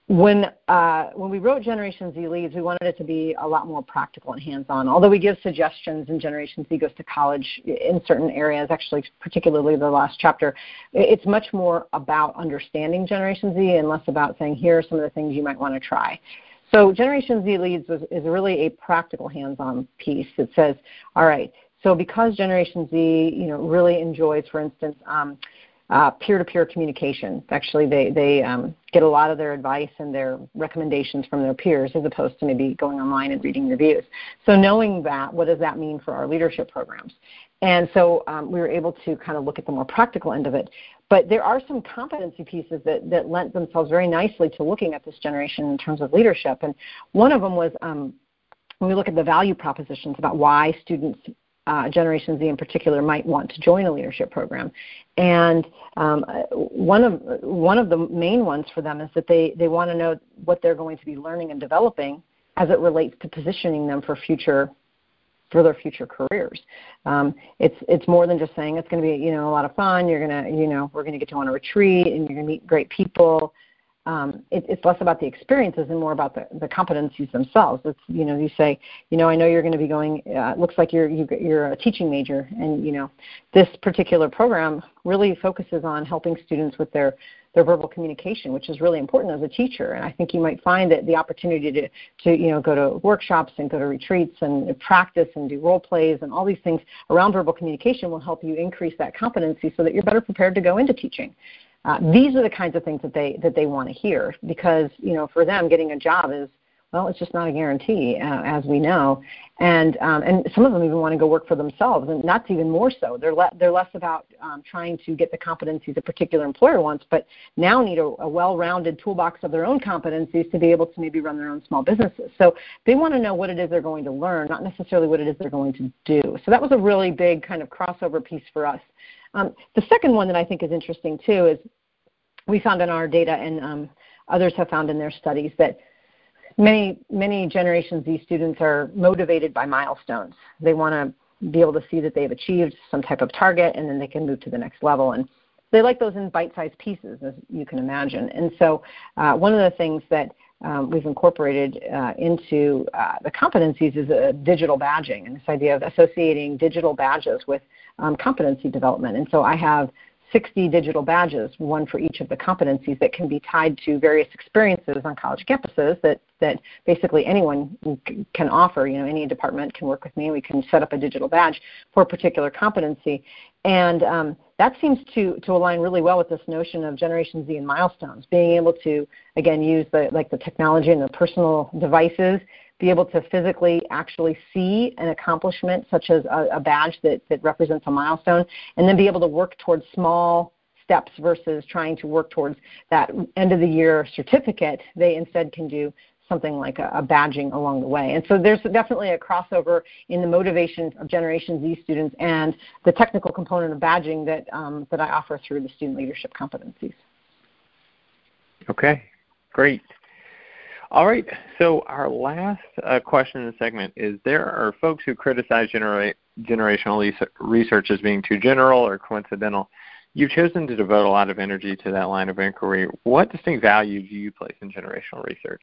when 0.08 0.52
uh, 0.68 1.10
when 1.14 1.30
we 1.30 1.38
wrote 1.40 1.62
Generation 1.62 2.14
Z 2.14 2.28
Leads, 2.28 2.54
we 2.54 2.62
wanted 2.62 2.86
it 2.86 2.96
to 2.98 3.04
be 3.04 3.34
a 3.40 3.46
lot 3.46 3.66
more 3.66 3.82
practical 3.82 4.32
and 4.34 4.42
hands-on. 4.42 4.88
Although 4.88 5.08
we 5.08 5.18
give 5.18 5.36
suggestions 5.42 6.08
in 6.08 6.20
Generation 6.20 6.64
Z 6.68 6.78
Goes 6.78 6.92
to 6.96 7.04
College 7.04 7.60
in 7.64 8.00
certain 8.06 8.30
areas, 8.30 8.68
actually 8.70 9.04
particularly 9.20 9.74
the 9.74 9.90
last 9.90 10.18
chapter, 10.20 10.54
it's 10.92 11.26
much 11.26 11.46
more 11.52 11.88
about 11.92 12.36
understanding 12.36 13.04
Generation 13.04 13.52
Z 13.52 13.76
and 13.76 13.88
less 13.88 14.02
about 14.06 14.36
saying 14.38 14.54
here 14.54 14.78
are 14.78 14.82
some 14.82 14.98
of 14.98 15.02
the 15.02 15.10
things 15.10 15.34
you 15.34 15.42
might 15.42 15.58
want 15.58 15.74
to 15.74 15.80
try. 15.80 16.18
So 16.72 16.92
Generation 16.92 17.44
Z 17.44 17.58
Leads 17.58 17.88
is, 17.88 18.02
is 18.12 18.24
really 18.24 18.66
a 18.66 18.70
practical 18.70 19.28
hands-on 19.28 19.88
piece 19.98 20.28
that 20.36 20.48
says, 20.54 20.76
all 21.16 21.26
right, 21.26 21.52
so 21.82 21.94
because 21.94 22.34
Generation 22.36 22.88
Z, 22.90 22.96
you 23.36 23.46
know, 23.46 23.58
really 23.58 24.00
enjoys, 24.00 24.44
for 24.50 24.60
instance, 24.60 24.96
um, 25.06 25.38
uh, 25.88 26.10
peer-to-peer 26.10 26.66
communication. 26.66 27.42
Actually, 27.50 27.86
they 27.86 28.10
they 28.10 28.42
um, 28.42 28.74
get 28.92 29.02
a 29.02 29.08
lot 29.08 29.30
of 29.30 29.38
their 29.38 29.52
advice 29.52 29.90
and 29.98 30.14
their 30.14 30.38
recommendations 30.54 31.24
from 31.26 31.42
their 31.42 31.54
peers, 31.54 31.92
as 31.94 32.04
opposed 32.04 32.38
to 32.40 32.46
maybe 32.46 32.74
going 32.74 32.98
online 32.98 33.30
and 33.30 33.42
reading 33.44 33.68
reviews. 33.68 34.04
So, 34.46 34.56
knowing 34.56 35.02
that, 35.04 35.32
what 35.32 35.46
does 35.46 35.60
that 35.60 35.78
mean 35.78 36.00
for 36.00 36.14
our 36.14 36.26
leadership 36.26 36.70
programs? 36.70 37.12
And 37.62 37.88
so, 37.94 38.24
um, 38.26 38.50
we 38.50 38.58
were 38.58 38.68
able 38.68 38.92
to 39.04 39.16
kind 39.16 39.38
of 39.38 39.44
look 39.44 39.58
at 39.58 39.66
the 39.66 39.72
more 39.72 39.84
practical 39.84 40.32
end 40.32 40.46
of 40.46 40.54
it. 40.54 40.68
But 41.08 41.28
there 41.28 41.44
are 41.44 41.60
some 41.68 41.82
competency 41.82 42.42
pieces 42.42 42.80
that 42.84 43.08
that 43.08 43.28
lent 43.28 43.52
themselves 43.52 43.88
very 43.88 44.08
nicely 44.08 44.48
to 44.56 44.64
looking 44.64 44.92
at 44.92 45.04
this 45.04 45.18
generation 45.22 45.70
in 45.70 45.78
terms 45.78 46.00
of 46.00 46.12
leadership. 46.12 46.58
And 46.62 46.74
one 47.12 47.30
of 47.30 47.42
them 47.42 47.54
was 47.54 47.70
um, 47.80 48.12
when 48.78 48.88
we 48.88 48.94
look 48.96 49.06
at 49.06 49.14
the 49.14 49.22
value 49.22 49.54
propositions 49.54 50.16
about 50.18 50.36
why 50.36 50.76
students 50.82 51.20
uh, 51.66 51.88
Generation 51.88 52.38
Z 52.38 52.46
in 52.46 52.56
particular 52.56 53.02
might 53.02 53.26
want 53.26 53.50
to 53.50 53.60
join 53.60 53.86
a 53.86 53.92
leadership 53.92 54.30
program. 54.30 54.70
And 55.16 55.66
um, 55.96 56.24
one 56.52 57.04
of 57.04 57.20
one 57.42 57.78
of 57.78 57.88
the 57.88 57.96
main 57.96 58.44
ones 58.44 58.66
for 58.74 58.82
them 58.82 59.00
is 59.00 59.10
that 59.14 59.26
they 59.26 59.54
they 59.56 59.68
want 59.68 59.90
to 59.90 59.96
know 59.96 60.18
what 60.44 60.60
they're 60.62 60.74
going 60.74 60.98
to 60.98 61.04
be 61.04 61.16
learning 61.16 61.50
and 61.50 61.60
developing 61.60 62.22
as 62.56 62.70
it 62.70 62.78
relates 62.78 63.16
to 63.20 63.28
positioning 63.28 63.86
them 63.86 64.02
for 64.02 64.16
future 64.16 64.70
for 65.50 65.62
their 65.62 65.74
future 65.74 66.06
careers. 66.06 66.60
Um, 67.04 67.34
it's 67.58 67.76
it's 67.88 68.06
more 68.08 68.26
than 68.26 68.38
just 68.38 68.54
saying 68.56 68.76
it's 68.76 68.88
going 68.88 69.02
to 69.02 69.08
be 69.08 69.16
you 69.16 69.32
know 69.32 69.48
a 69.48 69.52
lot 69.52 69.64
of 69.64 69.74
fun. 69.74 70.08
You're 70.08 70.20
gonna 70.20 70.48
you 70.48 70.66
know 70.66 70.90
we're 70.92 71.02
going 71.02 71.12
to 71.12 71.18
get 71.18 71.30
you 71.30 71.38
on 71.38 71.48
a 71.48 71.52
retreat 71.52 72.08
and 72.08 72.28
you're 72.28 72.36
going 72.36 72.46
to 72.46 72.52
meet 72.52 72.66
great 72.66 72.88
people. 72.90 73.54
Um, 74.06 74.42
it, 74.50 74.64
it's 74.68 74.84
less 74.84 74.96
about 75.00 75.20
the 75.20 75.26
experiences 75.26 75.86
and 75.90 75.98
more 75.98 76.12
about 76.12 76.34
the, 76.34 76.46
the 76.60 76.68
competencies 76.68 77.30
themselves. 77.32 77.82
It's 77.84 77.98
you 78.06 78.24
know 78.24 78.38
you 78.38 78.48
say 78.56 78.78
you 79.10 79.18
know 79.18 79.28
I 79.28 79.36
know 79.36 79.46
you're 79.46 79.62
going 79.62 79.72
to 79.72 79.78
be 79.78 79.88
going. 79.88 80.22
Uh, 80.34 80.54
looks 80.56 80.76
like 80.78 80.92
you're 80.92 81.08
you, 81.08 81.26
are 81.30 81.36
you 81.36 81.56
are 81.56 81.72
a 81.72 81.76
teaching 81.76 82.10
major, 82.10 82.48
and 82.58 82.84
you 82.84 82.92
know 82.92 83.10
this 83.52 83.68
particular 83.82 84.28
program 84.28 84.82
really 85.04 85.36
focuses 85.42 85.84
on 85.84 86.04
helping 86.04 86.36
students 86.46 86.78
with 86.78 86.90
their 86.92 87.16
their 87.56 87.64
verbal 87.64 87.88
communication, 87.88 88.52
which 88.52 88.68
is 88.68 88.82
really 88.82 88.98
important 88.98 89.34
as 89.34 89.42
a 89.42 89.48
teacher. 89.48 89.92
And 89.92 90.04
I 90.04 90.12
think 90.12 90.34
you 90.34 90.40
might 90.40 90.62
find 90.62 90.92
that 90.92 91.06
the 91.06 91.16
opportunity 91.16 91.72
to, 91.72 91.88
to 92.24 92.38
you 92.38 92.50
know, 92.50 92.60
go 92.60 92.74
to 92.74 92.98
workshops 92.98 93.54
and 93.56 93.70
go 93.70 93.78
to 93.78 93.86
retreats 93.86 94.36
and 94.42 94.78
practice 94.78 95.28
and 95.36 95.48
do 95.48 95.58
role 95.58 95.80
plays 95.80 96.18
and 96.20 96.30
all 96.34 96.44
these 96.44 96.58
things 96.62 96.82
around 97.08 97.32
verbal 97.32 97.54
communication 97.54 98.10
will 98.10 98.20
help 98.20 98.44
you 98.44 98.54
increase 98.54 98.92
that 98.98 99.16
competency 99.16 99.72
so 99.74 99.82
that 99.82 99.94
you're 99.94 100.02
better 100.02 100.20
prepared 100.20 100.54
to 100.54 100.60
go 100.60 100.76
into 100.76 100.92
teaching. 100.92 101.34
Uh, 101.86 102.00
these 102.12 102.34
are 102.34 102.42
the 102.42 102.50
kinds 102.50 102.74
of 102.74 102.84
things 102.84 103.00
that 103.00 103.14
they 103.14 103.38
that 103.42 103.54
they 103.54 103.64
want 103.64 103.88
to 103.88 103.94
hear 103.94 104.34
because 104.46 104.90
you 104.98 105.14
know 105.14 105.28
for 105.32 105.44
them 105.44 105.68
getting 105.68 105.92
a 105.92 105.96
job 105.96 106.32
is 106.32 106.48
well 106.92 107.06
it's 107.06 107.18
just 107.18 107.32
not 107.32 107.48
a 107.48 107.52
guarantee 107.52 108.18
uh, 108.20 108.42
as 108.42 108.64
we 108.64 108.80
know. 108.80 109.22
And 109.60 109.96
um, 109.98 110.22
and 110.22 110.50
some 110.52 110.66
of 110.66 110.72
them 110.72 110.82
even 110.82 110.96
want 110.96 111.12
to 111.12 111.18
go 111.18 111.28
work 111.28 111.46
for 111.46 111.54
themselves 111.54 112.10
and 112.10 112.24
that's 112.24 112.50
even 112.50 112.68
more 112.68 112.90
so. 112.90 113.16
They're 113.20 113.32
le- 113.32 113.52
they're 113.56 113.70
less 113.70 113.86
about 113.94 114.26
um, 114.42 114.64
trying 114.68 114.98
to 115.06 115.14
get 115.14 115.30
the 115.30 115.38
competencies 115.38 115.96
a 115.96 116.02
particular 116.02 116.44
employer 116.44 116.80
wants 116.80 117.04
but 117.08 117.24
now 117.56 117.84
need 117.84 117.98
a, 117.98 118.14
a 118.18 118.28
well-rounded 118.28 118.98
toolbox 118.98 119.44
of 119.44 119.52
their 119.52 119.64
own 119.64 119.78
competencies 119.78 120.50
to 120.50 120.58
be 120.58 120.72
able 120.72 120.86
to 120.86 121.00
maybe 121.00 121.20
run 121.20 121.38
their 121.38 121.50
own 121.50 121.62
small 121.68 121.82
businesses. 121.84 122.32
So 122.36 122.56
they 122.84 122.96
want 122.96 123.14
to 123.14 123.20
know 123.20 123.34
what 123.34 123.48
it 123.48 123.60
is 123.60 123.70
they're 123.70 123.80
going 123.80 124.04
to 124.04 124.12
learn 124.12 124.48
not 124.48 124.64
necessarily 124.64 125.06
what 125.06 125.20
it 125.20 125.28
is 125.28 125.36
they're 125.38 125.50
going 125.50 125.72
to 125.74 125.92
do. 126.04 126.36
So 126.44 126.50
that 126.50 126.60
was 126.60 126.72
a 126.72 126.78
really 126.78 127.12
big 127.12 127.46
kind 127.46 127.62
of 127.62 127.70
crossover 127.70 128.22
piece 128.22 128.42
for 128.52 128.66
us. 128.66 128.80
Um, 129.34 129.54
the 129.74 129.82
second 129.88 130.14
one 130.14 130.26
that 130.28 130.36
I 130.36 130.44
think 130.44 130.62
is 130.62 130.72
interesting 130.72 131.18
too 131.24 131.46
is 131.46 131.58
we 132.46 132.60
found 132.60 132.82
in 132.82 132.88
our 132.88 133.08
data, 133.08 133.32
and 133.32 133.60
um, 133.60 133.90
others 134.28 134.52
have 134.56 134.68
found 134.68 134.90
in 134.90 134.98
their 134.98 135.10
studies, 135.10 135.52
that 135.58 135.78
many 136.56 136.98
many 137.10 137.46
Generation 137.46 138.04
Z 138.04 138.22
students 138.24 138.60
are 138.60 138.90
motivated 138.94 139.52
by 139.52 139.66
milestones. 139.66 140.34
They 140.60 140.74
want 140.74 140.92
to 140.92 141.48
be 141.50 141.60
able 141.60 141.74
to 141.74 141.82
see 141.90 142.00
that 142.00 142.14
they've 142.14 142.30
achieved 142.30 142.74
some 142.90 143.02
type 143.02 143.20
of 143.20 143.32
target, 143.32 143.74
and 143.76 143.88
then 143.88 143.98
they 143.98 144.06
can 144.06 144.26
move 144.26 144.40
to 144.40 144.50
the 144.50 144.58
next 144.58 144.82
level. 144.82 145.12
And 145.12 145.28
they 145.70 145.82
like 145.82 145.98
those 145.98 146.14
in 146.14 146.30
bite-sized 146.30 146.78
pieces, 146.78 147.18
as 147.22 147.34
you 147.50 147.66
can 147.66 147.78
imagine. 147.78 148.30
And 148.30 148.52
so, 148.58 148.82
uh, 149.16 149.34
one 149.34 149.52
of 149.52 149.58
the 149.58 149.76
things 149.76 150.02
that 150.10 150.32
um, 150.64 150.88
we've 150.90 151.04
incorporated 151.04 151.82
uh, 151.92 152.14
into 152.16 152.86
uh, 152.94 153.16
the 153.22 153.30
competencies 153.30 153.96
is 153.96 154.08
a 154.08 154.32
digital 154.32 154.78
badging 154.78 155.26
and 155.26 155.36
this 155.36 155.42
idea 155.48 155.76
of 155.76 155.82
associating 155.82 156.56
digital 156.56 156.94
badges 156.94 157.42
with 157.46 157.60
um, 157.98 158.16
competency 158.16 158.70
development. 158.70 159.16
And 159.16 159.28
so 159.30 159.42
I 159.42 159.54
have 159.56 159.90
60 160.32 160.68
digital 160.68 161.02
badges, 161.02 161.52
one 161.58 161.86
for 161.86 161.98
each 161.98 162.20
of 162.20 162.28
the 162.28 162.36
competencies 162.36 162.98
that 163.00 163.12
can 163.12 163.28
be 163.28 163.40
tied 163.40 163.78
to 163.84 163.98
various 163.98 164.28
experiences 164.34 164.96
on 165.04 165.14
college 165.16 165.44
campuses 165.48 166.00
that, 166.02 166.20
that 166.40 166.60
basically 166.84 167.24
anyone 167.26 167.76
can 168.34 168.48
offer. 168.48 168.86
You 168.86 168.98
know, 168.98 169.06
any 169.06 169.26
department 169.26 169.72
can 169.74 169.86
work 169.86 170.04
with 170.04 170.16
me. 170.16 170.30
We 170.30 170.40
can 170.40 170.64
set 170.70 170.82
up 170.82 170.92
a 170.92 170.98
digital 170.98 171.28
badge 171.28 171.60
for 171.94 172.02
a 172.02 172.06
particular 172.06 172.50
competency. 172.50 173.22
And 173.64 174.02
um, 174.02 174.36
that 174.58 174.74
seems 174.80 174.98
to, 175.14 175.38
to 175.42 175.52
align 175.52 175.80
really 175.80 176.00
well 176.00 176.18
with 176.18 176.28
this 176.28 176.40
notion 176.46 176.84
of 176.84 176.96
Generation 176.96 177.46
Z 177.46 177.56
and 177.56 177.66
milestones, 177.66 178.24
being 178.30 178.52
able 178.52 178.72
to, 178.84 179.06
again, 179.36 179.62
use 179.62 179.86
the, 179.92 180.08
like 180.12 180.30
the 180.30 180.38
technology 180.38 180.90
and 180.90 181.02
the 181.02 181.08
personal 181.08 181.70
devices 181.78 182.40
be 182.78 182.90
able 182.90 183.04
to 183.06 183.22
physically 183.30 183.82
actually 183.90 184.36
see 184.52 184.94
an 184.98 185.08
accomplishment 185.08 185.86
such 185.90 186.10
as 186.10 186.24
a, 186.26 186.48
a 186.52 186.60
badge 186.60 186.98
that, 187.02 187.20
that 187.28 187.42
represents 187.42 187.86
a 187.86 187.90
milestone, 187.90 188.44
and 188.76 188.88
then 188.88 188.96
be 188.96 189.06
able 189.06 189.20
to 189.20 189.26
work 189.26 189.56
towards 189.58 189.84
small 189.94 190.52
steps 190.84 191.10
versus 191.18 191.64
trying 191.68 191.96
to 191.96 192.06
work 192.06 192.30
towards 192.30 192.56
that 192.90 193.10
end 193.36 193.52
of 193.52 193.60
the 193.60 193.66
year 193.66 194.06
certificate. 194.14 194.80
They 194.94 195.16
instead 195.16 195.52
can 195.52 195.68
do 195.68 195.92
something 196.28 196.58
like 196.58 196.78
a, 196.78 196.90
a, 196.92 197.02
badging 197.02 197.52
along 197.52 197.80
the 197.80 197.86
way. 197.86 198.14
And 198.14 198.24
so 198.28 198.40
there's 198.40 198.60
definitely 198.72 199.10
a 199.10 199.18
crossover 199.18 199.82
in 200.08 200.20
the 200.20 200.26
motivation 200.26 200.92
of 200.98 201.06
Generation 201.06 201.60
Z 201.60 201.82
students 201.84 202.16
and 202.18 202.54
the 202.84 202.92
technical 202.92 203.32
component 203.32 203.72
of 203.72 203.78
badging 203.78 204.26
that, 204.26 204.46
um, 204.52 204.86
that 204.90 205.00
I 205.00 205.08
offer 205.08 205.40
through 205.46 205.60
the 205.60 205.68
student 205.70 205.96
leadership 205.96 206.32
competencies. 206.34 206.94
Okay, 208.68 209.04
great. 209.52 209.82
All 210.96 211.06
right. 211.06 211.26
So 211.58 211.84
our 211.88 212.08
last 212.08 212.62
uh, 212.82 213.00
question 213.00 213.42
in 213.42 213.48
the 213.48 213.54
segment 213.58 213.92
is: 213.96 214.18
There 214.24 214.46
are 214.46 214.74
folks 214.80 215.04
who 215.04 215.14
criticize 215.14 215.68
genera- 215.68 216.14
generational 216.40 217.12
research 217.38 217.90
as 217.90 218.00
being 218.00 218.22
too 218.26 218.38
general 218.38 218.80
or 218.80 218.98
coincidental. 218.98 219.68
You've 220.14 220.30
chosen 220.30 220.66
to 220.68 220.74
devote 220.74 221.04
a 221.04 221.10
lot 221.10 221.28
of 221.28 221.38
energy 221.38 221.76
to 221.76 221.92
that 221.92 222.04
line 222.04 222.30
of 222.30 222.38
inquiry. 222.38 222.88
What 223.02 223.30
distinct 223.30 223.60
value 223.60 224.00
do 224.08 224.14
you 224.14 224.32
place 224.32 224.56
in 224.62 224.72
generational 224.72 225.22
research? 225.26 225.60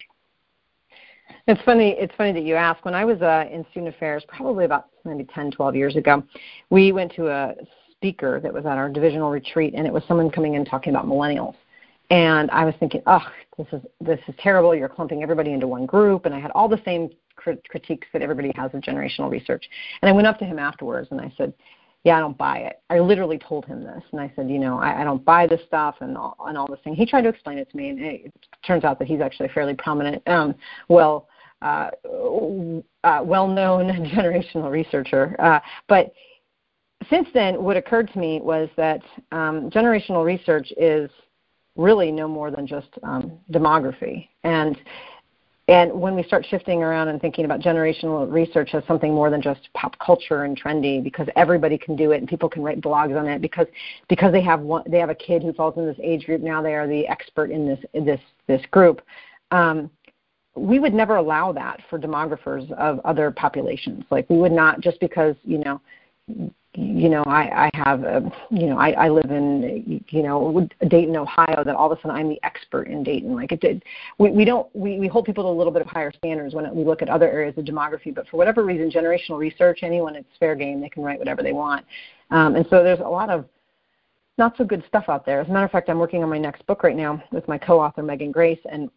It's 1.48 1.62
funny. 1.64 1.96
It's 1.98 2.14
funny 2.16 2.34
that 2.34 2.44
you 2.44 2.54
ask. 2.54 2.86
When 2.86 2.94
I 2.94 3.04
was 3.04 3.20
uh, 3.24 3.46
in 3.52 3.66
student 3.72 3.96
affairs, 3.96 4.24
probably 4.28 4.66
about 4.66 4.90
maybe 5.04 5.28
10, 5.34 5.50
12 5.50 5.76
years 5.76 5.96
ago, 5.96 6.22
we 6.70 6.92
went 6.92 7.12
to 7.16 7.30
a 7.30 7.56
speaker 7.90 8.40
that 8.40 8.54
was 8.54 8.68
at 8.68 8.78
our 8.78 8.88
divisional 8.88 9.32
retreat, 9.32 9.74
and 9.76 9.88
it 9.88 9.94
was 9.94 10.04
someone 10.08 10.30
coming 10.30 10.54
in 10.54 10.64
talking 10.64 10.94
about 10.94 11.08
millennials. 11.08 11.56
And 12.10 12.52
I 12.52 12.66
was 12.66 12.76
thinking, 12.80 13.02
oh, 13.08 13.26
this 13.58 13.68
is 13.72 13.82
this 14.02 14.20
is 14.28 14.36
terrible. 14.40 14.76
You're 14.76 14.90
clumping 14.90 15.24
everybody 15.24 15.54
into 15.54 15.68
one 15.68 15.86
group. 15.86 16.26
And 16.26 16.36
I 16.36 16.40
had 16.40 16.52
all 16.52 16.68
the 16.68 16.82
same 16.86 17.10
crit- 17.36 17.68
critiques 17.70 18.08
that 18.14 18.22
everybody 18.22 18.52
has 18.56 18.74
of 18.74 18.82
generational 18.82 19.30
research. 19.30 19.66
And 20.02 20.10
I 20.10 20.12
went 20.14 20.28
up 20.28 20.38
to 20.40 20.46
him 20.46 20.60
afterwards 20.60 21.08
and 21.12 21.20
I 21.20 21.34
said, 21.38 21.54
yeah, 22.04 22.18
I 22.18 22.20
don't 22.20 22.38
buy 22.38 22.60
it. 22.60 22.82
I 22.90 23.00
literally 23.00 23.38
told 23.38 23.66
him 23.66 23.82
this, 23.82 24.04
and 24.12 24.20
I 24.20 24.32
said, 24.36 24.50
you 24.50 24.60
know, 24.60 24.78
I, 24.78 25.02
I 25.02 25.04
don't 25.06 25.24
buy 25.24 25.48
this 25.48 25.62
stuff 25.68 25.96
and 26.02 26.18
all, 26.18 26.36
and 26.48 26.58
all 26.58 26.68
this 26.68 26.80
thing. 26.84 26.96
He 26.96 27.06
tried 27.06 27.22
to 27.22 27.30
explain 27.30 27.58
it 27.58 27.70
to 27.72 27.78
me, 27.78 27.90
and 27.90 28.00
it 28.00 28.34
turns 28.66 28.84
out 28.84 29.00
that 29.00 29.08
he's 29.08 29.22
actually 29.22 29.46
a 29.46 29.54
fairly 29.54 29.74
prominent, 29.74 30.22
um, 30.28 30.54
well, 30.90 31.30
uh, 31.62 31.90
uh, 33.06 33.22
well-known 33.24 33.88
generational 34.14 34.70
researcher. 34.70 35.34
Uh, 35.40 35.62
but 35.88 36.12
since 37.10 37.28
then, 37.34 37.64
what 37.64 37.78
occurred 37.78 38.12
to 38.12 38.20
me 38.20 38.42
was 38.42 38.68
that 38.76 39.02
um, 39.32 39.70
generational 39.70 40.26
research 40.26 40.74
is 40.78 41.10
really 41.76 42.12
no 42.12 42.28
more 42.28 42.52
than 42.52 42.68
just 42.68 42.90
um, 43.04 43.40
demography. 43.52 44.30
And 44.44 44.78
and 45.70 45.94
when 45.94 46.14
we 46.14 46.24
start 46.24 46.46
shifting 46.46 46.84
around 46.84 47.08
and 47.08 47.22
thinking 47.22 47.46
about 47.46 47.62
generational 47.62 48.30
research 48.30 48.72
as 48.74 48.84
something 48.86 49.14
more 49.14 49.30
than 49.30 49.42
just 49.42 49.70
pop 49.74 49.98
culture 50.00 50.44
and 50.44 50.62
trendy, 50.62 51.02
because 51.02 51.28
everybody 51.38 51.78
can 51.78 51.96
do 51.96 52.12
it 52.12 52.18
and 52.18 52.28
people 52.28 52.50
can 52.50 52.62
write 52.62 52.82
blogs 52.82 53.18
on 53.18 53.28
it, 53.28 53.42
because 53.42 53.68
because 54.10 54.34
they 54.34 54.42
have 54.42 54.60
one, 54.60 54.84
they 54.88 55.00
have 55.00 55.10
a 55.10 55.16
kid 55.16 55.42
who 55.42 55.54
falls 55.54 55.78
in 55.78 55.86
this 55.86 55.98
age 56.04 56.26
group, 56.26 56.42
now 56.42 56.62
they 56.62 56.74
are 56.74 56.88
the 56.88 57.08
expert 57.08 57.50
in 57.50 57.66
this 57.66 57.80
this 57.94 58.20
this 58.48 58.62
group. 58.72 59.02
Um, 59.52 59.90
we 60.56 60.80
would 60.80 60.94
never 60.94 61.16
allow 61.16 61.54
that 61.54 61.80
for 61.90 61.98
demographers 61.98 62.70
of 62.74 63.00
other 63.06 63.32
populations. 63.32 64.04
Like 64.12 64.30
we 64.30 64.38
would 64.38 64.52
not 64.52 64.82
just 64.82 65.00
because 65.00 65.36
you 65.46 65.60
know 65.60 65.80
you 66.76 67.08
know, 67.08 67.24
I, 67.24 67.66
I 67.66 67.70
have, 67.76 68.04
a, 68.04 68.32
you 68.50 68.66
know, 68.66 68.80
I, 68.80 68.92
I 68.92 69.10
live 69.10 69.30
in, 69.30 70.04
you 70.10 70.24
know, 70.24 70.68
Dayton, 70.88 71.16
Ohio. 71.16 71.64
That 71.64 71.76
all 71.76 71.92
of 71.92 71.98
a 71.98 72.02
sudden 72.02 72.18
I'm 72.18 72.30
the 72.30 72.40
expert 72.44 72.88
in 72.88 73.04
Dayton. 73.04 73.36
Like 73.36 73.52
it 73.52 73.62
did, 73.62 73.84
we, 74.18 74.32
we 74.32 74.44
don't, 74.44 74.68
we, 74.76 74.98
we 74.98 75.08
hold 75.08 75.26
people 75.26 75.44
to 75.44 75.50
a 75.50 75.52
little 75.52 75.72
bit 75.72 75.84
of 75.84 75.88
higher 75.88 76.12
standards 76.12 76.56
when 76.56 76.74
we 76.76 76.84
look 76.84 77.04
at 77.04 77.10
other 77.10 77.30
areas 77.30 77.56
of 77.58 77.66
demography. 77.66 78.14
But 78.14 78.28
for 78.28 78.38
whatever 78.38 78.66
reason, 78.66 78.90
generational 78.90 79.38
research, 79.38 79.80
anyone 79.84 80.16
it's 80.16 80.28
fair 80.40 80.56
game. 80.56 80.82
They 80.82 80.90
can 80.90 81.04
write 81.04 81.20
whatever 81.20 81.44
they 81.44 81.54
want, 81.54 81.86
um, 82.32 82.56
and 82.56 82.66
so 82.70 82.84
there's 82.84 83.00
a 83.00 83.04
lot 83.04 83.30
of 83.30 83.46
not 84.40 84.58
so 84.58 84.64
good 84.64 84.84
stuff 84.88 85.06
out 85.10 85.28
there. 85.28 85.42
As 85.42 85.48
a 85.48 85.52
matter 85.52 85.66
of 85.66 85.72
fact, 85.72 85.90
I'm 85.90 86.00
working 86.00 86.24
on 86.24 86.30
my 86.30 86.40
next 86.40 86.66
book 86.66 86.84
right 86.84 86.96
now 86.96 87.24
with 87.32 87.48
my 87.48 87.60
co-author 87.60 88.02
Megan 88.02 88.32
Grace, 88.32 88.60
and 88.72 88.90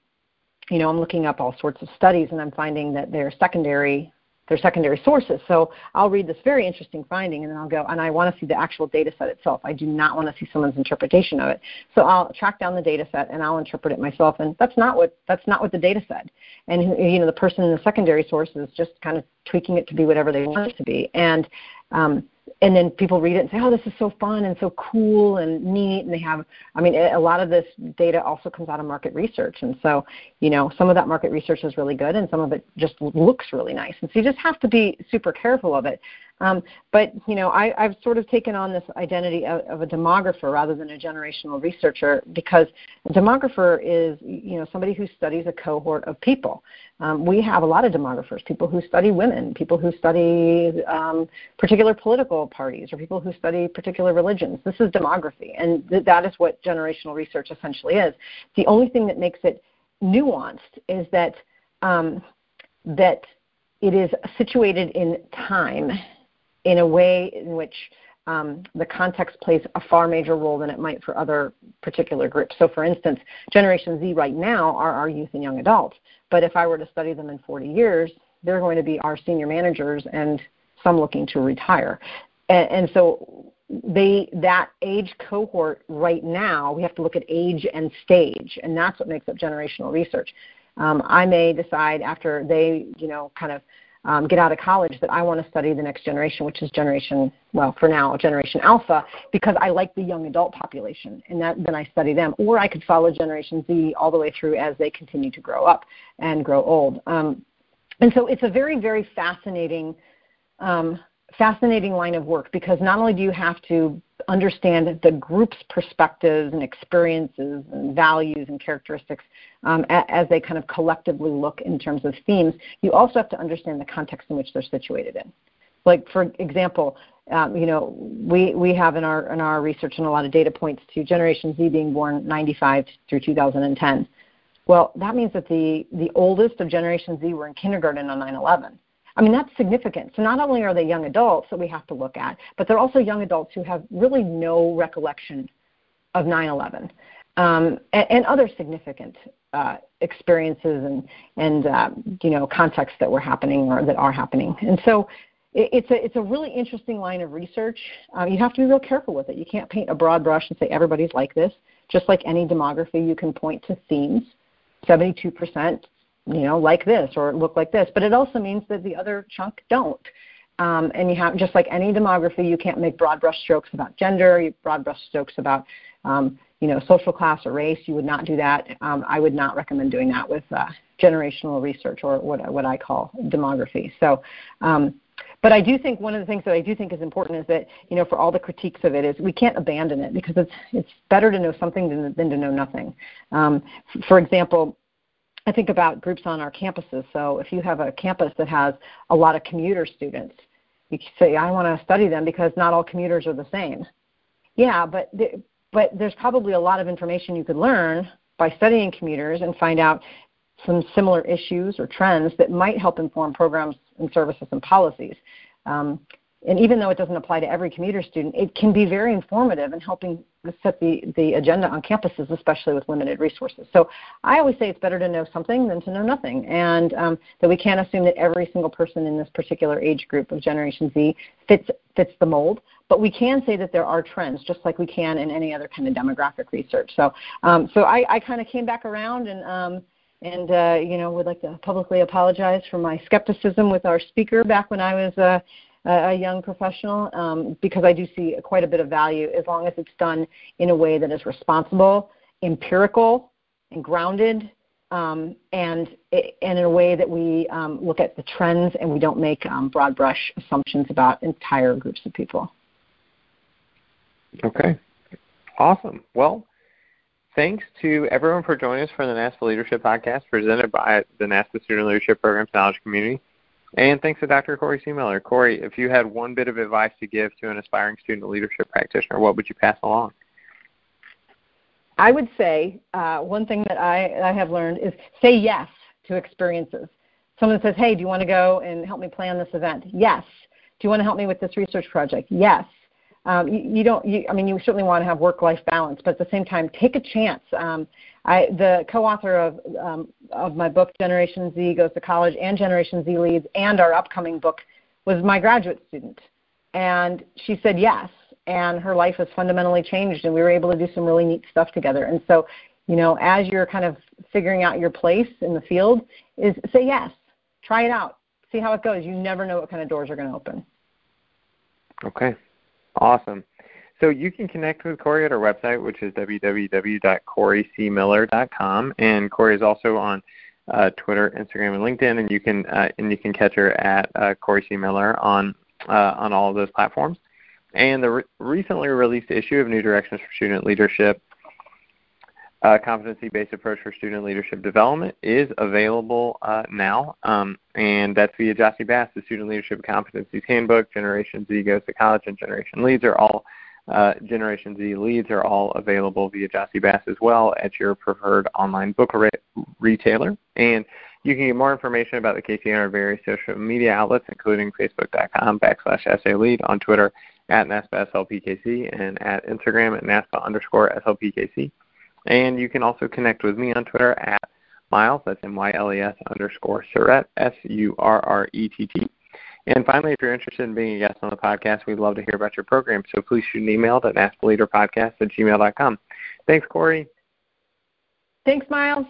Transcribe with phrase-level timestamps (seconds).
[0.71, 4.13] you know, I'm looking up all sorts of studies, and I'm finding that they're secondary
[4.49, 5.41] their secondary sources.
[5.49, 8.41] So I'll read this very interesting finding and then I'll go, and I want to
[8.41, 9.61] see the actual data set itself.
[9.65, 11.61] I do not want to see someone's interpretation of it.
[11.95, 14.37] So I'll track down the data set and I'll interpret it myself.
[14.39, 16.31] And that's not what, that's not what the data said.
[16.69, 19.87] And, you know, the person in the secondary source is just kind of tweaking it
[19.89, 21.11] to be whatever they want it to be.
[21.15, 21.49] And,
[21.93, 22.25] um,
[22.63, 25.39] and then people read it and say, "Oh, this is so fun and so cool
[25.39, 26.45] and neat." And they have,
[26.75, 27.67] I mean, a lot of this
[27.99, 30.05] data also comes out of market research, and so
[30.41, 32.95] you know, some of that market research is really good, and some of it just
[33.01, 33.95] looks really nice.
[34.01, 36.01] And so you just have to be super careful of it.
[36.41, 36.63] Um,
[36.93, 40.53] but you know, I, I've sort of taken on this identity of, of, a demographer
[40.53, 42.67] rather than a generational researcher because
[43.09, 46.63] a demographer is you know somebody who studies a cohort of people.
[47.01, 51.27] Um, we have a lot of demographers, people who study women, people who study um,
[51.59, 54.59] particular political parties, or people who study particular religions.
[54.65, 58.15] This is demography, and th- that is what generational research essentially is.
[58.57, 59.63] The only thing that makes it
[60.03, 61.35] nuanced is that
[61.81, 62.23] um,
[62.85, 63.23] that
[63.81, 65.91] it is situated in time
[66.67, 67.75] in a way in which
[68.27, 72.57] um, the context plays a far major role than it might for other particular groups.
[72.59, 73.21] So, for instance,
[73.53, 75.97] Generation Z right now are our youth and young adults.
[76.31, 78.11] But if I were to study them in 40 years,
[78.43, 80.43] they're going to be our senior managers and
[80.83, 82.01] some looking to retire.
[82.49, 87.67] And, and so, they that age cohort right now, we have to look at age
[87.75, 90.33] and stage, and that's what makes up generational research.
[90.77, 93.63] Um, I may decide after they, you know, kind of
[94.07, 96.71] um, get out of college that I want to study the next generation, which is
[96.71, 101.57] generation, well, for now, generation alpha, because I like the young adult population, and that,
[101.65, 102.33] then I study them.
[102.39, 105.65] Or I could follow generation Z all the way through as they continue to grow
[105.65, 105.85] up
[106.21, 107.01] and grow old.
[107.07, 107.45] Um,
[108.01, 109.95] and so it's a very, very fascinating,
[110.61, 111.01] um,
[111.39, 116.53] fascinating line of work because not only do you have to understand the group's perspectives
[116.53, 119.25] and experiences and values and characteristics
[119.65, 123.39] um, as they kind of collectively look in terms of themes, you also have to
[123.39, 125.33] understand the context in which they're situated in.
[125.85, 126.97] Like, for example,
[127.31, 130.31] um, you know, we, we have in our, in our research and a lot of
[130.31, 134.09] data points to Generation Z being born 95 through 2010.
[134.67, 138.35] Well, that means that the, the oldest of Generation Z were in kindergarten on 9
[138.35, 138.79] 11.
[139.17, 140.13] I mean, that's significant.
[140.15, 142.79] So not only are they young adults that we have to look at, but they're
[142.79, 145.49] also young adults who have really no recollection
[146.15, 146.93] of 9 11
[147.37, 149.17] um, and, and, other significant
[149.53, 151.91] uh, experiences and, and uh,
[152.23, 154.57] you know, contexts that were happening or that are happening.
[154.63, 155.09] And so
[155.53, 157.79] it, it's, a, it's a really interesting line of research.
[158.15, 159.37] Um, you have to be real careful with it.
[159.37, 161.53] You can't paint a broad brush and say everybody's like this.
[161.91, 164.23] Just like any demography, you can point to themes.
[164.87, 165.81] 72%
[166.27, 167.89] you know, like this or look like this.
[167.95, 170.01] But it also means that the other chunk don't.
[170.59, 173.97] Um, and you have just like any demography, you can't make broad brush strokes about
[173.97, 175.65] gender, broad brush strokes about
[176.05, 177.79] um, you know social class or race.
[177.85, 178.67] You would not do that.
[178.81, 180.67] Um, I would not recommend doing that with uh,
[181.01, 183.93] generational research or what what I call demography.
[184.01, 184.23] So.
[184.61, 184.95] Um,
[185.43, 187.47] but I do think one of the things that I do think is important is
[187.47, 190.37] that you know for all the critiques of it is we can't abandon it because
[190.37, 192.95] it's it's better to know something than, than to know nothing.
[193.33, 193.63] Um,
[194.09, 194.77] for example,
[195.47, 197.05] I think about groups on our campuses.
[197.13, 198.75] So if you have a campus that has
[199.11, 200.35] a lot of commuter students,
[200.91, 203.87] you say, I want to study them because not all commuters are the same.
[204.57, 205.11] Yeah, but
[205.73, 209.79] but there's probably a lot of information you could learn by studying commuters and find
[209.79, 210.03] out
[210.65, 215.15] some similar issues or trends that might help inform programs and services and policies.
[215.67, 216.01] Um,
[216.47, 219.73] and even though it doesn't apply to every commuter student, it can be very informative
[219.73, 220.23] in helping
[220.63, 223.67] set the, the agenda on campuses, especially with limited resources.
[223.73, 223.89] So
[224.23, 227.49] I always say it's better to know something than to know nothing, and um, that
[227.49, 231.17] we can't assume that every single person in this particular age group of Generation Z
[231.49, 232.61] fits fits the mold.
[232.89, 235.69] But we can say that there are trends, just like we can in any other
[235.75, 236.93] kind of demographic research.
[236.95, 237.13] So,
[237.43, 239.45] um, so I, I kind of came back around and.
[239.45, 239.83] Um,
[240.23, 244.45] and uh, you know would like to publicly apologize for my skepticism with our speaker
[244.45, 245.41] back when I was uh,
[245.87, 249.67] a young professional um, because I do see quite a bit of value as long
[249.67, 250.27] as it's done
[250.59, 252.11] in a way that is responsible,
[252.43, 253.33] empirical,
[253.71, 254.51] and grounded,
[254.91, 258.99] um, and, and in a way that we um, look at the trends and we
[258.99, 262.53] don't make um, broad brush assumptions about entire groups of people.
[264.45, 264.79] Okay,
[265.59, 266.03] awesome.
[266.15, 266.45] Well,
[267.35, 271.63] thanks to everyone for joining us for the NASPA Leadership Podcast presented by the NASPA
[271.65, 273.21] Student Leadership Programs Knowledge Community.
[273.77, 274.57] And thanks to Dr.
[274.57, 275.23] Corey Seemiller.
[275.23, 278.69] Corey, if you had one bit of advice to give to an aspiring student leadership
[278.71, 280.13] practitioner, what would you pass along?
[281.99, 285.69] I would say uh, one thing that I, I have learned is say yes
[286.09, 286.89] to experiences.
[287.39, 289.85] Someone says, hey, do you want to go and help me plan this event?
[289.93, 290.25] Yes.
[290.79, 292.29] Do you want to help me with this research project?
[292.31, 292.65] Yes.
[293.27, 294.05] Um, you, you, don't.
[294.07, 296.71] You, I mean, you certainly want to have work-life balance, but at the same time,
[296.81, 297.43] take a chance.
[297.57, 297.87] Um,
[298.25, 303.05] I, the co-author of um, of my book Generation Z Goes to College and Generation
[303.05, 304.61] Z Leads and our upcoming book
[305.07, 306.21] was my graduate student,
[306.75, 308.09] and she said yes,
[308.47, 311.43] and her life has fundamentally changed, and we were able to do some really neat
[311.51, 312.05] stuff together.
[312.05, 312.47] And so,
[312.87, 313.97] you know, as you're kind of
[314.33, 316.03] figuring out your place in the field,
[316.37, 317.11] is say yes,
[317.63, 318.19] try it out,
[318.53, 319.05] see how it goes.
[319.05, 320.65] You never know what kind of doors are going to open.
[322.05, 322.37] Okay,
[322.99, 323.43] awesome.
[324.01, 329.63] So you can connect with Corey at our website, which is www.coreyseemiller.com, and Corey is
[329.63, 330.23] also on
[330.73, 334.11] uh, Twitter, Instagram, and LinkedIn, and you can uh, and you can catch her at
[334.17, 335.55] uh, Corey Seemiller on
[335.89, 337.17] uh, on all of those platforms.
[337.75, 341.23] And the re- recently released issue of New Directions for Student Leadership
[342.67, 348.53] uh, competency-based approach for student leadership development is available uh, now, um, and that's via
[348.53, 349.09] Jossey-Bass.
[349.15, 353.45] The Student Leadership Competencies Handbook, Generation Z Goes to College, and Generation Leads are all
[353.87, 358.91] uh, Generation Z leads are all available via Jossey-Bass as well at your preferred online
[358.91, 359.31] book re-
[359.79, 360.37] retailer.
[360.57, 360.85] And
[361.23, 364.73] you can get more information about the KC on our various social media outlets, including
[364.73, 367.13] facebook.com backslash SALead, on Twitter
[367.49, 371.71] at NASPA SLPKC, and at Instagram at NASPA underscore SLPKC.
[372.27, 374.43] And you can also connect with me on Twitter at
[374.91, 379.11] Myles, that's M-Y-L-E-S underscore Surrett, S-U-R-R-E-T-T.
[379.69, 382.23] And finally, if you're interested in being a guest on the podcast, we'd love to
[382.23, 383.03] hear about your program.
[383.15, 385.99] So please shoot an email to naspaleaderpodcast at gmail.com.
[386.47, 387.09] Thanks, Corey.
[388.45, 389.07] Thanks, Myles.